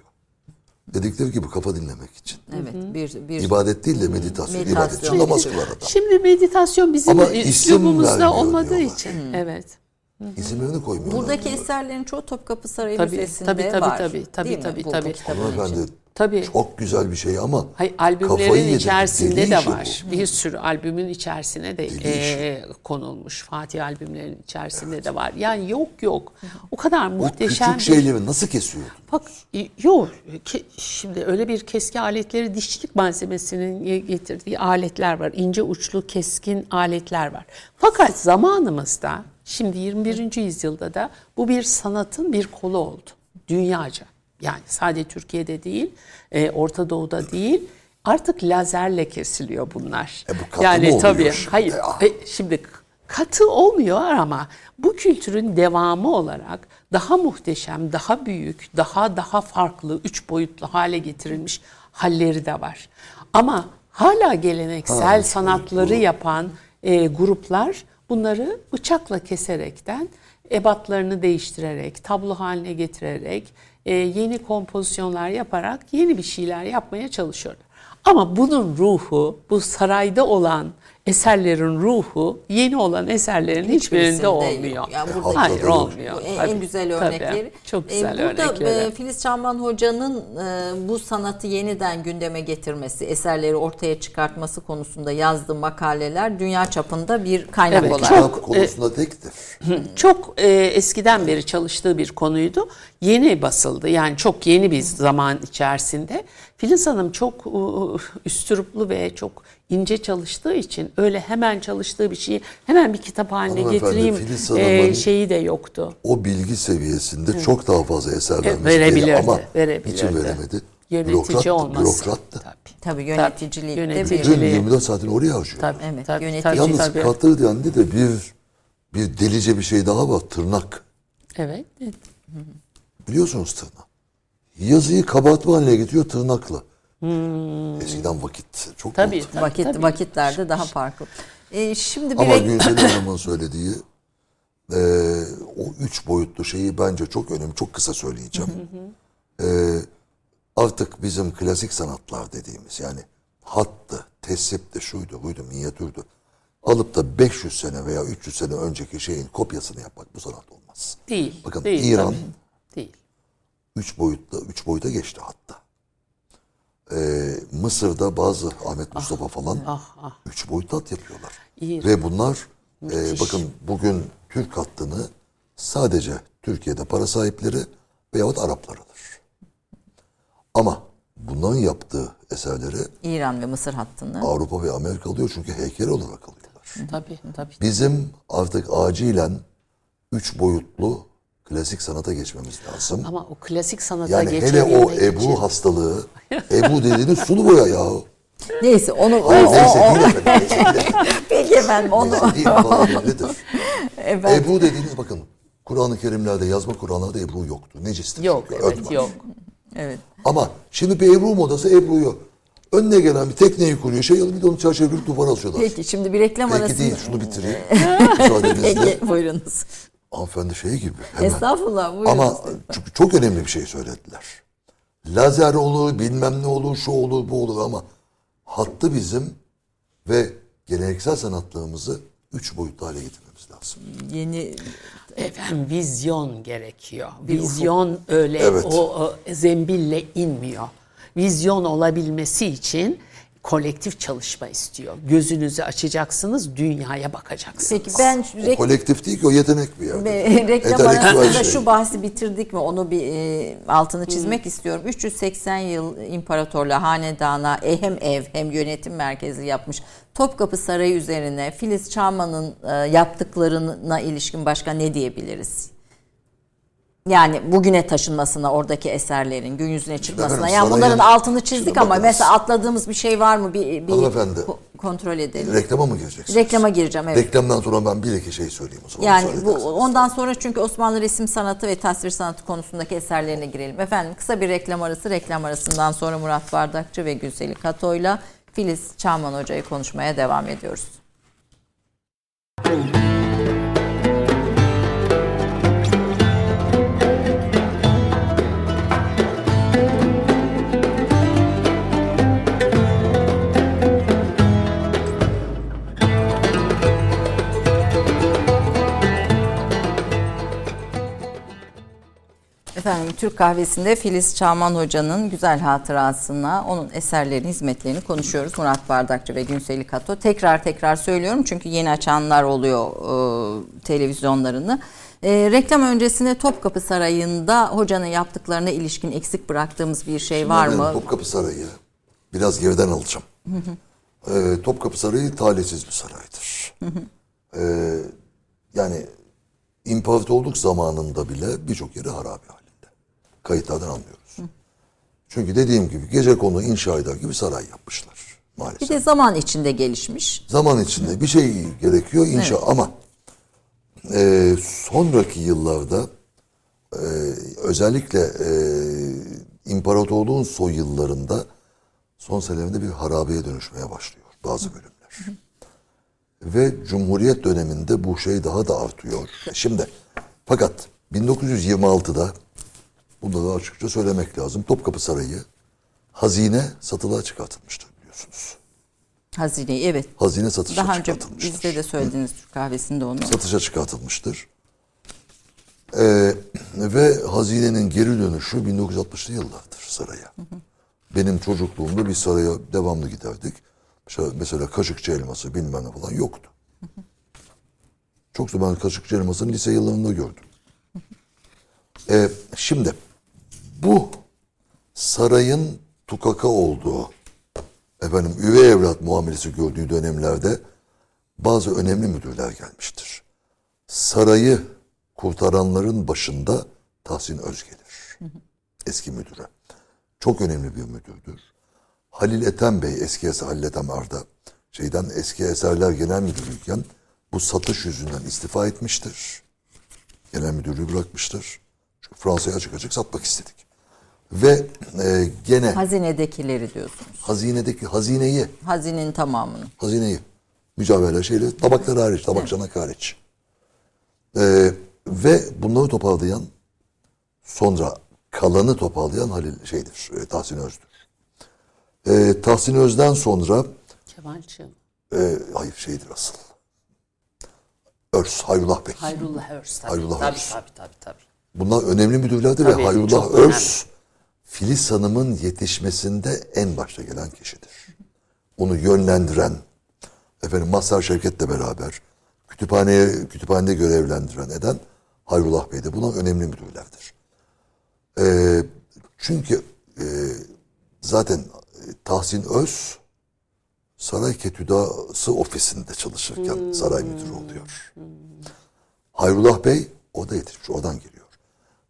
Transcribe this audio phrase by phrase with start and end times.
[0.93, 2.37] Dedikleri gibi kafa dinlemek için.
[2.53, 4.57] Evet, bir bir İbadet değil de meditasyon.
[4.61, 4.85] Meditasyon.
[4.85, 5.89] İbadet için namaz kılar adam.
[5.89, 8.95] Şimdi meditasyon bizim Ama isim üslubumuzda vermiyor olmadığı diyorlar.
[8.95, 9.11] için.
[9.33, 9.65] Evet.
[10.37, 11.21] İsimlerini koymuyorlar.
[11.21, 11.61] buradaki bunlara.
[11.61, 13.97] eserlerin çoğu Topkapı Sarayı Tabii, Müzesi'nde tabii, tabii, var.
[13.97, 15.13] tabii, tabii, tabii, tabii.
[15.13, 15.91] kitabın Hanımefendi.
[16.15, 16.43] Tabii.
[16.53, 20.03] çok güzel bir şey ama Hayır, albümlerin içerisinde Deli de işi var.
[20.07, 20.11] bu.
[20.11, 23.43] Bir sürü albümün içerisine de Deli e, konulmuş.
[23.43, 25.31] Fatih albümlerin içerisinde de var.
[25.37, 26.33] Yani yok yok.
[26.71, 28.89] O kadar O muhteşem küçük bir şeyleri nasıl kesiyordu?
[29.11, 29.21] Bak
[29.55, 30.09] e, yok
[30.77, 35.31] şimdi öyle bir keski aletleri dişçilik malzemesinin getirdiği aletler var.
[35.35, 37.45] İnce uçlu keskin aletler var.
[37.77, 40.37] Fakat zamanımızda şimdi 21.
[40.41, 43.09] yüzyılda da bu bir sanatın bir kolu oldu.
[43.47, 44.05] Dünyaca.
[44.41, 45.91] Yani sadece Türkiye'de değil,
[46.31, 47.61] e, Orta Doğu'da değil.
[48.03, 50.25] Artık lazerle kesiliyor bunlar.
[50.29, 51.31] E bu katı yani mı tabii.
[51.31, 51.51] şimdi?
[51.51, 51.73] Hayır.
[51.83, 52.03] Ah.
[52.03, 52.61] E, şimdi
[53.07, 54.47] katı olmuyor ama
[54.79, 61.61] bu kültürün devamı olarak daha muhteşem, daha büyük, daha daha farklı, üç boyutlu hale getirilmiş
[61.91, 62.89] halleri de var.
[63.33, 66.03] Ama hala geleneksel üç sanatları boyutlu.
[66.03, 66.49] yapan
[66.83, 70.09] e, gruplar bunları bıçakla keserekten,
[70.51, 73.53] ebatlarını değiştirerek, tablo haline getirerek,
[73.85, 77.65] e, yeni kompozisyonlar yaparak yeni bir şeyler yapmaya çalışıyorlar.
[78.03, 80.67] Ama bunun ruhu, bu sarayda olan
[81.07, 84.35] eserlerin ruhu yeni olan eserlerin hiçbirinde Hiçbirisinde yok.
[84.43, 84.87] olmuyor.
[84.91, 85.71] Ya burada- Hayır yok.
[85.77, 86.15] olmuyor.
[86.15, 87.05] Bu en, Tabii, en güzel tabii.
[87.05, 87.51] örnekleri.
[87.65, 88.87] Çok Ee, güzel Burada örnekleri.
[88.87, 95.55] e, Filiz Çamman Hoca'nın e, bu sanatı yeniden gündeme getirmesi, eserleri ortaya çıkartması konusunda yazdığı
[95.55, 98.09] makaleler dünya çapında bir kaynak Evet, olarak.
[98.09, 99.31] çok- konusunda tektir.
[99.95, 102.69] Çok e, eskiden beri çalıştığı bir konuydu.
[103.01, 103.89] Yeni basıldı.
[103.89, 106.23] Yani çok yeni bir zaman içerisinde.
[106.63, 107.45] Filiz Hanım çok
[108.25, 113.61] üstüruplu ve çok ince çalıştığı için öyle hemen çalıştığı bir şeyi hemen bir kitap haline
[113.61, 115.95] Hanımefendi, getireyim e, şeyi de yoktu.
[116.03, 119.93] O bilgi seviyesinde çok daha fazla eser vermesi verebilirdi, ama verebilirdi.
[119.93, 120.61] niçin veremedi?
[120.89, 121.83] Yönetici Bürokrat- olması.
[122.05, 122.39] Bürokrattı.
[122.39, 122.79] Tabii.
[122.81, 124.19] Tabii yöneticilikte yönetici.
[124.19, 124.45] bir Dün Tabii.
[124.45, 125.59] 24 saatini oraya harcıyor.
[125.61, 126.43] Tabii, Evet, tabii, yönetici.
[126.43, 127.01] tabii, Yalnız tabii.
[127.01, 128.33] katı dendi de bir
[128.93, 130.19] bir delice bir şey daha var.
[130.19, 130.83] Tırnak.
[131.37, 131.65] Evet.
[133.07, 133.92] Biliyorsunuz tırnak.
[134.59, 136.63] Yazıyı kabartma haline getiriyor tırnakla.
[137.83, 138.95] Eskiden vakit çok Hmm.
[139.05, 139.83] Tabii, tabii, vakit tabii.
[139.83, 141.05] vakitlerde daha farklı.
[141.51, 143.71] Ee, şimdi bir Ama ek- Günsel Hanım'ın söylediği
[144.73, 144.79] e,
[145.57, 147.55] o üç boyutlu şeyi bence çok önemli.
[147.55, 148.51] Çok kısa söyleyeceğim.
[149.43, 149.45] E,
[150.55, 152.99] artık bizim klasik sanatlar dediğimiz yani
[153.43, 156.03] hattı, tesipti, şuydu, buydu, minyatürdü.
[156.63, 160.97] Alıp da 500 sene veya 300 sene önceki şeyin kopyasını yapmak bu sanat olmaz.
[161.09, 161.41] Değil.
[161.45, 162.17] Bakın değil, İran tabii.
[162.75, 162.91] Değil.
[163.75, 165.63] Üç boyutlu, üç boyuta geçti hatta.
[166.91, 170.11] Ee, Mısır'da bazı Ahmet Mustafa falan Ah ah.
[170.25, 171.31] üç boyutlu hat yapıyorlar.
[171.59, 171.83] İyi.
[171.83, 172.47] Ve bunlar
[172.83, 175.07] e, bakın bugün Türk hattını
[175.55, 177.57] sadece Türkiye'de para sahipleri
[178.13, 179.21] veyahut Araplar alır.
[180.53, 180.83] Ama
[181.17, 186.89] bunların yaptığı eserleri İran ve Mısır hattını Avrupa ve Amerika alıyor çünkü heykel olarak alıyorlar.
[186.89, 187.53] Tabii tabii.
[187.61, 189.39] Bizim artık acilen
[190.11, 191.05] üç boyutlu
[191.45, 193.03] klasik sanata geçmemiz lazım.
[193.07, 197.85] Ama o klasik sanata Yani hele o Ebru için- hastalığı, Ebru dediğiniz sulu boya ya.
[198.61, 200.23] neyse onu o, Hayır o, neyse o- değil efendim.
[200.25, 200.93] Neyse değil.
[201.29, 202.47] peki efendim onu Neyse değil.
[203.03, 203.27] Öyledir.
[203.97, 205.19] efendim, Ebru dediğiniz bakın
[205.65, 207.79] Kur'an-ı Kerimlerde yazma Kur'anlarda Ebru yoktu.
[207.83, 208.23] Necistir.
[208.23, 208.91] Yok çünkü, evet örtmez.
[208.91, 209.09] yok.
[209.75, 209.99] evet.
[210.25, 212.17] Ama şimdi bir Ebru modası Ebru'yu
[212.71, 214.03] önüne gelen bir tekneyi kuruyor.
[214.03, 215.61] Şey bir de onu çerçeveleyip duvara asıyorlar.
[215.61, 217.57] Peki, Peki şimdi bir reklam arasında değil şunu bitireyim.
[218.61, 219.63] Peki buyurunuz.
[220.13, 220.93] Hanımefendi şey gibi.
[221.13, 221.29] Hemen.
[221.29, 222.09] Estağfurullah buyurunuz.
[222.09, 222.37] Ama
[222.71, 224.23] çünkü çok önemli bir şey söylediler.
[225.07, 227.83] Lazer olur, bilmem ne olur, şu olur, bu olur ama
[228.45, 229.35] hattı bizim
[230.09, 230.29] ve
[230.65, 231.99] geleneksel sanatlarımızı
[232.33, 233.81] üç boyutlu hale getirmemiz lazım.
[234.11, 234.55] Yeni
[235.15, 237.09] Efendim vizyon gerekiyor.
[237.27, 238.65] Vizyon öyle Evet.
[238.65, 240.67] o, o zembille inmiyor.
[241.17, 242.99] Vizyon olabilmesi için
[243.43, 244.97] kolektif çalışma istiyor.
[245.09, 247.69] Gözünüzü açacaksınız, dünyaya bakacaksınız.
[247.69, 250.03] Peki ben O rek- kolektif değil ki o yetenek bir yerde.
[250.03, 251.51] Ve reklam arasında şey.
[251.51, 254.81] şu bahsi bitirdik mi onu bir e, altını çizmek istiyorum.
[254.87, 259.83] 380 yıl imparatorluğa, hanedana e, hem ev hem yönetim merkezi yapmış.
[260.15, 265.72] Topkapı Sarayı üzerine Filiz Çağman'ın e, yaptıklarına ilişkin başka ne diyebiliriz?
[267.09, 270.37] Yani bugüne taşınmasına oradaki eserlerin gün yüzüne çıkmasına.
[270.37, 272.03] efendim, Yani bunların altını çizdik Şimdi ama bakınız.
[272.05, 273.53] mesela atladığımız bir şey var mı?
[273.53, 274.39] Bir, bir Hanımefendi.
[274.77, 275.53] kontrol edelim.
[275.53, 276.35] Reklama mı gireceksiniz?
[276.35, 277.17] Reklama gireceğim evet.
[277.17, 279.07] Reklamdan sonra ben bir iki şey söyleyeyim o zaman.
[279.07, 283.79] Yani bu ondan sonra çünkü Osmanlı resim sanatı ve tasvir sanatı konusundaki eserlerine girelim.
[283.79, 285.09] Efendim kısa bir reklam arası.
[285.09, 288.19] Reklam arasından sonra Murat Bardakçı ve Gülseli Kato'yla
[288.53, 290.85] Filiz Çağman Hoca'yı konuşmaya devam ediyoruz.
[312.83, 318.57] Efendim Türk kahvesinde Filiz Çağman Hoca'nın güzel hatırasına, onun eserlerini, hizmetlerini konuşuyoruz.
[318.57, 320.15] Murat Bardakçı ve Günseli Kato.
[320.15, 324.79] Tekrar tekrar söylüyorum çünkü yeni açanlar oluyor e, televizyonlarını.
[325.23, 330.93] E, reklam öncesinde Topkapı Sarayı'nda hocanın yaptıklarına ilişkin eksik bıraktığımız bir şey var Ben mı?
[330.93, 331.67] Topkapı Sarayı
[332.33, 333.25] biraz geriden alacağım.
[334.27, 336.73] Ee, Topkapı Sarayı talihsiz bir saraydır.
[337.57, 337.99] Ee,
[338.73, 339.05] yani
[339.85, 342.62] imparatorluk zamanında bile birçok yeri harabe.
[343.43, 344.37] Kayıtlardan anlıyoruz.
[345.29, 348.81] Çünkü dediğim gibi gece konu inşa eder gibi saray yapmışlar maalesef.
[348.81, 350.45] Bir de zaman içinde gelişmiş.
[350.47, 352.91] Zaman içinde bir şey gerekiyor inşa ama
[354.13, 356.07] e, sonraki yıllarda
[356.93, 357.05] e,
[357.63, 358.49] özellikle e,
[359.65, 361.45] imparatorluğun son yıllarında
[362.17, 365.39] son senelerinde bir harabeye dönüşmeye başlıyor bazı bölümler.
[366.43, 369.29] Ve Cumhuriyet döneminde bu şey daha da artıyor.
[369.53, 369.87] Şimdi
[370.45, 372.33] fakat 1926'da
[373.23, 374.63] bunu da açıkça söylemek lazım.
[374.63, 375.43] Topkapı Sarayı
[376.11, 378.57] hazine satılığa çıkartılmıştır biliyorsunuz.
[379.35, 380.05] Hazineyi evet.
[380.17, 383.27] Hazine satışa Daha önce bizde de söylediniz Türk kahvesinde onu.
[383.27, 384.47] satışa çıkartılmıştır.
[385.97, 386.35] Ee,
[386.75, 390.33] ve hazinenin geri dönüşü 1960'lı yıllardır saraya.
[391.15, 393.53] Benim çocukluğumda bir saraya devamlı giderdik.
[394.35, 396.49] Mesela, kaşıkçı elması bilmem ne falan yoktu.
[398.33, 400.43] Çok da ben kaşıkçı elmasını lise yıllarında gördüm.
[402.09, 402.93] Ee, şimdi
[403.81, 404.11] bu
[404.93, 407.09] sarayın tukaka olduğu
[408.01, 410.59] efendim üvey evlat muamelesi gördüğü dönemlerde
[411.37, 413.23] bazı önemli müdürler gelmiştir.
[413.87, 414.61] Sarayı
[415.15, 416.65] kurtaranların başında
[417.03, 418.19] Tahsin Öz gelir.
[418.87, 419.47] Eski müdüre.
[420.19, 421.41] Çok önemli bir müdürdür.
[422.09, 424.23] Halil Ethem Bey eski eser Halil Ethem Arda
[424.71, 426.85] şeyden eski eserler genel müdürüyken
[427.31, 429.43] bu satış yüzünden istifa etmiştir.
[430.33, 431.59] Genel müdürlüğü bırakmıştır.
[432.01, 433.62] Çünkü Fransa'ya açık açık satmak istedik.
[434.33, 434.65] Ve
[435.03, 437.19] e, gene Hazinedekileri diyorsunuz.
[437.21, 439.65] hazinedeki hazineyi Hazinenin tamamını.
[439.77, 440.19] hazineyi.
[440.77, 443.15] Mücevherler şeyle tabakları hariç, tabak çanak hariç.
[444.37, 444.71] Ee,
[445.07, 446.43] ve bunları toparlayan
[447.43, 447.95] sonra
[448.31, 450.87] kalanı toparlayan Halil şeydir, e, Tahsin Öz'dür.
[452.07, 453.65] Ee, Tahsin Öz'den sonra
[454.05, 454.69] Kemal Çığ,
[455.15, 456.33] e, hayır şeydir asıl.
[458.13, 458.93] Örs, Hayrullah Bey.
[458.97, 459.91] Hayrullah Örs tabii.
[459.91, 460.51] Hayrullah tabii, Örs.
[460.51, 461.23] tabii tabii tabii.
[461.55, 463.85] Bunlar önemli müdürlerdi Tabii, ve Hayrullah Örs
[464.53, 467.69] Filiz Hanım'ın yetişmesinde en başta gelen kişidir.
[468.57, 469.57] Onu yönlendiren,
[470.43, 472.01] efendim Mazhar Şevket'le beraber
[472.47, 474.79] kütüphaneye kütüphanede görevlendiren eden
[475.25, 477.13] Hayrullah Bey de buna önemli müdürlerdir.
[478.19, 478.63] Ee,
[479.17, 479.61] çünkü
[479.99, 480.05] e,
[481.01, 481.45] zaten e,
[482.05, 482.97] Tahsin Öz
[483.97, 487.93] Saray Ketüdası ofisinde çalışırken saray müdürü oluyor.
[489.13, 491.27] Hayrullah Bey o da yetişmiş, oradan geliyor.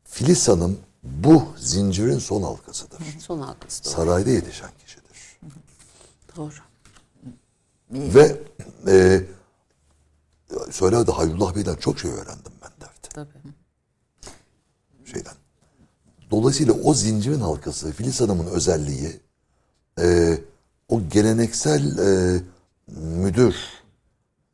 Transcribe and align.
Filiz 0.03 0.47
Hanım 0.47 0.80
bu 1.04 1.43
zincirin 1.58 2.20
son 2.20 2.43
halkasıdır. 2.43 2.99
Son 3.20 3.39
halkası 3.39 3.84
doğru. 3.86 3.93
Sarayda 3.93 4.30
yetişen 4.30 4.70
kişidir. 4.86 5.39
doğru. 6.36 6.54
Ve 7.91 8.39
e, 8.88 9.22
söylerdi 10.72 11.12
Hayrullah 11.12 11.56
Bey'den 11.56 11.76
çok 11.76 11.99
şey 11.99 12.12
öğrendim 12.12 12.51
ben 12.64 12.72
derdi. 12.82 13.10
Tabii. 13.10 13.30
Şeyden. 15.06 15.34
Dolayısıyla 16.32 16.74
o 16.74 16.93
zincirin 16.93 17.39
halkası 17.41 17.91
Filiz 17.91 18.22
Hanım'ın 18.22 18.47
özelliği 18.47 19.20
e, 19.99 20.38
o 20.89 21.01
geleneksel 21.10 21.97
e, 21.97 22.41
müdür 22.88 23.56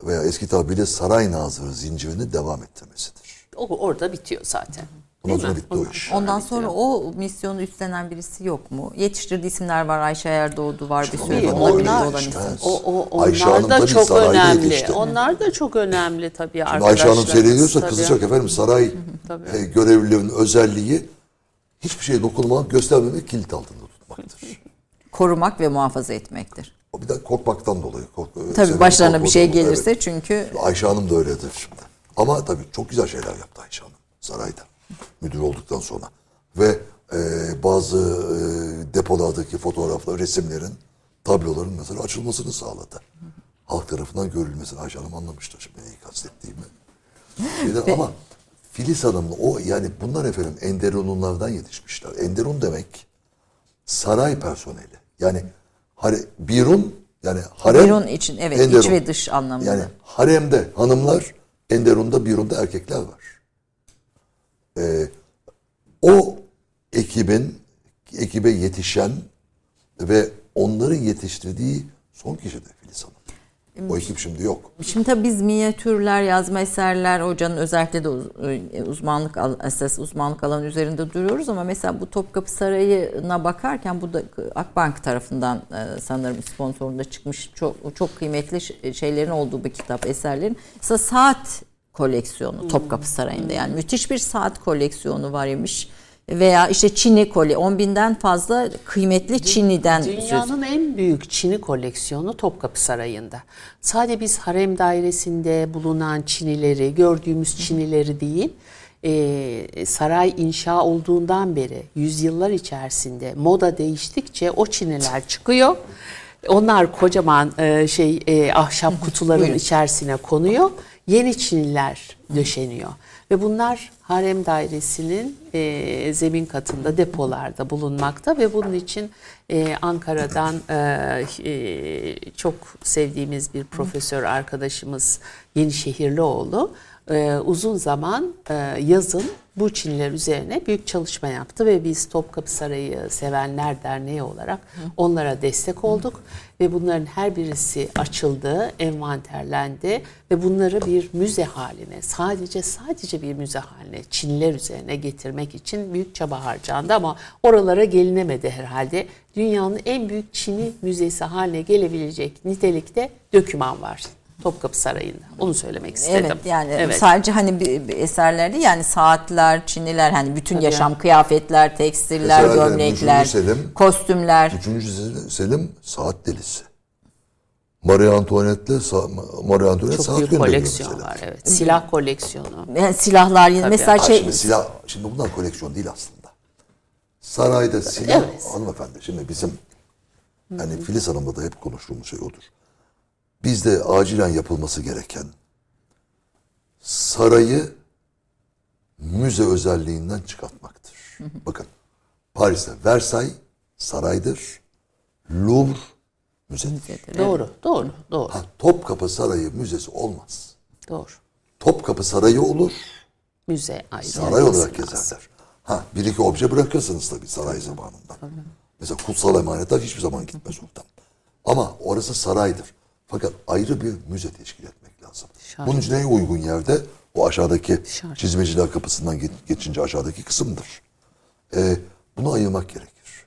veya 0.04 0.24
eski 0.24 0.47
tabiriyle 0.47 0.86
saray 0.86 1.32
nazırı 1.32 1.74
zincirini 1.74 2.34
devam 2.34 2.64
ettirmesidir. 2.64 3.47
O 3.56 3.80
orada 3.80 4.14
bitiyor 4.14 4.41
zaten. 4.45 4.86
Ondan 5.24 5.39
Değil 5.39 5.41
sonra 5.41 5.53
mi? 5.53 5.57
bitti 5.57 5.67
o 5.74 5.78
Ondan 5.78 5.91
iş. 5.91 6.11
Ondan 6.13 6.39
sonra 6.39 6.70
o 6.70 7.11
misyonu 7.15 7.61
üstlenen 7.61 8.11
birisi 8.11 8.43
yok 8.47 8.72
mu? 8.72 8.93
Yetiştirdiği 8.97 9.51
isimler 9.51 9.86
var. 9.86 9.99
Ayşe 9.99 10.30
Erdoğdu 10.30 10.89
var 10.89 11.09
bir 11.13 11.17
sürü. 11.17 11.28
Tabii, 11.28 11.51
onlar- 11.51 12.05
olan 12.05 12.20
işte. 12.20 12.28
insan. 12.30 12.57
O, 12.63 13.05
o 13.11 13.22
Ayşe 13.22 13.45
onlar 13.45 13.55
Hanım 13.57 13.70
da 13.70 13.80
tabii 13.80 13.89
çok 13.89 14.11
önemli. 14.11 14.65
yetişti. 14.65 14.91
Onlar 14.91 15.39
da 15.39 15.51
çok 15.53 15.76
önemli 15.76 16.30
tabii 16.30 16.51
Şimdi 16.51 16.63
arkadaşlar. 16.63 16.89
Ayşe 16.89 17.07
Hanım 17.09 17.28
seyrediyorsa 17.28 17.80
Tabii. 17.80 17.89
kızacak 17.89 18.24
efendim 18.24 18.49
saray 18.49 18.91
Tabii. 19.28 19.57
e, 19.57 19.61
görevlilerinin 19.65 20.30
özelliği 20.30 21.09
hiçbir 21.80 22.03
şeye 22.03 22.22
dokunmamak, 22.22 22.70
göstermemek, 22.72 23.28
kilit 23.28 23.53
altında 23.53 23.88
tutmaktır. 23.99 24.41
Korumak 25.11 25.59
ve 25.59 25.67
muhafaza 25.67 26.13
etmektir. 26.13 26.76
O 26.93 27.01
bir 27.01 27.09
de 27.09 27.24
korkmaktan 27.24 27.84
dolayı. 27.84 28.05
Kork, 28.15 28.34
Tabii 28.34 28.53
sebebi 28.67 28.80
başlarına 28.80 29.24
bir 29.24 29.30
şey 29.30 29.51
gelirse 29.51 29.91
evet. 29.91 30.01
çünkü 30.01 30.47
Ayşe 30.63 30.88
Hanım 30.88 31.09
da 31.09 31.15
öyledir 31.15 31.51
şimdi. 31.57 31.82
Ama 32.17 32.45
tabii 32.45 32.63
çok 32.72 32.89
güzel 32.89 33.07
şeyler 33.07 33.28
yaptı 33.28 33.61
Ayşe 33.61 33.82
Hanım 33.82 33.95
sarayda. 34.22 34.61
Müdür 35.22 35.40
olduktan 35.40 35.80
sonra. 35.80 36.06
Ve 36.58 36.80
e, 37.14 37.20
bazı 37.64 37.98
e, 37.98 38.94
depolardaki 38.94 39.58
fotoğraflar, 39.58 40.20
resimlerin, 40.20 40.74
tabloların 41.24 41.74
mesela 41.74 42.02
açılmasını 42.02 42.54
sağladı. 42.54 43.02
Halk 43.66 43.88
tarafından 43.88 44.32
görülmesini 44.32 44.80
Ayşe 44.80 45.00
Hanım 45.00 45.14
anlamıştır 45.14 45.60
şimdi 45.60 45.88
neyi 45.88 45.98
kastettiğimi. 46.04 46.62
Şeyden, 47.62 47.94
ama 47.94 48.12
Filiz 48.72 49.04
Hanım'la 49.04 49.36
o 49.36 49.60
yani 49.60 49.90
bunlar 50.02 50.26
efendim 50.26 50.56
Enderunlulardan 50.62 51.50
yetişmişler. 51.50 52.12
Enderun 52.20 52.62
demek 52.62 53.08
saray 53.86 54.40
personeli. 54.40 55.00
Yani 55.20 55.44
hare, 55.96 56.18
birun 56.40 56.96
yani 57.24 57.40
harem. 57.58 57.86
Birun 57.86 58.08
için 58.08 58.38
evet 58.38 58.60
Enderun. 58.60 58.82
iç 58.82 58.90
ve 58.90 59.08
dış 59.08 59.30
anlamında. 59.30 59.70
Yani 59.70 59.84
haremde 60.04 60.70
hanımlar, 60.76 61.36
Enderun'da 61.70 62.26
Birun'da 62.26 62.62
erkekler 62.62 62.98
var. 62.98 63.39
Ee, 64.80 65.07
o 66.01 66.38
ekibin 66.93 67.55
ekibe 68.17 68.49
yetişen 68.49 69.11
ve 70.01 70.30
onların 70.55 70.95
yetiştirdiği 70.95 71.86
son 72.13 72.36
kişi 72.36 72.57
de 72.57 72.69
Filiz 72.82 73.03
Hanım. 73.03 73.19
O 73.89 73.97
ekip 73.97 74.17
şimdi 74.17 74.43
yok. 74.43 74.71
Şimdi 74.82 75.05
tabii 75.05 75.23
biz 75.23 75.41
minyatürler, 75.41 76.21
yazma 76.21 76.61
eserler, 76.61 77.19
hocanın 77.19 77.57
özellikle 77.57 78.03
de 78.03 78.09
e, 78.73 78.84
uzmanlık 78.84 79.38
esas 79.63 79.99
uzmanlık 79.99 80.43
alanı 80.43 80.65
üzerinde 80.65 81.13
duruyoruz 81.13 81.49
ama 81.49 81.63
mesela 81.63 82.01
bu 82.01 82.09
Topkapı 82.09 82.51
Sarayı'na 82.51 83.43
bakarken 83.43 84.01
bu 84.01 84.13
da 84.13 84.23
Akbank 84.55 85.03
tarafından 85.03 85.57
e, 85.57 86.01
sanırım 86.01 86.43
sponsorunda 86.43 87.03
çıkmış 87.03 87.51
çok 87.55 87.95
çok 87.95 88.15
kıymetli 88.15 88.61
şeylerin 88.93 89.32
olduğu 89.32 89.63
bir 89.63 89.69
kitap 89.69 90.07
eserlerin. 90.07 90.57
Mesela 90.75 90.97
saat 90.97 91.63
koleksiyonu 92.00 92.68
Topkapı 92.68 93.08
Sarayı'nda 93.08 93.54
yani 93.54 93.76
müthiş 93.76 94.12
bir 94.12 94.18
saat 94.18 94.60
koleksiyonu 94.60 95.32
var 95.32 95.47
imiş. 95.47 95.89
Veya 96.30 96.68
işte 96.68 96.95
Çin'i 96.95 97.30
kole 97.30 97.58
10 97.58 97.78
binden 97.78 98.16
fazla 98.20 98.70
kıymetli 98.86 99.39
Çin'den 99.39 100.02
söz 100.02 100.18
Dünyanın 100.18 100.62
en 100.62 100.97
büyük 100.97 101.30
Çin'i 101.30 101.62
koleksiyonu 101.62 102.38
Topkapı 102.38 102.82
Sarayı'nda. 102.82 103.39
Sadece 103.82 104.20
biz 104.20 104.38
harem 104.38 104.78
dairesinde 104.78 105.74
bulunan 105.74 106.22
Çinileri, 106.22 106.95
gördüğümüz 106.95 107.58
Çinileri 107.58 108.20
değil, 108.20 108.50
e, 109.04 109.86
saray 109.86 110.34
inşa 110.38 110.82
olduğundan 110.82 111.56
beri 111.56 111.84
yüzyıllar 111.95 112.50
içerisinde 112.50 113.34
moda 113.34 113.78
değiştikçe 113.78 114.52
o 114.52 114.66
Çiniler 114.66 115.22
çıkıyor. 115.28 115.76
Onlar 116.47 116.91
kocaman 116.91 117.52
e, 117.58 117.88
şey 117.88 118.20
e, 118.28 118.54
ahşap 118.54 119.02
kutuların 119.02 119.54
içerisine 119.54 120.16
konuyor. 120.16 120.72
Yeni 121.10 121.38
Çiniler 121.38 122.18
döşeniyor. 122.36 122.89
Ve 123.32 123.41
bunlar 123.41 123.91
harem 124.01 124.45
dairesinin 124.45 125.38
e, 125.53 126.14
zemin 126.14 126.45
katında 126.45 126.97
depolarda 126.97 127.70
bulunmakta 127.70 128.38
ve 128.38 128.53
bunun 128.53 128.74
için 128.74 129.12
e, 129.51 129.76
Ankara'dan 129.82 130.55
e, 130.70 131.26
e, 131.43 132.32
çok 132.38 132.53
sevdiğimiz 132.84 133.53
bir 133.53 133.64
profesör 133.64 134.24
arkadaşımız 134.24 135.20
Yenişehirlioğlu 135.55 136.72
e, 137.10 137.38
uzun 137.38 137.76
zaman 137.76 138.34
e, 138.49 138.53
yazın 138.82 139.24
bu 139.60 139.74
Çinliler 139.74 140.12
üzerine 140.12 140.62
büyük 140.68 140.88
çalışma 140.88 141.28
yaptı 141.28 141.66
ve 141.66 141.84
biz 141.84 142.10
Topkapı 142.10 142.51
Sarayı 142.51 143.10
Sevenler 143.10 143.84
Derneği 143.84 144.24
olarak 144.24 144.60
onlara 144.97 145.41
destek 145.41 145.84
olduk 145.84 146.24
ve 146.60 146.74
bunların 146.74 147.05
her 147.05 147.36
birisi 147.36 147.89
açıldı, 147.95 148.72
envanterlendi 148.80 150.03
ve 150.32 150.43
bunları 150.43 150.82
bir 150.86 151.10
müze 151.14 151.43
haline, 151.43 152.01
sadece 152.01 152.62
sadece 152.62 153.22
bir 153.22 153.34
müze 153.34 153.60
haline 153.60 154.03
Çinliler 154.10 154.53
üzerine 154.53 154.95
getirmek 154.95 155.55
için 155.55 155.93
büyük 155.93 156.16
çaba 156.16 156.45
harcandı 156.45 156.93
ama 156.93 157.16
oralara 157.43 157.84
gelinemedi 157.84 158.49
herhalde. 158.49 159.07
Dünyanın 159.36 159.80
en 159.86 160.10
büyük 160.10 160.34
Çin'i 160.34 160.72
müzesi 160.82 161.24
haline 161.24 161.62
gelebilecek 161.62 162.45
nitelikte 162.45 163.10
döküman 163.34 163.82
var. 163.82 164.18
Topkapı 164.44 164.78
Sarayı'nda. 164.78 165.26
Onu 165.40 165.54
söylemek 165.54 165.96
istedim. 165.96 166.26
Evet 166.26 166.46
yani 166.46 166.72
Evet. 166.72 166.98
sadece 166.98 167.32
hani 167.32 167.60
bir, 167.60 167.88
bir 167.88 167.98
eserlerde 167.98 168.58
yani 168.58 168.84
saatler, 168.84 169.66
çiniler 169.66 170.12
hani 170.12 170.36
bütün 170.36 170.56
Tabii. 170.56 170.66
yaşam 170.66 170.98
kıyafetler, 170.98 171.78
tekstiller, 171.78 172.42
Mesela 172.48 172.68
gömlekler, 172.68 173.26
Üçüncü 173.26 173.38
Selim- 173.48 173.74
kostümler. 173.74 174.52
Üçüncü 174.60 174.92
Selim, 175.30 175.72
saat 175.82 176.26
delisi. 176.26 176.64
Marie 177.84 178.08
Antoinette'le 178.10 178.80
Marie 179.44 179.70
Antoinette 179.70 179.98
Çok 179.98 180.06
saat 180.06 180.18
büyük 180.18 180.38
koleksiyon 180.38 180.92
mesela. 180.92 181.10
var 181.12 181.18
evet. 181.24 181.50
Silah 181.50 181.90
koleksiyonu. 181.92 182.66
Yani 182.76 182.94
silahlar 182.94 183.50
yine 183.50 183.62
Tabii. 183.62 183.70
mesela 183.70 183.94
Ha, 183.94 183.98
şey 184.08 184.20
şimdi 184.20 184.34
silah, 184.34 184.68
şimdi 184.88 185.08
bunlar 185.16 185.36
koleksiyon 185.36 185.76
değil 185.76 185.88
aslında. 185.94 186.28
Sarayda 187.22 187.82
silah, 187.82 188.16
Evet. 188.16 188.46
hanımefendi 188.54 189.00
şimdi 189.02 189.30
bizim 189.30 189.54
yani 190.60 190.82
Filiz 190.82 191.08
Hanım'la 191.08 191.36
da 191.36 191.42
hep 191.42 191.62
konuştuğumuz 191.62 192.08
şey 192.08 192.20
odur. 192.20 192.44
Bizde 193.44 193.84
acilen 193.84 194.28
yapılması 194.30 194.82
gereken 194.82 195.26
sarayı 196.82 197.72
müze 198.98 199.44
özelliğinden 199.44 200.20
çıkartmaktır. 200.22 200.94
Bakın 201.46 201.66
Paris'te 202.34 202.72
Versailles 202.86 203.34
saraydır. 203.78 204.60
Louvre 205.32 205.78
müzedir. 206.50 207.18
Doğru, 207.18 207.50
doğru, 207.64 207.92
doğru, 208.12 208.34
Ha, 208.34 208.46
Topkapı 208.60 209.10
Sarayı 209.10 209.52
müzesi 209.56 209.92
olmaz. 209.92 210.56
doğru. 210.90 211.10
Topkapı 211.60 212.04
Sarayı 212.04 212.42
olur, 212.42 212.72
Müze 213.48 213.86
ayrı. 213.92 214.08
Saray 214.08 214.44
olarak 214.44 214.76
gezerler. 214.76 215.30
Ha 215.64 215.84
bir 215.96 216.06
iki 216.06 216.22
obje 216.22 216.52
bırakırsınız 216.52 217.10
tabii 217.10 217.28
saray 217.28 217.60
zamanında. 217.62 218.18
Mesela 218.80 218.98
kutsal 219.06 219.36
emanetler 219.36 219.80
hiçbir 219.80 220.02
zaman 220.02 220.26
gitmez 220.26 220.60
oradan. 220.60 220.84
Ama 221.46 221.76
orası 221.80 222.14
saraydır. 222.14 222.74
Fakat 223.10 223.32
ayrı 223.47 223.82
bir 223.82 223.93
müze 224.10 224.30
teşkil 224.30 224.64
etmek 224.64 225.03
lazım. 225.03 225.30
Şahane. 225.43 225.70
Bunun 225.72 225.80
için 225.80 225.93
en 225.93 226.05
uygun 226.05 226.38
yerde 226.38 226.78
o 227.16 227.28
aşağıdaki 227.28 227.80
Şahane. 227.86 228.16
çizmeciler 228.16 228.72
kapısından 228.72 229.18
ge- 229.20 229.30
geçince 229.47 229.82
aşağıdaki 229.82 230.24
kısımdır. 230.24 230.82
Ee, 231.55 231.78
bunu 232.18 232.32
ayırmak 232.32 232.70
gerekir. 232.70 233.26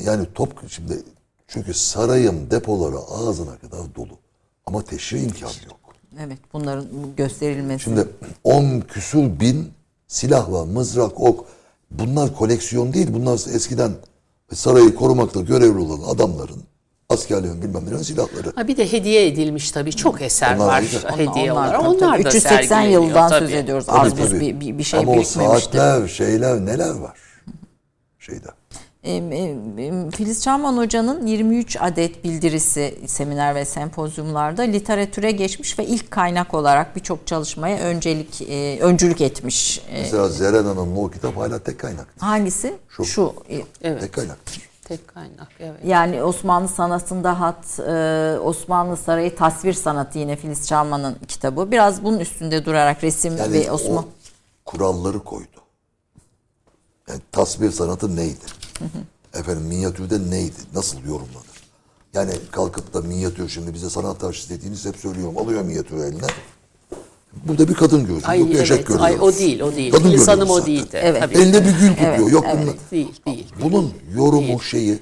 Yani 0.00 0.26
top 0.34 0.70
şimdi 0.70 1.02
çünkü 1.48 1.74
sarayın 1.74 2.50
depoları 2.50 2.98
ağzına 2.98 3.58
kadar 3.58 3.94
dolu. 3.94 4.18
Ama 4.66 4.82
teşhir 4.84 5.18
imkanı 5.20 5.50
yok. 5.66 5.80
evet 6.20 6.38
bunların 6.52 6.86
gösterilmesi. 7.16 7.84
Şimdi 7.84 8.08
10 8.44 8.80
küsür 8.80 9.40
bin 9.40 9.72
silah 10.08 10.52
var, 10.52 10.64
mızrak, 10.66 11.20
ok. 11.20 11.44
Bunlar 11.90 12.36
koleksiyon 12.36 12.92
değil. 12.92 13.08
Bunlar 13.12 13.34
eskiden 13.34 13.92
sarayı 14.54 14.94
korumakta 14.94 15.40
görevli 15.40 15.78
olan 15.78 16.14
adamların, 16.14 16.62
askerlerin 17.14 17.62
bilmem 17.62 17.86
nelerin 17.86 18.02
silahları. 18.02 18.52
Ha 18.54 18.68
bir 18.68 18.76
de 18.76 18.92
hediye 18.92 19.26
edilmiş 19.26 19.70
tabii 19.70 19.92
çok 19.92 20.22
eser 20.22 20.56
Onlar 20.56 20.66
var 20.66 20.72
ayrı. 20.74 21.16
hediye 21.16 21.52
Onlar- 21.52 21.62
olarak. 21.74 21.80
tabii, 21.80 21.88
Onlar 21.88 22.12
tabii. 22.14 22.24
da 22.24 22.28
380 22.28 22.66
sergileniyor 22.66 23.02
yıldan 23.02 23.28
tabii. 23.28 23.38
söz 23.40 23.54
ediyoruz. 23.54 23.86
Tabii, 23.86 23.98
Az 23.98 24.18
buz 24.18 24.30
tabii. 24.30 24.40
bir, 24.40 24.60
bir, 24.60 24.78
bir 24.78 24.82
şey 24.82 25.00
Ama 25.00 25.12
o 25.12 25.22
saatler, 25.24 26.08
şeyler 26.08 26.60
neler 26.66 26.90
var 26.94 27.18
şeyde. 28.18 28.46
E, 29.04 29.12
e, 29.12 29.16
e, 29.78 30.10
Filiz 30.10 30.42
Çağman 30.42 30.76
Hoca'nın 30.76 31.26
23 31.26 31.76
adet 31.80 32.24
bildirisi 32.24 32.98
seminer 33.06 33.54
ve 33.54 33.64
sempozyumlarda 33.64 34.62
literatüre 34.62 35.30
geçmiş 35.30 35.78
ve 35.78 35.84
ilk 35.86 36.10
kaynak 36.10 36.54
olarak 36.54 36.96
birçok 36.96 37.26
çalışmaya 37.26 37.78
öncelik 37.78 38.42
e, 38.42 38.78
öncülük 38.80 39.20
etmiş. 39.20 39.78
E, 39.90 40.00
Mesela 40.02 40.28
Zeren 40.28 40.64
Hanım'ın 40.64 40.96
o 41.04 41.10
kitap 41.10 41.36
hala 41.36 41.58
tek 41.58 41.78
kaynaktır. 41.78 42.20
hangisi? 42.20 42.74
Şu. 42.88 43.04
Şu. 43.04 43.34
Evet. 43.82 44.00
Tek 44.00 44.12
kaynaktır. 44.12 44.69
Tek 44.90 45.08
kaynak 45.08 45.48
evet. 45.60 45.80
Yani 45.84 46.22
Osmanlı 46.22 46.68
sanatında 46.68 47.40
hat, 47.40 47.78
e, 47.78 48.38
Osmanlı 48.42 48.96
Sarayı 48.96 49.36
tasvir 49.36 49.72
sanatı 49.72 50.18
yine 50.18 50.36
Filiz 50.36 50.66
Çağman'ın 50.66 51.16
kitabı. 51.28 51.70
Biraz 51.70 52.04
bunun 52.04 52.18
üstünde 52.18 52.64
durarak 52.64 53.04
resim 53.04 53.36
Yani 53.36 53.52
ve 53.52 53.70
o 53.70 53.74
Osman... 53.74 54.04
kuralları 54.64 55.18
koydu. 55.24 55.60
Yani 57.08 57.20
tasvir 57.32 57.70
sanatı 57.70 58.16
neydi? 58.16 58.44
Efendim 59.34 59.62
minyatürde 59.62 60.30
neydi? 60.30 60.56
Nasıl 60.74 60.98
yorumlanır? 60.98 61.60
Yani 62.14 62.32
kalkıp 62.50 62.94
da 62.94 63.00
minyatür 63.00 63.48
şimdi 63.48 63.74
bize 63.74 63.90
sanat 63.90 64.20
tarihçisi 64.20 64.50
dediğiniz 64.50 64.86
hep 64.86 64.96
söylüyorum. 64.96 65.38
Alıyor 65.38 65.62
minyatürü 65.62 66.00
eline. 66.00 66.26
Burada 67.32 67.68
bir 67.68 67.74
kadın 67.74 68.06
gözü. 68.06 68.26
Ay 68.26 68.40
yok, 68.40 68.50
eşek 68.50 68.76
evet. 68.76 68.86
görüyoruz. 68.86 69.06
Ay 69.06 69.20
o 69.20 69.38
değil, 69.38 69.60
o 69.60 69.76
değil. 69.76 69.92
Kadın 69.92 70.18
Hanım 70.18 70.50
o 70.50 70.66
değildi. 70.66 71.00
Evet. 71.02 71.22
Tabii. 71.22 71.34
Elinde 71.34 71.64
bir 71.64 71.70
gül 71.70 71.88
tutuyor. 71.88 72.30
yok 72.30 72.44
evet. 72.48 72.58
bunlar. 72.62 72.74
Değil, 72.90 73.08
değil. 73.26 73.46
Bunun 73.62 73.92
yorumu 74.16 74.60
şeyi 74.60 74.98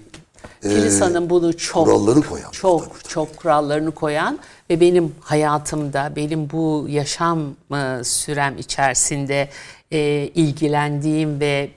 Filiz 0.60 1.00
Hanım 1.00 1.30
bunu 1.30 1.56
çok 1.56 1.86
kuralları 1.86 2.20
koyan. 2.20 2.50
çok 2.50 3.00
çok 3.08 3.36
kurallarını 3.36 3.90
koyan 3.90 4.38
ve 4.70 4.80
benim 4.80 5.14
hayatımda 5.20 6.12
benim 6.16 6.50
bu 6.50 6.86
yaşam 6.88 7.38
sürem 8.02 8.58
içerisinde 8.58 9.48
e, 9.92 10.30
ilgilendiğim 10.34 11.40
ve 11.40 11.70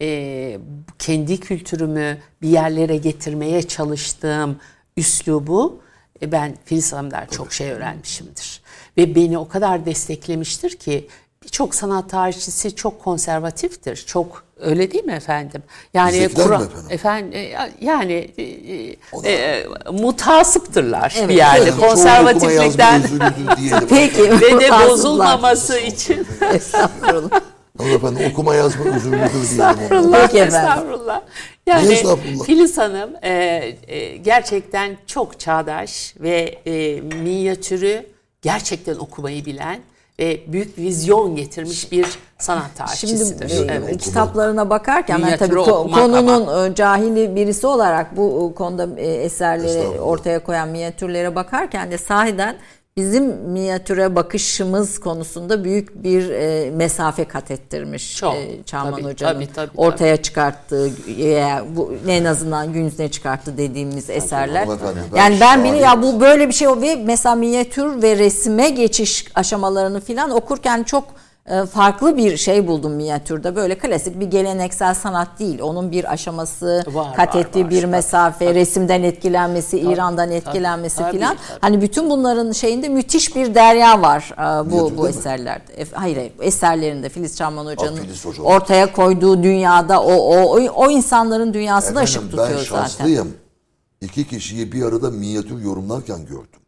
e, 0.00 0.58
kendi 0.98 1.40
kültürümü 1.40 2.18
bir 2.42 2.48
yerlere 2.48 2.96
getirmeye 2.96 3.62
çalıştığım 3.62 4.56
üslubu 4.96 5.78
e, 6.22 6.32
ben 6.32 6.54
Filiz 6.64 6.92
Hanım'dan 6.92 7.26
çok 7.26 7.52
şey 7.52 7.70
öğrenmişimdir. 7.70 8.63
Ve 8.96 9.14
beni 9.14 9.38
o 9.38 9.48
kadar 9.48 9.86
desteklemiştir 9.86 10.76
ki 10.76 11.08
birçok 11.42 11.74
sanat 11.74 12.10
tarihçisi 12.10 12.74
çok 12.74 13.04
konservatiftir. 13.04 13.96
Çok 14.06 14.44
öyle 14.60 14.90
değil 14.92 15.04
mi 15.04 15.12
efendim? 15.12 15.62
Yani 15.94 16.12
Bizdekiler 16.12 16.44
kura- 16.46 16.58
mi 16.58 16.64
efendim? 16.64 16.86
efendim 16.90 17.32
e, 17.34 17.70
yani 17.80 18.30
e, 18.38 19.30
e, 19.32 19.66
mutasıptırlar 19.92 21.14
bir 21.18 21.24
Evet. 21.24 21.36
yerde 21.36 21.64
Çoğu 21.70 21.74
okuma 21.76 21.88
konservatiflikten. 21.88 23.02
Peki. 23.88 24.22
ve 24.30 24.60
de 24.60 24.70
bozulmaması 24.88 25.78
için. 25.78 26.26
Estağfurullah. 26.54 27.40
Hanımefendi 27.78 28.30
okuma 28.32 28.54
yazma 28.54 28.84
özürlüdür 28.84 29.20
diyelim. 29.30 29.42
Estağfurullah, 29.42 30.20
Peki 30.26 30.38
efendim. 30.38 30.70
estağfurullah. 30.70 31.20
Yani 31.66 31.92
estağfurullah? 31.92 32.44
Filiz 32.44 32.78
Hanım 32.78 33.10
e, 33.22 33.32
e, 33.86 34.16
gerçekten 34.16 34.96
çok 35.06 35.40
çağdaş 35.40 36.14
ve 36.20 36.58
e, 36.66 37.00
minyatürü 37.00 38.06
gerçekten 38.44 38.96
okumayı 38.96 39.44
bilen 39.44 39.80
ve 40.18 40.40
büyük 40.46 40.78
vizyon 40.78 41.36
getirmiş 41.36 41.92
bir 41.92 42.06
sanat 42.38 42.64
Şimdi 42.66 42.78
tarihçisidir. 42.78 43.68
e, 43.68 43.72
evet. 43.72 43.98
kitaplarına 44.02 44.70
bakarken 44.70 45.22
ben 45.22 45.36
tabii 45.38 45.54
ko- 45.54 45.92
konunun 45.94 46.70
e, 46.70 46.74
cahili 46.74 47.36
birisi 47.36 47.66
olarak 47.66 48.16
bu 48.16 48.50
e, 48.52 48.54
konuda 48.54 49.00
e, 49.00 49.06
eserleri 49.06 50.00
ortaya 50.00 50.44
koyan 50.44 50.68
minyatürlere 50.68 51.34
bakarken 51.34 51.90
de 51.90 51.98
sahiden 51.98 52.56
bizim 52.96 53.24
minyatüre 53.24 54.16
bakışımız 54.16 55.00
konusunda 55.00 55.64
büyük 55.64 56.04
bir 56.04 56.30
e, 56.30 56.70
mesafe 56.70 57.24
kat 57.24 57.50
ettirmiş 57.50 58.16
Çok. 58.16 58.34
e, 58.34 58.62
Çağman 58.66 58.92
Tabii, 58.92 59.04
Hoca'nın 59.04 59.34
tabii, 59.34 59.52
tabii, 59.52 59.70
ortaya 59.76 60.16
çıkarttığı 60.22 60.90
e, 61.20 61.48
bu 61.76 61.94
en 62.08 62.24
azından 62.24 62.72
gün 62.72 62.84
yüzüne 62.84 63.10
çıkarttı 63.10 63.58
dediğimiz 63.58 64.10
eserler. 64.10 64.66
hanımefendi, 64.66 65.00
ben 65.12 65.18
yani 65.18 65.40
ben 65.40 65.64
bile 65.64 65.76
ya 65.76 66.02
bu 66.02 66.20
böyle 66.20 66.48
bir 66.48 66.52
şey 66.52 66.68
o 66.68 66.80
ve 66.80 66.96
mesela 66.96 67.34
minyatür 67.34 68.02
ve 68.02 68.18
resime 68.18 68.70
geçiş 68.70 69.26
aşamalarını 69.34 70.00
filan 70.00 70.30
okurken 70.30 70.82
çok 70.82 71.04
farklı 71.72 72.16
bir 72.16 72.36
şey 72.36 72.66
buldum 72.66 72.92
minyatürde. 72.92 73.56
Böyle 73.56 73.78
klasik 73.78 74.20
bir 74.20 74.26
geleneksel 74.26 74.94
sanat 74.94 75.38
değil. 75.38 75.60
Onun 75.62 75.90
bir 75.92 76.12
aşaması, 76.12 76.84
Var, 76.86 77.14
kat 77.16 77.34
var, 77.34 77.40
ettiği 77.40 77.64
var. 77.64 77.70
bir 77.70 77.80
Tabii, 77.80 77.90
mesafe, 77.90 78.54
resimden 78.54 79.02
etkilenmesi, 79.02 79.78
İran'dan 79.80 80.30
etkilenmesi 80.30 80.96
tabii, 80.96 81.12
filan. 81.16 81.36
tabii. 81.48 81.58
Hani 81.60 81.82
bütün 81.82 82.10
bunların 82.10 82.52
şeyinde 82.52 82.88
müthiş 82.88 83.36
bir 83.36 83.54
derya 83.54 84.02
var 84.02 84.32
e, 84.38 84.70
bu 84.70 84.74
Minyatürde 84.74 84.98
bu 84.98 85.02
mi? 85.02 85.08
eserlerde. 85.08 85.72
E, 85.72 85.84
Hayır, 85.92 86.16
hayır 86.16 86.32
eserlerinde 86.40 87.08
Filiz 87.08 87.36
Çamman 87.36 87.66
Hoca'nın 87.66 87.96
Filiz 87.96 88.24
Hoca. 88.24 88.42
ortaya 88.42 88.92
koyduğu 88.92 89.42
dünyada 89.42 90.02
o 90.02 90.12
o 90.12 90.36
o, 90.36 90.60
o 90.74 90.90
insanların 90.90 91.54
dünyası 91.54 91.94
da 91.94 92.00
ışık 92.00 92.16
Efendim, 92.16 92.30
tutuyor 92.38 92.58
ben 92.60 92.64
zaten. 92.64 92.76
şanslıyım. 92.88 93.32
İki 94.00 94.28
kişiyi 94.28 94.72
bir 94.72 94.82
arada 94.82 95.10
minyatür 95.10 95.62
yorumlarken 95.62 96.26
gördüm. 96.26 96.60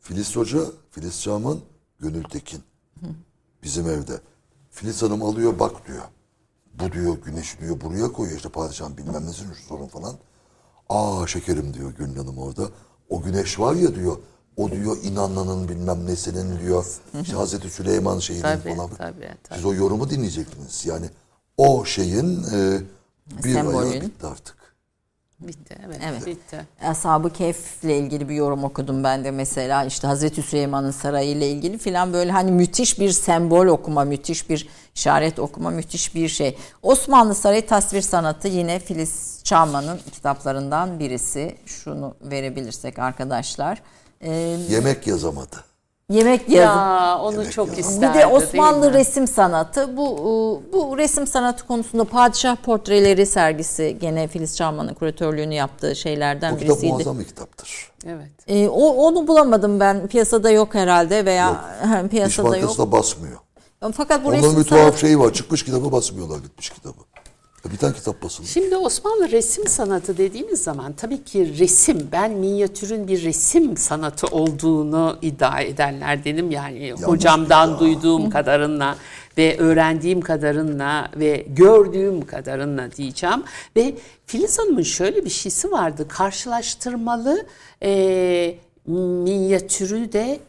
Filiz 0.00 0.36
Hoca, 0.36 0.58
Filiz 0.90 1.22
Çağman, 1.22 1.58
Gönül 2.00 2.24
Tekin. 2.24 2.60
Bizim 3.62 3.88
evde. 3.88 4.20
Filiz 4.70 5.02
Hanım 5.02 5.22
alıyor 5.22 5.58
bak 5.58 5.86
diyor. 5.88 6.02
Bu 6.74 6.92
diyor 6.92 7.16
güneş 7.24 7.60
diyor 7.60 7.80
buraya 7.80 8.12
koyuyor 8.12 8.36
işte 8.36 8.48
padişahın 8.48 8.96
bilmem 8.96 9.26
nesinin 9.26 9.52
şu 9.52 9.62
sorun 9.62 9.86
falan. 9.86 10.16
Aa 10.88 11.26
şekerim 11.26 11.74
diyor 11.74 11.92
Gönül 11.98 12.16
Hanım 12.16 12.38
orada. 12.38 12.68
O 13.08 13.22
güneş 13.22 13.60
var 13.60 13.74
ya 13.74 13.94
diyor. 13.94 14.16
O 14.56 14.70
diyor 14.70 14.96
inanlanın 15.02 15.68
bilmem 15.68 16.06
nesinin 16.06 16.60
diyor. 16.60 16.86
İşte 17.22 17.36
Hazreti 17.36 17.70
Süleyman 17.70 18.18
şeyinin 18.18 18.42
Tabii, 18.42 18.74
falan. 18.76 18.90
tabii, 18.90 19.34
tabii. 19.44 19.56
Siz 19.58 19.64
o 19.64 19.74
yorumu 19.74 20.10
dinleyecektiniz. 20.10 20.86
Yani 20.86 21.10
o 21.56 21.84
şeyin 21.84 22.44
e, 22.52 22.80
bir 23.44 23.56
ayağı 23.56 23.92
bitti 24.00 24.26
artık. 24.26 24.57
Bitti, 25.40 25.76
evet, 25.86 26.00
Evet. 26.04 26.26
bitti. 26.26 26.66
Ashab-ı 26.82 27.32
Kehf'le 27.32 27.84
ilgili 27.84 28.28
bir 28.28 28.34
yorum 28.34 28.64
okudum 28.64 29.04
ben 29.04 29.24
de 29.24 29.30
mesela 29.30 29.84
işte 29.84 30.06
Hazreti 30.06 30.42
Süleyman'ın 30.42 30.90
sarayı 30.90 31.30
ile 31.30 31.50
ilgili 31.50 31.78
filan 31.78 32.12
böyle 32.12 32.32
hani 32.32 32.52
müthiş 32.52 33.00
bir 33.00 33.10
sembol 33.10 33.66
okuma, 33.66 34.04
müthiş 34.04 34.50
bir 34.50 34.68
işaret 34.94 35.38
okuma, 35.38 35.70
müthiş 35.70 36.14
bir 36.14 36.28
şey. 36.28 36.56
Osmanlı 36.82 37.34
Sarayı 37.34 37.66
tasvir 37.66 38.00
sanatı 38.02 38.48
yine 38.48 38.78
Filiz 38.78 39.40
Çağman'ın 39.44 40.00
kitaplarından 40.12 40.98
birisi. 40.98 41.56
Şunu 41.66 42.14
verebilirsek 42.22 42.98
arkadaşlar. 42.98 43.82
Ee, 44.20 44.30
Yemek 44.70 45.06
yazamadı. 45.06 45.56
Yemek 46.12 46.48
yazı. 46.48 46.78
Ya 46.78 47.18
onu 47.22 47.50
çok 47.50 47.72
Bir 47.72 47.76
isterdi 47.76 48.18
de 48.18 48.26
Osmanlı 48.26 48.82
değil 48.82 48.92
mi? 48.92 48.98
resim 48.98 49.26
sanatı. 49.26 49.96
Bu 49.96 50.06
e, 50.08 50.72
bu 50.72 50.98
resim 50.98 51.26
sanatı 51.26 51.66
konusunda 51.66 52.04
padişah 52.04 52.56
portreleri 52.56 53.26
sergisi 53.26 53.96
gene 54.00 54.28
Filiz 54.28 54.56
Çağman'ın 54.56 54.94
kuratörlüğünü 54.94 55.54
yaptığı 55.54 55.96
şeylerden 55.96 56.58
kitap 56.58 56.68
birisiydi. 56.68 56.92
muazzam 56.92 57.18
bir 57.18 57.24
kitaptır. 57.24 57.90
Evet. 58.06 58.28
E, 58.46 58.68
o 58.68 58.88
onu 58.88 59.28
bulamadım 59.28 59.80
ben. 59.80 60.06
Piyasada 60.06 60.50
yok 60.50 60.74
herhalde 60.74 61.24
veya 61.24 61.64
İş 62.04 62.10
piyasada 62.10 62.46
yok. 62.48 62.56
Bankası 62.56 62.78
da 62.78 62.92
basmıyor. 62.92 63.38
Fakat 63.92 64.24
bu 64.24 64.28
Onların 64.28 64.42
resim 64.44 64.60
bir 64.60 64.64
tuhaf 64.64 64.80
sanatı 64.82 64.98
şeyi 64.98 65.18
var. 65.18 65.32
Çıkmış 65.32 65.64
kitabı 65.64 65.92
basmıyorlar 65.92 66.44
bitmiş 66.44 66.70
kitabı. 66.70 66.98
E, 67.66 67.72
Bir 67.72 67.76
tane 67.76 67.94
kitap 67.94 68.22
basılmış. 68.22 68.50
Şimdi 68.52 68.76
Osmanlı 68.76 69.30
resim 69.30 69.66
sanatı 69.66 70.18
dediğimiz 70.18 70.62
zaman 70.62 70.92
tabii 70.92 71.24
ki 71.24 71.58
resim, 71.58 72.08
ben 72.12 72.32
minyatürün 72.32 73.08
bir 73.08 73.22
resim 73.24 73.76
sanatı 73.76 74.26
olduğunu 74.26 75.18
iddia 75.22 75.60
edenlerdenim. 75.60 76.50
Yani 76.50 76.92
hocamdan 76.92 77.68
iddia. 77.68 77.80
duyduğum 77.80 78.30
kadarıyla 78.30 78.96
ve 79.38 79.58
öğrendiğim 79.58 80.20
kadarıyla 80.20 81.10
ve 81.16 81.46
gördüğüm 81.48 82.26
kadarıyla 82.26 82.92
diyeceğim. 82.92 83.42
Ve 83.76 83.94
Filiz 84.26 84.58
Hanım'ın 84.58 84.82
şöyle 84.82 85.24
bir 85.24 85.30
şeysi 85.30 85.72
vardı, 85.72 86.08
karşılaştırmalı 86.08 87.46
e, 87.82 88.54
minyatürü 88.86 90.12
de 90.12 90.40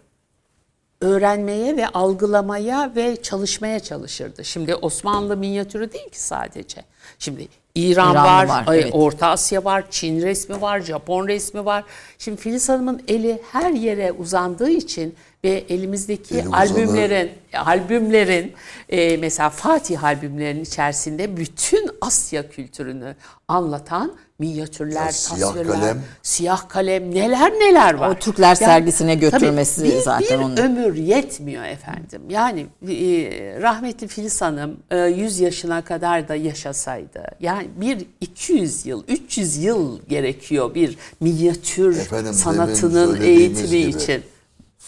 öğrenmeye 1.01 1.77
ve 1.77 1.87
algılamaya 1.87 2.91
ve 2.95 3.21
çalışmaya 3.21 3.79
çalışırdı. 3.79 4.45
Şimdi 4.45 4.75
Osmanlı 4.75 5.37
minyatürü 5.37 5.91
değil 5.93 6.09
ki 6.09 6.21
sadece. 6.21 6.81
Şimdi 7.19 7.47
İran, 7.75 8.11
İran 8.11 8.25
var, 8.25 8.47
var, 8.47 8.75
evet. 8.75 8.89
Orta 8.91 9.27
Asya 9.27 9.63
var, 9.63 9.83
Çin 9.89 10.21
resmi 10.21 10.61
var, 10.61 10.79
Japon 10.79 11.27
resmi 11.27 11.65
var. 11.65 11.83
Şimdi 12.17 12.41
Filiz 12.41 12.69
Hanım'ın 12.69 13.03
eli 13.07 13.41
her 13.51 13.71
yere 13.71 14.11
uzandığı 14.11 14.69
için 14.69 15.15
ve 15.43 15.49
elimizdeki 15.69 16.35
Eli 16.35 16.47
albümlerin 16.47 17.31
albümlerin 17.53 18.53
e, 18.89 19.17
mesela 19.17 19.49
Fatih 19.49 20.03
albümlerinin 20.03 20.63
içerisinde 20.63 21.37
bütün 21.37 21.89
Asya 22.01 22.49
kültürünü 22.49 23.15
anlatan 23.47 24.13
minyatürler, 24.39 25.05
Ya 25.05 25.11
siyah 25.11 25.47
tasvirler, 25.47 25.79
kalem. 25.79 26.01
siyah 26.23 26.69
kalem 26.69 27.15
neler 27.15 27.51
neler 27.51 27.93
var. 27.93 28.09
O 28.09 28.15
Türkler 28.15 28.55
sergisine 28.55 29.15
götürmesi 29.15 29.81
tabii 29.81 29.91
bir, 29.91 30.01
zaten 30.01 30.39
bir 30.39 30.43
onun. 30.45 30.57
ömür 30.57 30.95
yetmiyor 30.95 31.63
efendim. 31.63 32.21
Yani 32.29 32.67
e, 32.89 33.61
rahmetli 33.61 34.07
Filiz 34.07 34.41
Hanım 34.41 34.77
e, 34.91 34.97
100 34.97 35.39
yaşına 35.39 35.81
kadar 35.81 36.27
da 36.27 36.35
yaşasaydı 36.35 37.23
yani 37.39 37.67
bir 37.75 38.05
200 38.21 38.85
yıl, 38.85 39.03
300 39.07 39.57
yıl 39.57 39.99
gerekiyor 40.09 40.75
bir 40.75 40.97
minyatür 41.19 41.97
Efendim, 41.97 42.33
sanatının 42.33 43.21
eğitimi 43.21 43.67
gibi, 43.69 43.79
için. 43.89 44.23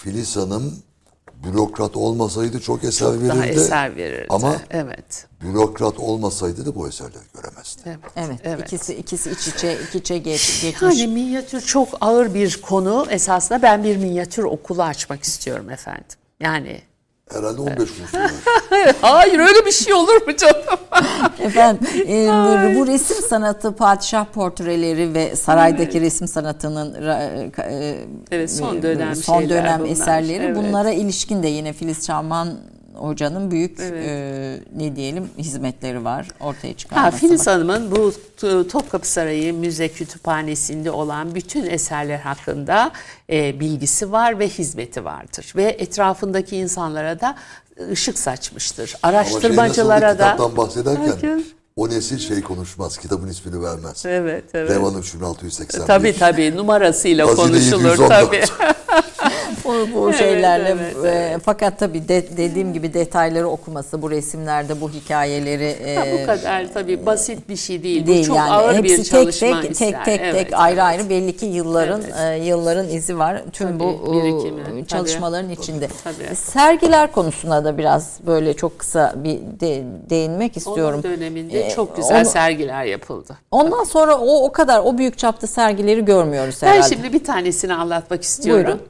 Filiz 0.03 0.37
Hanım 0.37 0.83
bürokrat 1.43 1.97
olmasaydı 1.97 2.59
çok 2.59 2.83
eser 2.83 3.11
verirdi. 3.13 3.29
Daha 3.29 3.45
eser 3.45 3.95
verirdi. 3.95 4.25
Ama 4.29 4.55
evet. 4.69 5.27
bürokrat 5.41 5.99
olmasaydı 5.99 6.65
da 6.65 6.75
bu 6.75 6.87
eserleri 6.87 7.23
göremezdi. 7.33 7.81
Evet. 7.85 7.99
Evet, 8.15 8.39
evet. 8.43 8.67
ikisi 8.67 8.95
ikisi 8.95 9.31
iç 9.31 9.47
içe 9.47 9.77
iç 9.89 9.95
içe 9.95 10.17
geç, 10.17 10.61
geçmiş. 10.61 10.99
Yani 10.99 11.07
minyatür 11.07 11.61
çok 11.61 11.87
ağır 12.01 12.33
bir 12.33 12.61
konu. 12.61 13.05
Esasında 13.09 13.61
ben 13.61 13.83
bir 13.83 13.97
minyatür 13.97 14.43
okulu 14.43 14.83
açmak 14.83 15.23
istiyorum 15.23 15.69
efendim. 15.69 16.03
Yani 16.39 16.81
Herhalde 17.33 17.61
15 17.61 17.77
gün 17.77 18.05
hayır 19.01 19.39
öyle 19.39 19.65
bir 19.65 19.71
şey 19.71 19.93
olur 19.93 20.27
mu 20.27 20.35
canım? 20.37 20.55
Efendim 21.39 21.87
e, 22.07 22.27
bu, 22.27 22.79
bu 22.79 22.87
resim 22.87 23.17
sanatı 23.29 23.75
padişah 23.75 24.25
portreleri 24.25 25.13
ve 25.13 25.35
saraydaki 25.35 26.01
resim 26.01 26.27
sanatının 26.27 26.93
ra- 26.93 27.61
e, 27.61 27.97
Evet, 28.31 28.51
son 28.51 28.81
dönem 28.81 29.15
son 29.15 29.49
dönem 29.49 29.79
bunlar. 29.79 29.89
eserleri 29.91 30.43
Evet. 30.45 30.55
bunlara 30.57 30.91
ilişkin 30.91 31.43
de 31.43 31.47
yine 31.47 31.73
Filiz 31.73 32.05
Çağman 32.05 32.49
hocanın 32.95 33.51
büyük 33.51 33.79
Evet. 33.79 34.05
e, 34.07 34.59
ne 34.77 34.95
diyelim 34.95 35.29
hizmetleri 35.37 36.03
var 36.05 36.27
ortaya 36.39 36.67
Ha, 36.73 36.77
çıkarması. 36.77 37.17
Filiz 37.17 37.47
var. 37.47 37.53
Hanım'ın 37.53 37.91
bu 37.91 38.13
T- 38.37 38.67
Topkapı 38.67 39.07
Sarayı 39.07 39.53
Müze 39.53 39.87
Kütüphanesi'nde 39.89 40.91
olan 40.91 41.35
bütün 41.35 41.65
eserler 41.69 42.19
hakkında 42.19 42.91
e, 43.29 43.59
bilgisi 43.59 44.11
var 44.11 44.39
ve 44.39 44.47
hizmeti 44.49 45.05
vardır. 45.05 45.53
Ve 45.55 45.63
etrafındaki 45.63 46.57
insanlara 46.57 47.19
da 47.19 47.35
ışık 47.91 48.19
saçmıştır. 48.19 48.95
Ama 49.03 49.11
şey 49.11 49.19
Araştırmacılara 49.19 50.07
nasıl, 50.07 50.19
da. 50.19 50.31
kitaptan 50.31 50.57
bahsederken 50.57 51.43
o 51.75 51.89
nesil 51.89 52.17
şey 52.19 52.41
konuşmaz. 52.41 52.97
Kitabın 52.97 53.27
ismini 53.27 53.63
vermez. 53.63 54.05
Evet, 54.05 54.43
evet. 54.53 54.71
Revan'ın 54.71 54.97
3681. 54.99 55.87
Tabii 55.87 56.17
tabii 56.19 56.55
numarasıyla 56.57 57.27
Hazine 57.27 57.45
konuşulur 57.45 57.89
714. 57.89 58.09
tabii. 58.09 58.41
Bu, 59.65 59.87
bu 59.95 60.13
şeylerle 60.13 60.69
evet, 60.69 61.05
e, 61.05 61.37
fakat 61.45 61.79
tabii 61.79 62.07
de- 62.07 62.37
dediğim 62.37 62.73
gibi 62.73 62.93
detayları 62.93 63.47
okuması 63.49 64.01
bu 64.01 64.11
resimlerde 64.11 64.81
bu 64.81 64.89
hikayeleri 64.89 65.75
e, 65.85 65.97
bu 66.21 66.25
kadar 66.25 66.65
tabii 66.73 67.05
basit 67.05 67.49
bir 67.49 67.55
şey 67.55 67.83
değil. 67.83 68.07
değil 68.07 68.21
bu 68.23 68.27
çok 68.27 68.35
yani 68.37 68.51
ağır 68.51 68.73
hepsi 68.75 68.83
bir 68.83 68.97
tek 68.97 69.05
çalışma 69.05 69.61
tek 69.61 69.71
ister. 69.71 69.87
tek 69.93 70.05
tek 70.05 70.21
Evet, 70.23 70.33
tek 70.35 70.59
ayrı 70.59 70.73
evet. 70.73 70.83
ayrı 70.83 71.09
belli 71.09 71.37
ki 71.37 71.45
yılların 71.45 72.01
Evet. 72.01 72.41
e, 72.41 72.45
yılların 72.45 72.89
izi 72.89 73.17
var 73.19 73.41
tüm 73.51 73.67
Tabii, 73.67 73.79
bu 73.79 74.13
birikimi, 74.13 74.61
e, 74.61 74.63
tabii. 74.63 74.85
çalışmaların 74.87 75.49
içinde. 75.49 75.87
Tabii. 76.03 76.35
Sergiler 76.35 77.11
konusuna 77.11 77.65
da 77.65 77.77
biraz 77.77 78.11
böyle 78.27 78.53
çok 78.53 78.79
kısa 78.79 79.13
bir 79.15 79.39
de- 79.59 79.83
değinmek 80.09 80.57
istiyorum. 80.57 81.01
Onun 81.05 81.17
döneminde 81.17 81.67
E, 81.67 81.69
çok 81.69 81.95
güzel 81.97 82.21
onu- 82.21 82.29
sergiler 82.29 82.83
yapıldı. 82.83 83.37
Ondan 83.51 83.83
sonra 83.83 84.17
o 84.17 84.43
o 84.45 84.51
kadar 84.51 84.79
o 84.79 84.97
büyük 84.97 85.17
çapta 85.17 85.47
sergileri 85.47 86.05
görmüyoruz 86.05 86.59
Ben 86.61 86.67
herhalde. 86.67 86.95
şimdi 86.95 87.13
bir 87.13 87.23
tanesini 87.23 87.73
anlatmak 87.73 88.23
istiyorum. 88.23 88.63
Buyurun. 88.65 88.81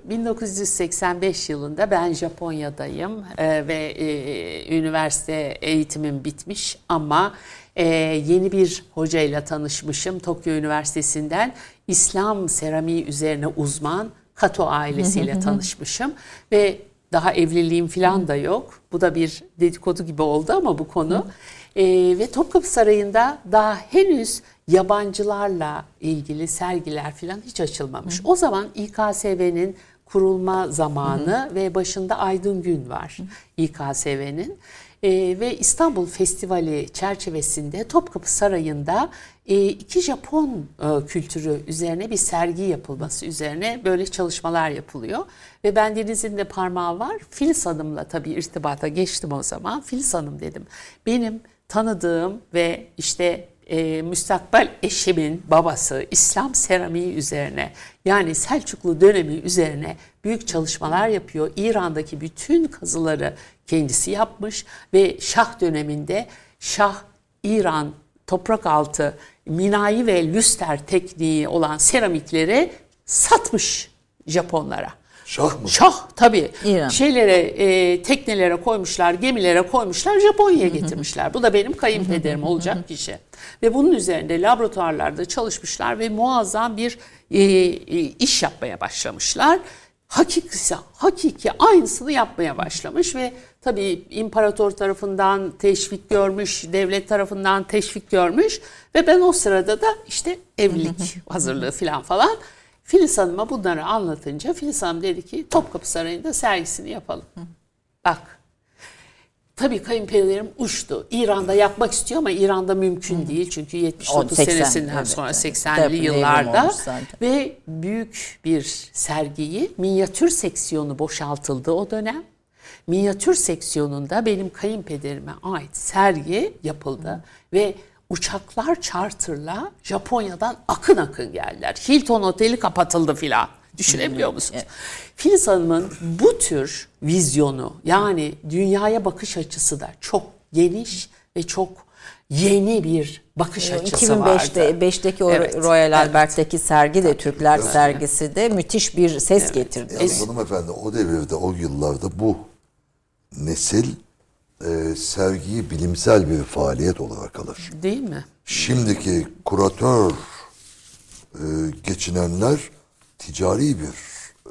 1985 0.51 1.49
yılında 1.49 1.91
ben 1.91 2.13
Japonya'dayım 2.13 3.25
e, 3.37 3.67
ve 3.67 3.85
e, 3.85 4.77
üniversite 4.77 5.57
eğitimim 5.61 6.23
bitmiş 6.23 6.77
ama 6.89 7.33
e, 7.75 7.85
yeni 8.27 8.51
bir 8.51 8.83
hocayla 8.93 9.43
tanışmışım 9.43 10.19
Tokyo 10.19 10.53
Üniversitesi'nden 10.53 11.53
İslam 11.87 12.49
seramiği 12.49 13.05
üzerine 13.05 13.47
uzman 13.47 14.09
Kato 14.35 14.67
ailesiyle 14.67 15.39
tanışmışım 15.45 16.13
ve 16.51 16.77
daha 17.13 17.33
evliliğim 17.33 17.87
falan 17.87 18.27
da 18.27 18.35
yok. 18.35 18.79
Bu 18.91 19.01
da 19.01 19.15
bir 19.15 19.43
dedikodu 19.59 20.03
gibi 20.03 20.21
oldu 20.21 20.53
ama 20.53 20.77
bu 20.77 20.87
konu. 20.87 21.25
E, 21.75 21.85
ve 22.19 22.31
Topkapı 22.31 22.67
Sarayı'nda 22.67 23.37
daha 23.51 23.75
henüz 23.75 24.41
yabancılarla 24.67 25.85
ilgili 26.01 26.47
sergiler 26.47 27.13
falan 27.13 27.41
hiç 27.45 27.61
açılmamış. 27.61 28.21
O 28.23 28.35
zaman 28.35 28.67
İKSV'nin 28.75 29.75
kurulma 30.11 30.67
zamanı 30.67 31.51
ve 31.55 31.75
başında 31.75 32.17
Aydın 32.17 32.61
Gün 32.61 32.89
var 32.89 33.17
İKSV'nin. 33.57 34.57
Ee, 35.03 35.39
ve 35.39 35.57
İstanbul 35.57 36.05
Festivali 36.05 36.89
çerçevesinde 36.93 37.87
Topkapı 37.87 38.31
Sarayı'nda 38.31 39.09
e, 39.47 39.67
iki 39.67 40.01
Japon 40.01 40.65
e, 40.79 41.05
kültürü 41.05 41.61
üzerine 41.67 42.11
bir 42.11 42.17
sergi 42.17 42.61
yapılması 42.61 43.25
üzerine 43.25 43.81
böyle 43.85 44.05
çalışmalar 44.05 44.69
yapılıyor. 44.69 45.19
Ve 45.63 45.75
ben 45.75 45.95
Deniz'in 45.95 46.37
de 46.37 46.43
parmağı 46.43 46.99
var. 46.99 47.17
Filiz 47.29 47.65
Hanım'la 47.65 48.03
tabii 48.03 48.31
irtibata 48.31 48.87
geçtim 48.87 49.31
o 49.31 49.43
zaman. 49.43 49.81
Filiz 49.81 50.13
Hanım 50.13 50.39
dedim. 50.39 50.65
Benim 51.05 51.41
tanıdığım 51.67 52.41
ve 52.53 52.87
işte 52.97 53.47
e, 53.71 54.01
müstakbel 54.01 54.71
eşimin 54.83 55.43
babası 55.47 56.05
İslam 56.11 56.55
seramiği 56.55 57.13
üzerine 57.13 57.73
yani 58.05 58.35
Selçuklu 58.35 59.01
dönemi 59.01 59.33
üzerine 59.33 59.97
büyük 60.23 60.47
çalışmalar 60.47 61.07
yapıyor. 61.07 61.51
İran'daki 61.55 62.21
bütün 62.21 62.65
kazıları 62.65 63.33
kendisi 63.67 64.11
yapmış 64.11 64.65
ve 64.93 65.19
Şah 65.19 65.61
döneminde 65.61 66.27
Şah 66.59 66.95
İran 67.43 67.91
toprak 68.27 68.65
altı 68.65 69.17
minayi 69.45 70.07
ve 70.07 70.33
lüster 70.33 70.85
tekniği 70.87 71.47
olan 71.47 71.77
seramikleri 71.77 72.71
satmış 73.05 73.91
Japonlara. 74.27 75.00
Şah 75.31 75.61
mı? 75.61 75.69
Şah 75.69 75.93
tabii. 76.15 76.51
İran. 76.65 76.89
Şeylere, 76.89 77.37
e, 77.37 78.03
teknelere 78.03 78.55
koymuşlar, 78.55 79.13
gemilere 79.13 79.61
koymuşlar, 79.61 80.19
Japonya'ya 80.19 80.67
getirmişler. 80.67 81.33
Bu 81.33 81.43
da 81.43 81.53
benim 81.53 81.73
kayınpederim 81.73 82.43
olacak 82.43 82.87
kişi. 82.87 83.17
Ve 83.63 83.73
bunun 83.73 83.91
üzerinde 83.91 84.41
laboratuvarlarda 84.41 85.25
çalışmışlar 85.25 85.99
ve 85.99 86.09
muazzam 86.09 86.77
bir 86.77 86.97
e, 87.31 87.43
e, 87.43 87.99
iş 87.99 88.43
yapmaya 88.43 88.79
başlamışlar. 88.79 89.59
Hakiki, 90.07 90.75
hakiki 90.93 91.51
aynısını 91.59 92.11
yapmaya 92.11 92.57
başlamış 92.57 93.15
ve 93.15 93.33
tabii 93.61 94.03
imparator 94.09 94.71
tarafından 94.71 95.51
teşvik 95.59 96.09
görmüş, 96.09 96.65
devlet 96.73 97.09
tarafından 97.09 97.63
teşvik 97.63 98.11
görmüş 98.11 98.61
ve 98.95 99.07
ben 99.07 99.21
o 99.21 99.31
sırada 99.31 99.81
da 99.81 99.87
işte 100.07 100.39
evlilik 100.57 101.29
hazırlığı 101.29 101.71
falan 101.71 102.01
falan 102.01 102.37
Filiz 102.91 103.17
Hanım'a 103.17 103.49
bunları 103.49 103.85
anlatınca 103.85 104.53
Filiz 104.53 104.81
Hanım 104.81 105.03
dedi 105.03 105.21
ki 105.21 105.49
Topkapı 105.49 105.89
Sarayı'nda 105.89 106.33
sergisini 106.33 106.89
yapalım. 106.89 107.25
Bak 108.05 108.39
tabii 109.55 109.83
kayınpederim 109.83 110.49
uçtu. 110.57 111.07
İran'da 111.11 111.53
yapmak 111.53 111.91
istiyor 111.91 112.19
ama 112.19 112.31
İran'da 112.31 112.75
mümkün 112.75 113.27
değil. 113.27 113.49
Çünkü 113.49 113.77
79 113.77 114.31
O 114.31 114.35
80, 114.35 114.53
senesinden 114.53 114.97
evet, 114.97 115.07
sonra 115.07 115.27
evet. 115.27 115.35
80'li 115.35 115.81
Devrim 115.81 115.93
olmuş 115.93 116.05
yıllarda 116.05 116.71
ve 117.21 117.57
büyük 117.67 118.39
bir 118.45 118.89
sergiyi 118.93 119.71
minyatür 119.77 120.29
seksiyonu 120.29 120.99
boşaltıldı 120.99 121.71
o 121.71 121.91
dönem. 121.91 122.23
Minyatür 122.87 123.33
seksiyonunda 123.33 124.25
benim 124.25 124.53
kayınpederime 124.53 125.33
ait 125.43 125.77
sergi 125.77 126.53
yapıldı 126.63 127.23
ve 127.53 127.75
uçaklar 128.11 128.81
charterla 128.81 129.71
Japonya'dan 129.83 130.57
akın 130.67 130.97
akın 130.97 131.33
geldiler. 131.33 131.75
Hilton 131.89 132.23
Oteli 132.23 132.59
kapatıldı 132.59 133.15
filan. 133.15 133.47
Düşünebiliyor 133.77 134.33
musunuz? 134.33 134.63
Filiz 135.15 135.47
Hanım'ın 135.47 135.93
bu 136.01 136.37
tür 136.37 136.87
vizyonu 137.03 137.73
yani 137.85 138.33
dünyaya 138.49 139.05
bakış 139.05 139.37
açısı 139.37 139.79
da 139.79 139.91
çok 140.01 140.23
geniş 140.53 141.09
ve 141.37 141.43
çok 141.43 141.69
yeni 142.29 142.83
bir 142.83 143.23
bakış 143.35 143.71
açısı 143.71 144.19
vardı. 144.19 144.29
2005'te 144.29 144.69
5'teki 144.69 145.23
o 145.23 145.31
Evet, 145.31 145.55
Royal 145.55 145.91
evet. 145.91 146.07
Albert'teki 146.07 146.59
sergi 146.59 147.03
de 147.03 147.17
Türkler 147.17 147.57
sergisi 147.57 148.35
de 148.35 148.49
müthiş 148.49 148.97
bir 148.97 149.19
ses 149.19 149.51
getirdi. 149.51 149.93
Yalnız 149.93 150.21
hanımefendi 150.21 150.71
o 150.71 150.93
devirde, 150.93 151.35
o 151.35 151.51
yıllarda 151.51 152.19
bu 152.19 152.37
nesil 153.37 153.95
e, 154.67 154.95
sergiyi 154.95 155.69
bilimsel 155.69 156.29
bir 156.29 156.43
faaliyet 156.43 157.01
olarak 157.01 157.39
alır. 157.39 157.71
Değil 157.83 158.01
mi? 158.01 158.25
Şimdiki 158.45 159.27
kuratör 159.45 160.11
e, 161.35 161.45
geçinenler 161.83 162.59
ticari 163.19 163.61
bir 163.79 163.93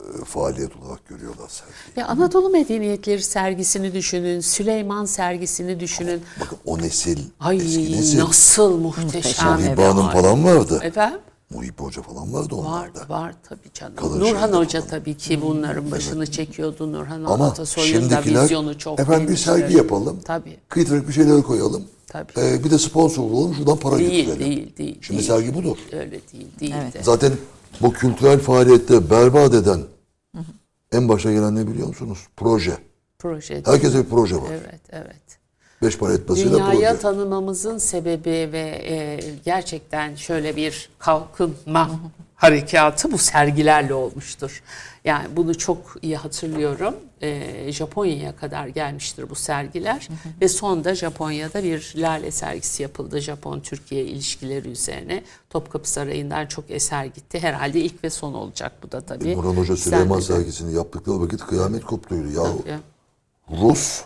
e, 0.00 0.24
faaliyet 0.24 0.76
olarak 0.76 1.08
görüyorlar 1.08 1.48
sergiyi. 1.48 1.92
Ya 2.00 2.06
Anadolu 2.06 2.50
Medeniyetleri 2.50 3.22
sergisini 3.22 3.94
düşünün, 3.94 4.40
Süleyman 4.40 5.04
sergisini 5.04 5.80
düşünün. 5.80 6.22
Bakın 6.40 6.58
o 6.64 6.78
nesil, 6.78 7.18
Ay 7.40 7.56
eski 7.56 7.92
nesil. 7.92 8.18
nasıl 8.18 8.76
muhteşem. 8.78 9.48
Hanım 9.76 10.10
falan 10.10 10.44
vardı. 10.44 10.80
Efendim? 10.82 11.18
Muhibe 11.50 11.82
Hoca 11.82 12.02
falan 12.02 12.32
vardı 12.32 12.54
Var, 12.56 12.58
onlarda. 12.58 13.08
var 13.08 13.34
tabii 13.42 13.72
canım. 13.74 13.96
Kalın 13.96 14.20
Nurhan 14.20 14.52
Hoca 14.52 14.80
falan. 14.80 14.90
tabii 14.90 15.16
ki 15.16 15.42
bunların 15.42 15.90
başını 15.90 16.26
çekiyordu. 16.26 16.92
Nurhan 16.92 17.24
Ama 17.24 17.46
Atasoy'un 17.46 18.10
da 18.10 18.22
vizyonu 18.24 18.78
çok 18.78 19.00
efendim 19.00 19.28
bir 19.28 19.36
sergi 19.36 19.76
yapalım. 19.76 20.20
Tabii. 20.24 20.56
Kıytırık 20.68 21.08
bir 21.08 21.12
şeyler 21.12 21.42
koyalım. 21.42 21.84
Tabii. 22.06 22.32
Ee, 22.36 22.64
bir 22.64 22.70
de 22.70 22.78
sponsor 22.78 23.22
bulalım 23.22 23.54
şuradan 23.54 23.76
para 23.76 23.98
Değil, 23.98 24.10
getirelim. 24.26 24.40
değil, 24.40 24.76
değil. 24.76 24.98
Şimdi 25.02 25.18
değil. 25.20 25.30
sergi 25.30 25.54
budur. 25.54 25.76
Öyle 25.92 26.10
değil, 26.32 26.46
değildi. 26.60 27.00
Zaten 27.02 27.32
bu 27.80 27.92
kültürel 27.92 28.38
faaliyette 28.38 29.10
berbat 29.10 29.54
eden 29.54 29.80
en 30.92 31.08
başa 31.08 31.32
gelen 31.32 31.56
ne 31.56 31.66
biliyor 31.66 31.88
musunuz? 31.88 32.18
Proje. 32.36 32.76
Proje. 33.18 33.62
Herkese 33.64 33.98
bir 34.04 34.08
proje 34.10 34.36
var. 34.36 34.50
Evet, 34.50 34.80
evet. 34.90 35.29
Beş 35.82 35.98
para 35.98 36.12
etmesiyle 36.12 36.52
Dünyaya 36.52 36.90
proje. 36.90 36.98
tanımamızın 37.02 37.78
sebebi 37.78 38.52
ve 38.52 38.82
e, 38.88 39.20
gerçekten 39.44 40.14
şöyle 40.14 40.56
bir 40.56 40.90
kalkınma 40.98 41.90
harekatı 42.34 43.12
bu 43.12 43.18
sergilerle 43.18 43.94
olmuştur. 43.94 44.62
Yani 45.04 45.26
bunu 45.36 45.58
çok 45.58 45.96
iyi 46.02 46.16
hatırlıyorum. 46.16 46.94
E, 47.22 47.72
Japonya'ya 47.72 48.36
kadar 48.36 48.66
gelmiştir 48.66 49.30
bu 49.30 49.34
sergiler 49.34 50.08
ve 50.40 50.48
sonda 50.48 50.94
Japonya'da 50.94 51.62
bir 51.64 51.92
lale 51.96 52.30
sergisi 52.30 52.82
yapıldı. 52.82 53.20
Japon-Türkiye 53.20 54.04
ilişkileri 54.04 54.68
üzerine. 54.68 55.22
Topkapı 55.50 55.90
Sarayı'ndan 55.90 56.46
çok 56.46 56.64
eser 56.70 57.04
gitti. 57.04 57.38
Herhalde 57.38 57.80
ilk 57.80 58.04
ve 58.04 58.10
son 58.10 58.34
olacak 58.34 58.72
bu 58.82 58.92
da 58.92 59.00
tabii. 59.00 59.36
Nurhan 59.36 59.56
Hoca 59.56 59.76
Süleyman 59.76 60.20
sergisini 60.20 60.74
yaptıkları 60.74 61.20
vakit 61.20 61.40
kıyamet 61.40 61.84
koptuydu. 61.84 62.28
Ya 62.28 62.42
Tabii. 62.42 62.78
Rus 63.62 64.02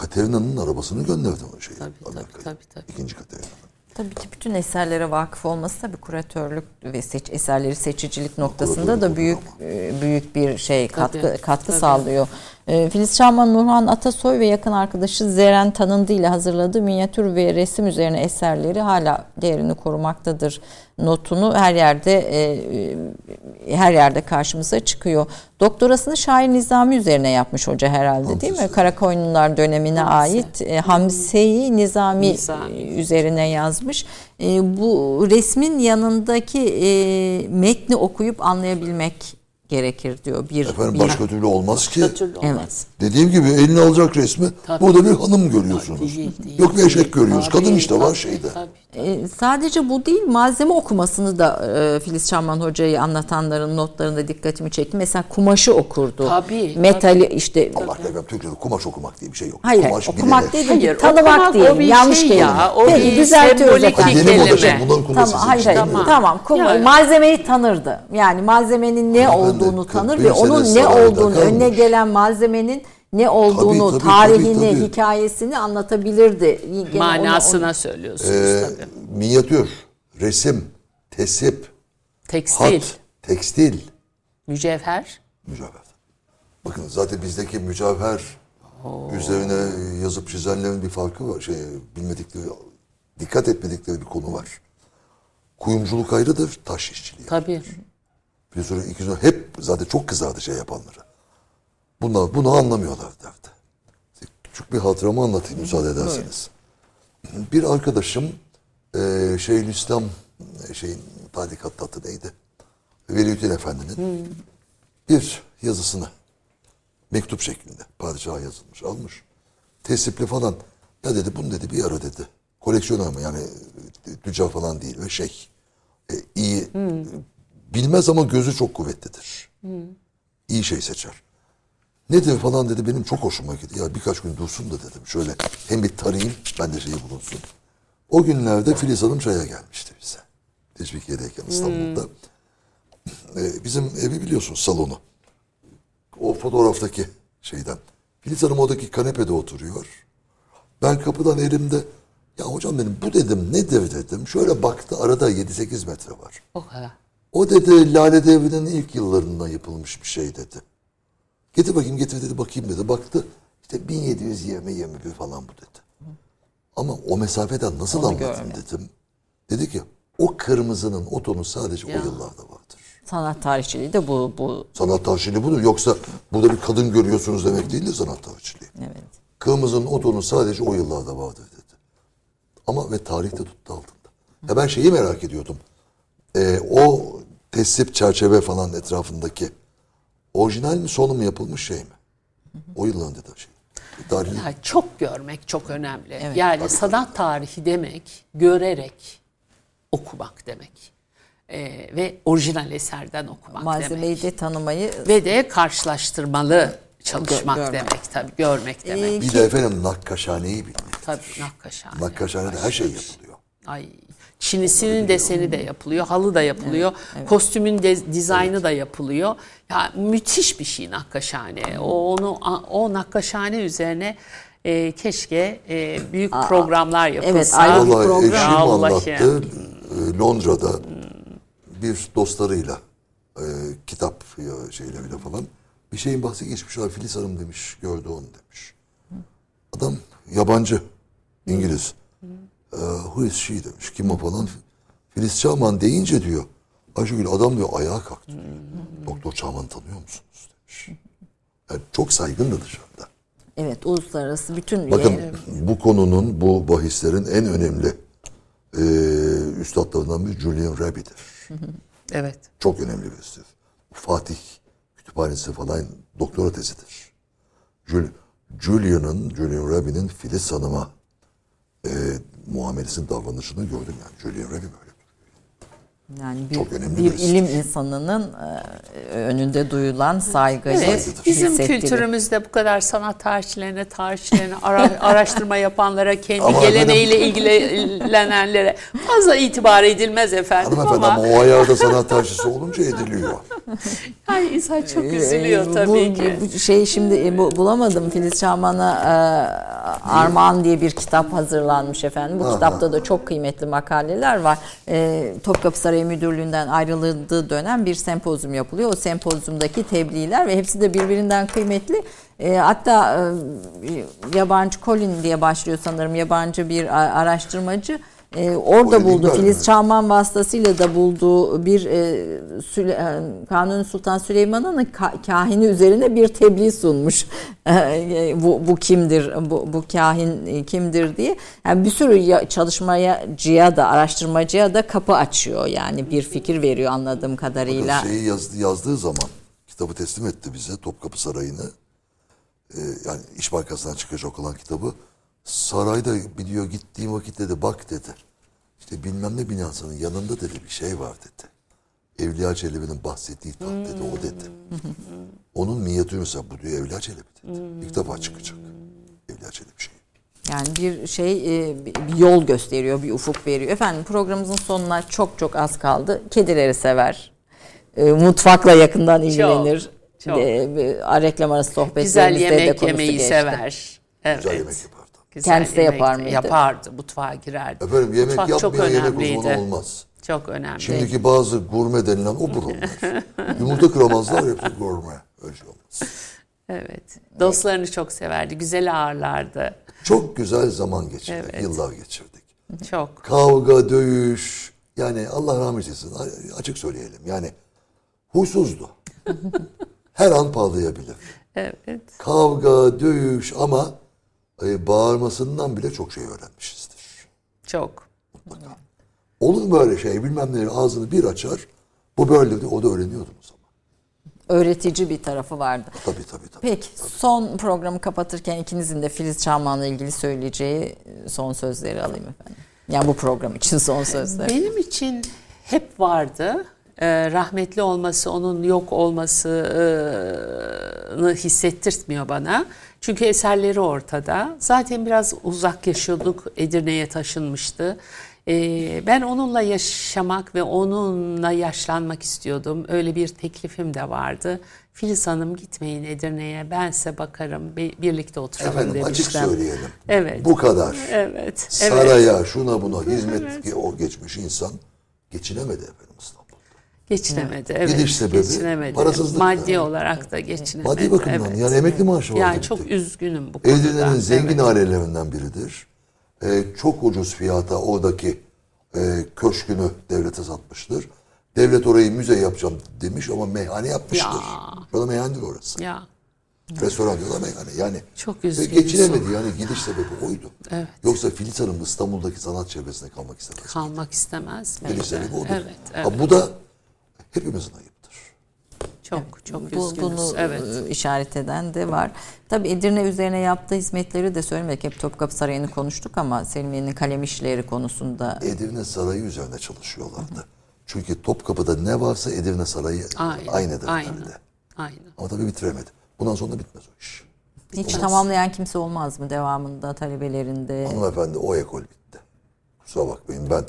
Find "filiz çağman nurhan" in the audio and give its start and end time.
12.90-13.86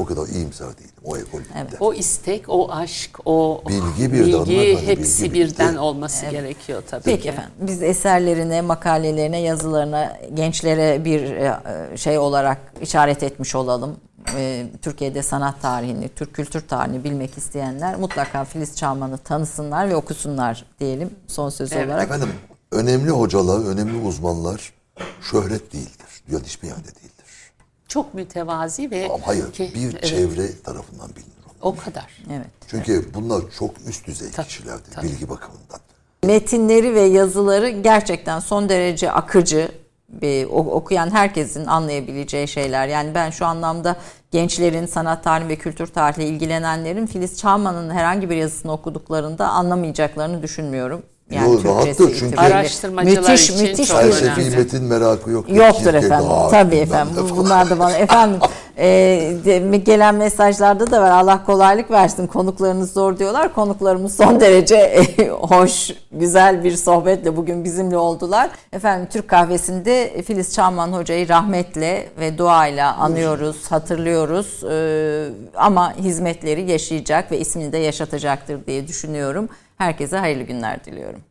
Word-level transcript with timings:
o 0.00 0.04
kadar 0.04 0.26
iyimser 0.28 0.66
değilim. 0.78 0.90
O 1.04 1.16
ekol. 1.16 1.40
Evet. 1.56 1.74
O 1.80 1.94
istek, 1.94 2.44
o 2.48 2.70
aşk, 2.72 3.18
o 3.24 3.62
Bilgi 3.68 4.12
bir 4.12 4.26
bilgi 4.26 4.86
hepsi 4.86 5.22
bilgi 5.22 5.34
bitti. 5.34 5.52
birden 5.58 5.76
olması 5.76 6.26
gerekiyor 6.26 6.82
tabii 6.90 7.02
Peki 7.04 7.22
ki. 7.22 7.28
efendim 7.28 7.50
biz 7.60 7.82
eserlerine, 7.82 8.60
makalelerine, 8.62 9.40
yazılarına 9.40 10.16
gençlere 10.34 11.04
bir 11.04 11.22
e, 11.22 11.56
şey 11.96 12.18
olarak 12.18 12.58
işaret 12.82 13.22
etmiş 13.22 13.54
olalım. 13.54 13.96
E, 14.36 14.66
Türkiye'de 14.82 15.22
sanat 15.22 15.62
tarihini, 15.62 16.08
Türk 16.08 16.34
kültür 16.34 16.60
tarihini 16.60 17.04
bilmek 17.04 17.38
isteyenler 17.38 17.96
mutlaka 17.96 18.44
Filiz 18.44 18.76
Çağman'ı 18.76 19.18
tanısınlar 19.18 19.88
ve 19.88 19.96
okusunlar 19.96 20.64
diyelim 20.80 21.10
son 21.26 21.48
söz 21.48 21.72
Evet. 21.72 21.86
olarak. 21.88 22.04
Efendim 22.04 22.28
önemli 22.72 23.10
hocalar, 23.10 23.64
önemli 23.66 24.06
uzmanlar 24.06 24.72
şöhret 25.30 25.72
değildir. 25.72 26.06
Dünyanın 26.28 26.44
hiçbir 26.44 26.68
yerde 26.68 26.84
değildir. 26.88 27.19
Çok 27.90 28.14
mütevazi 28.14 28.90
ve 28.90 29.08
Ama 29.14 29.26
hayır 29.26 29.52
ki- 29.52 29.72
bir 29.74 29.92
evet, 29.92 30.04
çevre 30.06 30.62
tarafından 30.64 31.08
bilinir. 31.08 31.32
onlar. 31.62 31.72
o 31.72 31.76
kadar. 31.76 32.06
Evet. 32.32 32.46
Çünkü 32.68 33.14
bunlar 33.14 33.42
çok 33.58 33.70
üst 33.88 34.06
düzey 34.06 34.30
Tabii, 34.30 34.46
kişilerdir 34.46 34.90
tabii. 34.94 35.06
bilgi 35.06 35.28
bakımından. 35.28 35.80
Metinleri 36.24 36.94
ve 36.94 37.00
yazıları 37.00 37.68
gerçekten 37.68 38.40
son 38.40 38.68
derece 38.68 39.12
akıcı. 39.12 39.68
Bir, 40.08 40.44
okuyan 40.50 41.10
herkesin 41.10 41.66
anlayabileceği 41.66 42.48
şeyler. 42.48 42.88
Yani 42.88 43.14
ben 43.14 43.30
şu 43.30 43.46
anlamda 43.46 43.96
gençlerin 44.30 44.86
sanat 44.86 45.24
tarihi 45.24 45.48
ve 45.48 45.56
kültür 45.56 45.86
tarihiyle 45.86 46.28
ilgilenenlerin 46.28 47.06
Filiz 47.06 47.38
Çağman'ın 47.38 47.90
herhangi 47.90 48.30
bir 48.30 48.36
yazısını 48.36 48.72
okuduklarında 48.72 49.48
anlamayacaklarını 49.48 50.42
düşünmüyorum. 50.42 51.02
Yani 51.30 51.52
Yo, 51.54 51.64
rahattır 51.64 52.16
çünkü-. 52.18 52.36
Araştırmacılar 52.36 53.30
müthiş, 53.30 53.50
için 53.50 53.62
müthiş 53.68 53.88
çok 53.88 53.98
bir- 53.98 54.04
önemli. 54.04 54.20
Felsefi 54.34 54.56
metin 54.56 54.84
merakı 54.84 55.30
yok. 55.30 55.48
Yoktur 55.48 55.82
Kierkegaard, 55.82 56.04
efendim. 56.04 56.28
Tabii 56.50 56.70
bilmem 56.70 56.82
efendim. 56.82 57.14
falan. 57.14 57.36
Bunlar 57.36 57.70
da 57.70 57.78
bana 57.78 57.96
efendim 57.96 58.40
e, 58.78 58.86
de- 59.44 59.76
gelen 59.76 60.14
mesajlarda 60.14 60.90
da 60.90 61.02
var. 61.02 61.10
Allah 61.10 61.44
kolaylık 61.46 61.90
versin. 61.90 62.26
Konuklarınız 62.26 62.92
zor 62.92 63.18
diyorlar. 63.18 63.54
Konuklarımız 63.54 64.16
son 64.16 64.40
derece 64.40 64.76
e, 64.76 65.28
hoş, 65.28 65.90
güzel 66.12 66.64
bir 66.64 66.76
sohbetle 66.76 67.36
bugün 67.36 67.64
bizimle 67.64 67.96
oldular. 67.96 68.50
Efendim 68.72 69.08
Türk 69.12 69.28
kahvesinde 69.28 70.22
Filiz 70.22 70.54
Çağman 70.54 70.92
hocayı 70.92 71.28
rahmetle 71.28 72.08
ve 72.20 72.38
duayla 72.38 72.96
anıyoruz, 72.96 73.56
hatırlıyoruz. 73.70 74.64
E, 74.64 75.28
ama 75.56 75.94
hizmetleri 75.96 76.70
yaşayacak 76.70 77.32
ve 77.32 77.38
ismini 77.38 77.72
de 77.72 77.78
yaşatacaktır 77.78 78.66
diye 78.66 78.88
düşünüyorum. 78.88 79.48
Herkese 79.80 80.18
hayırlı 80.18 80.42
günler 80.42 80.84
diliyorum. 80.84 81.24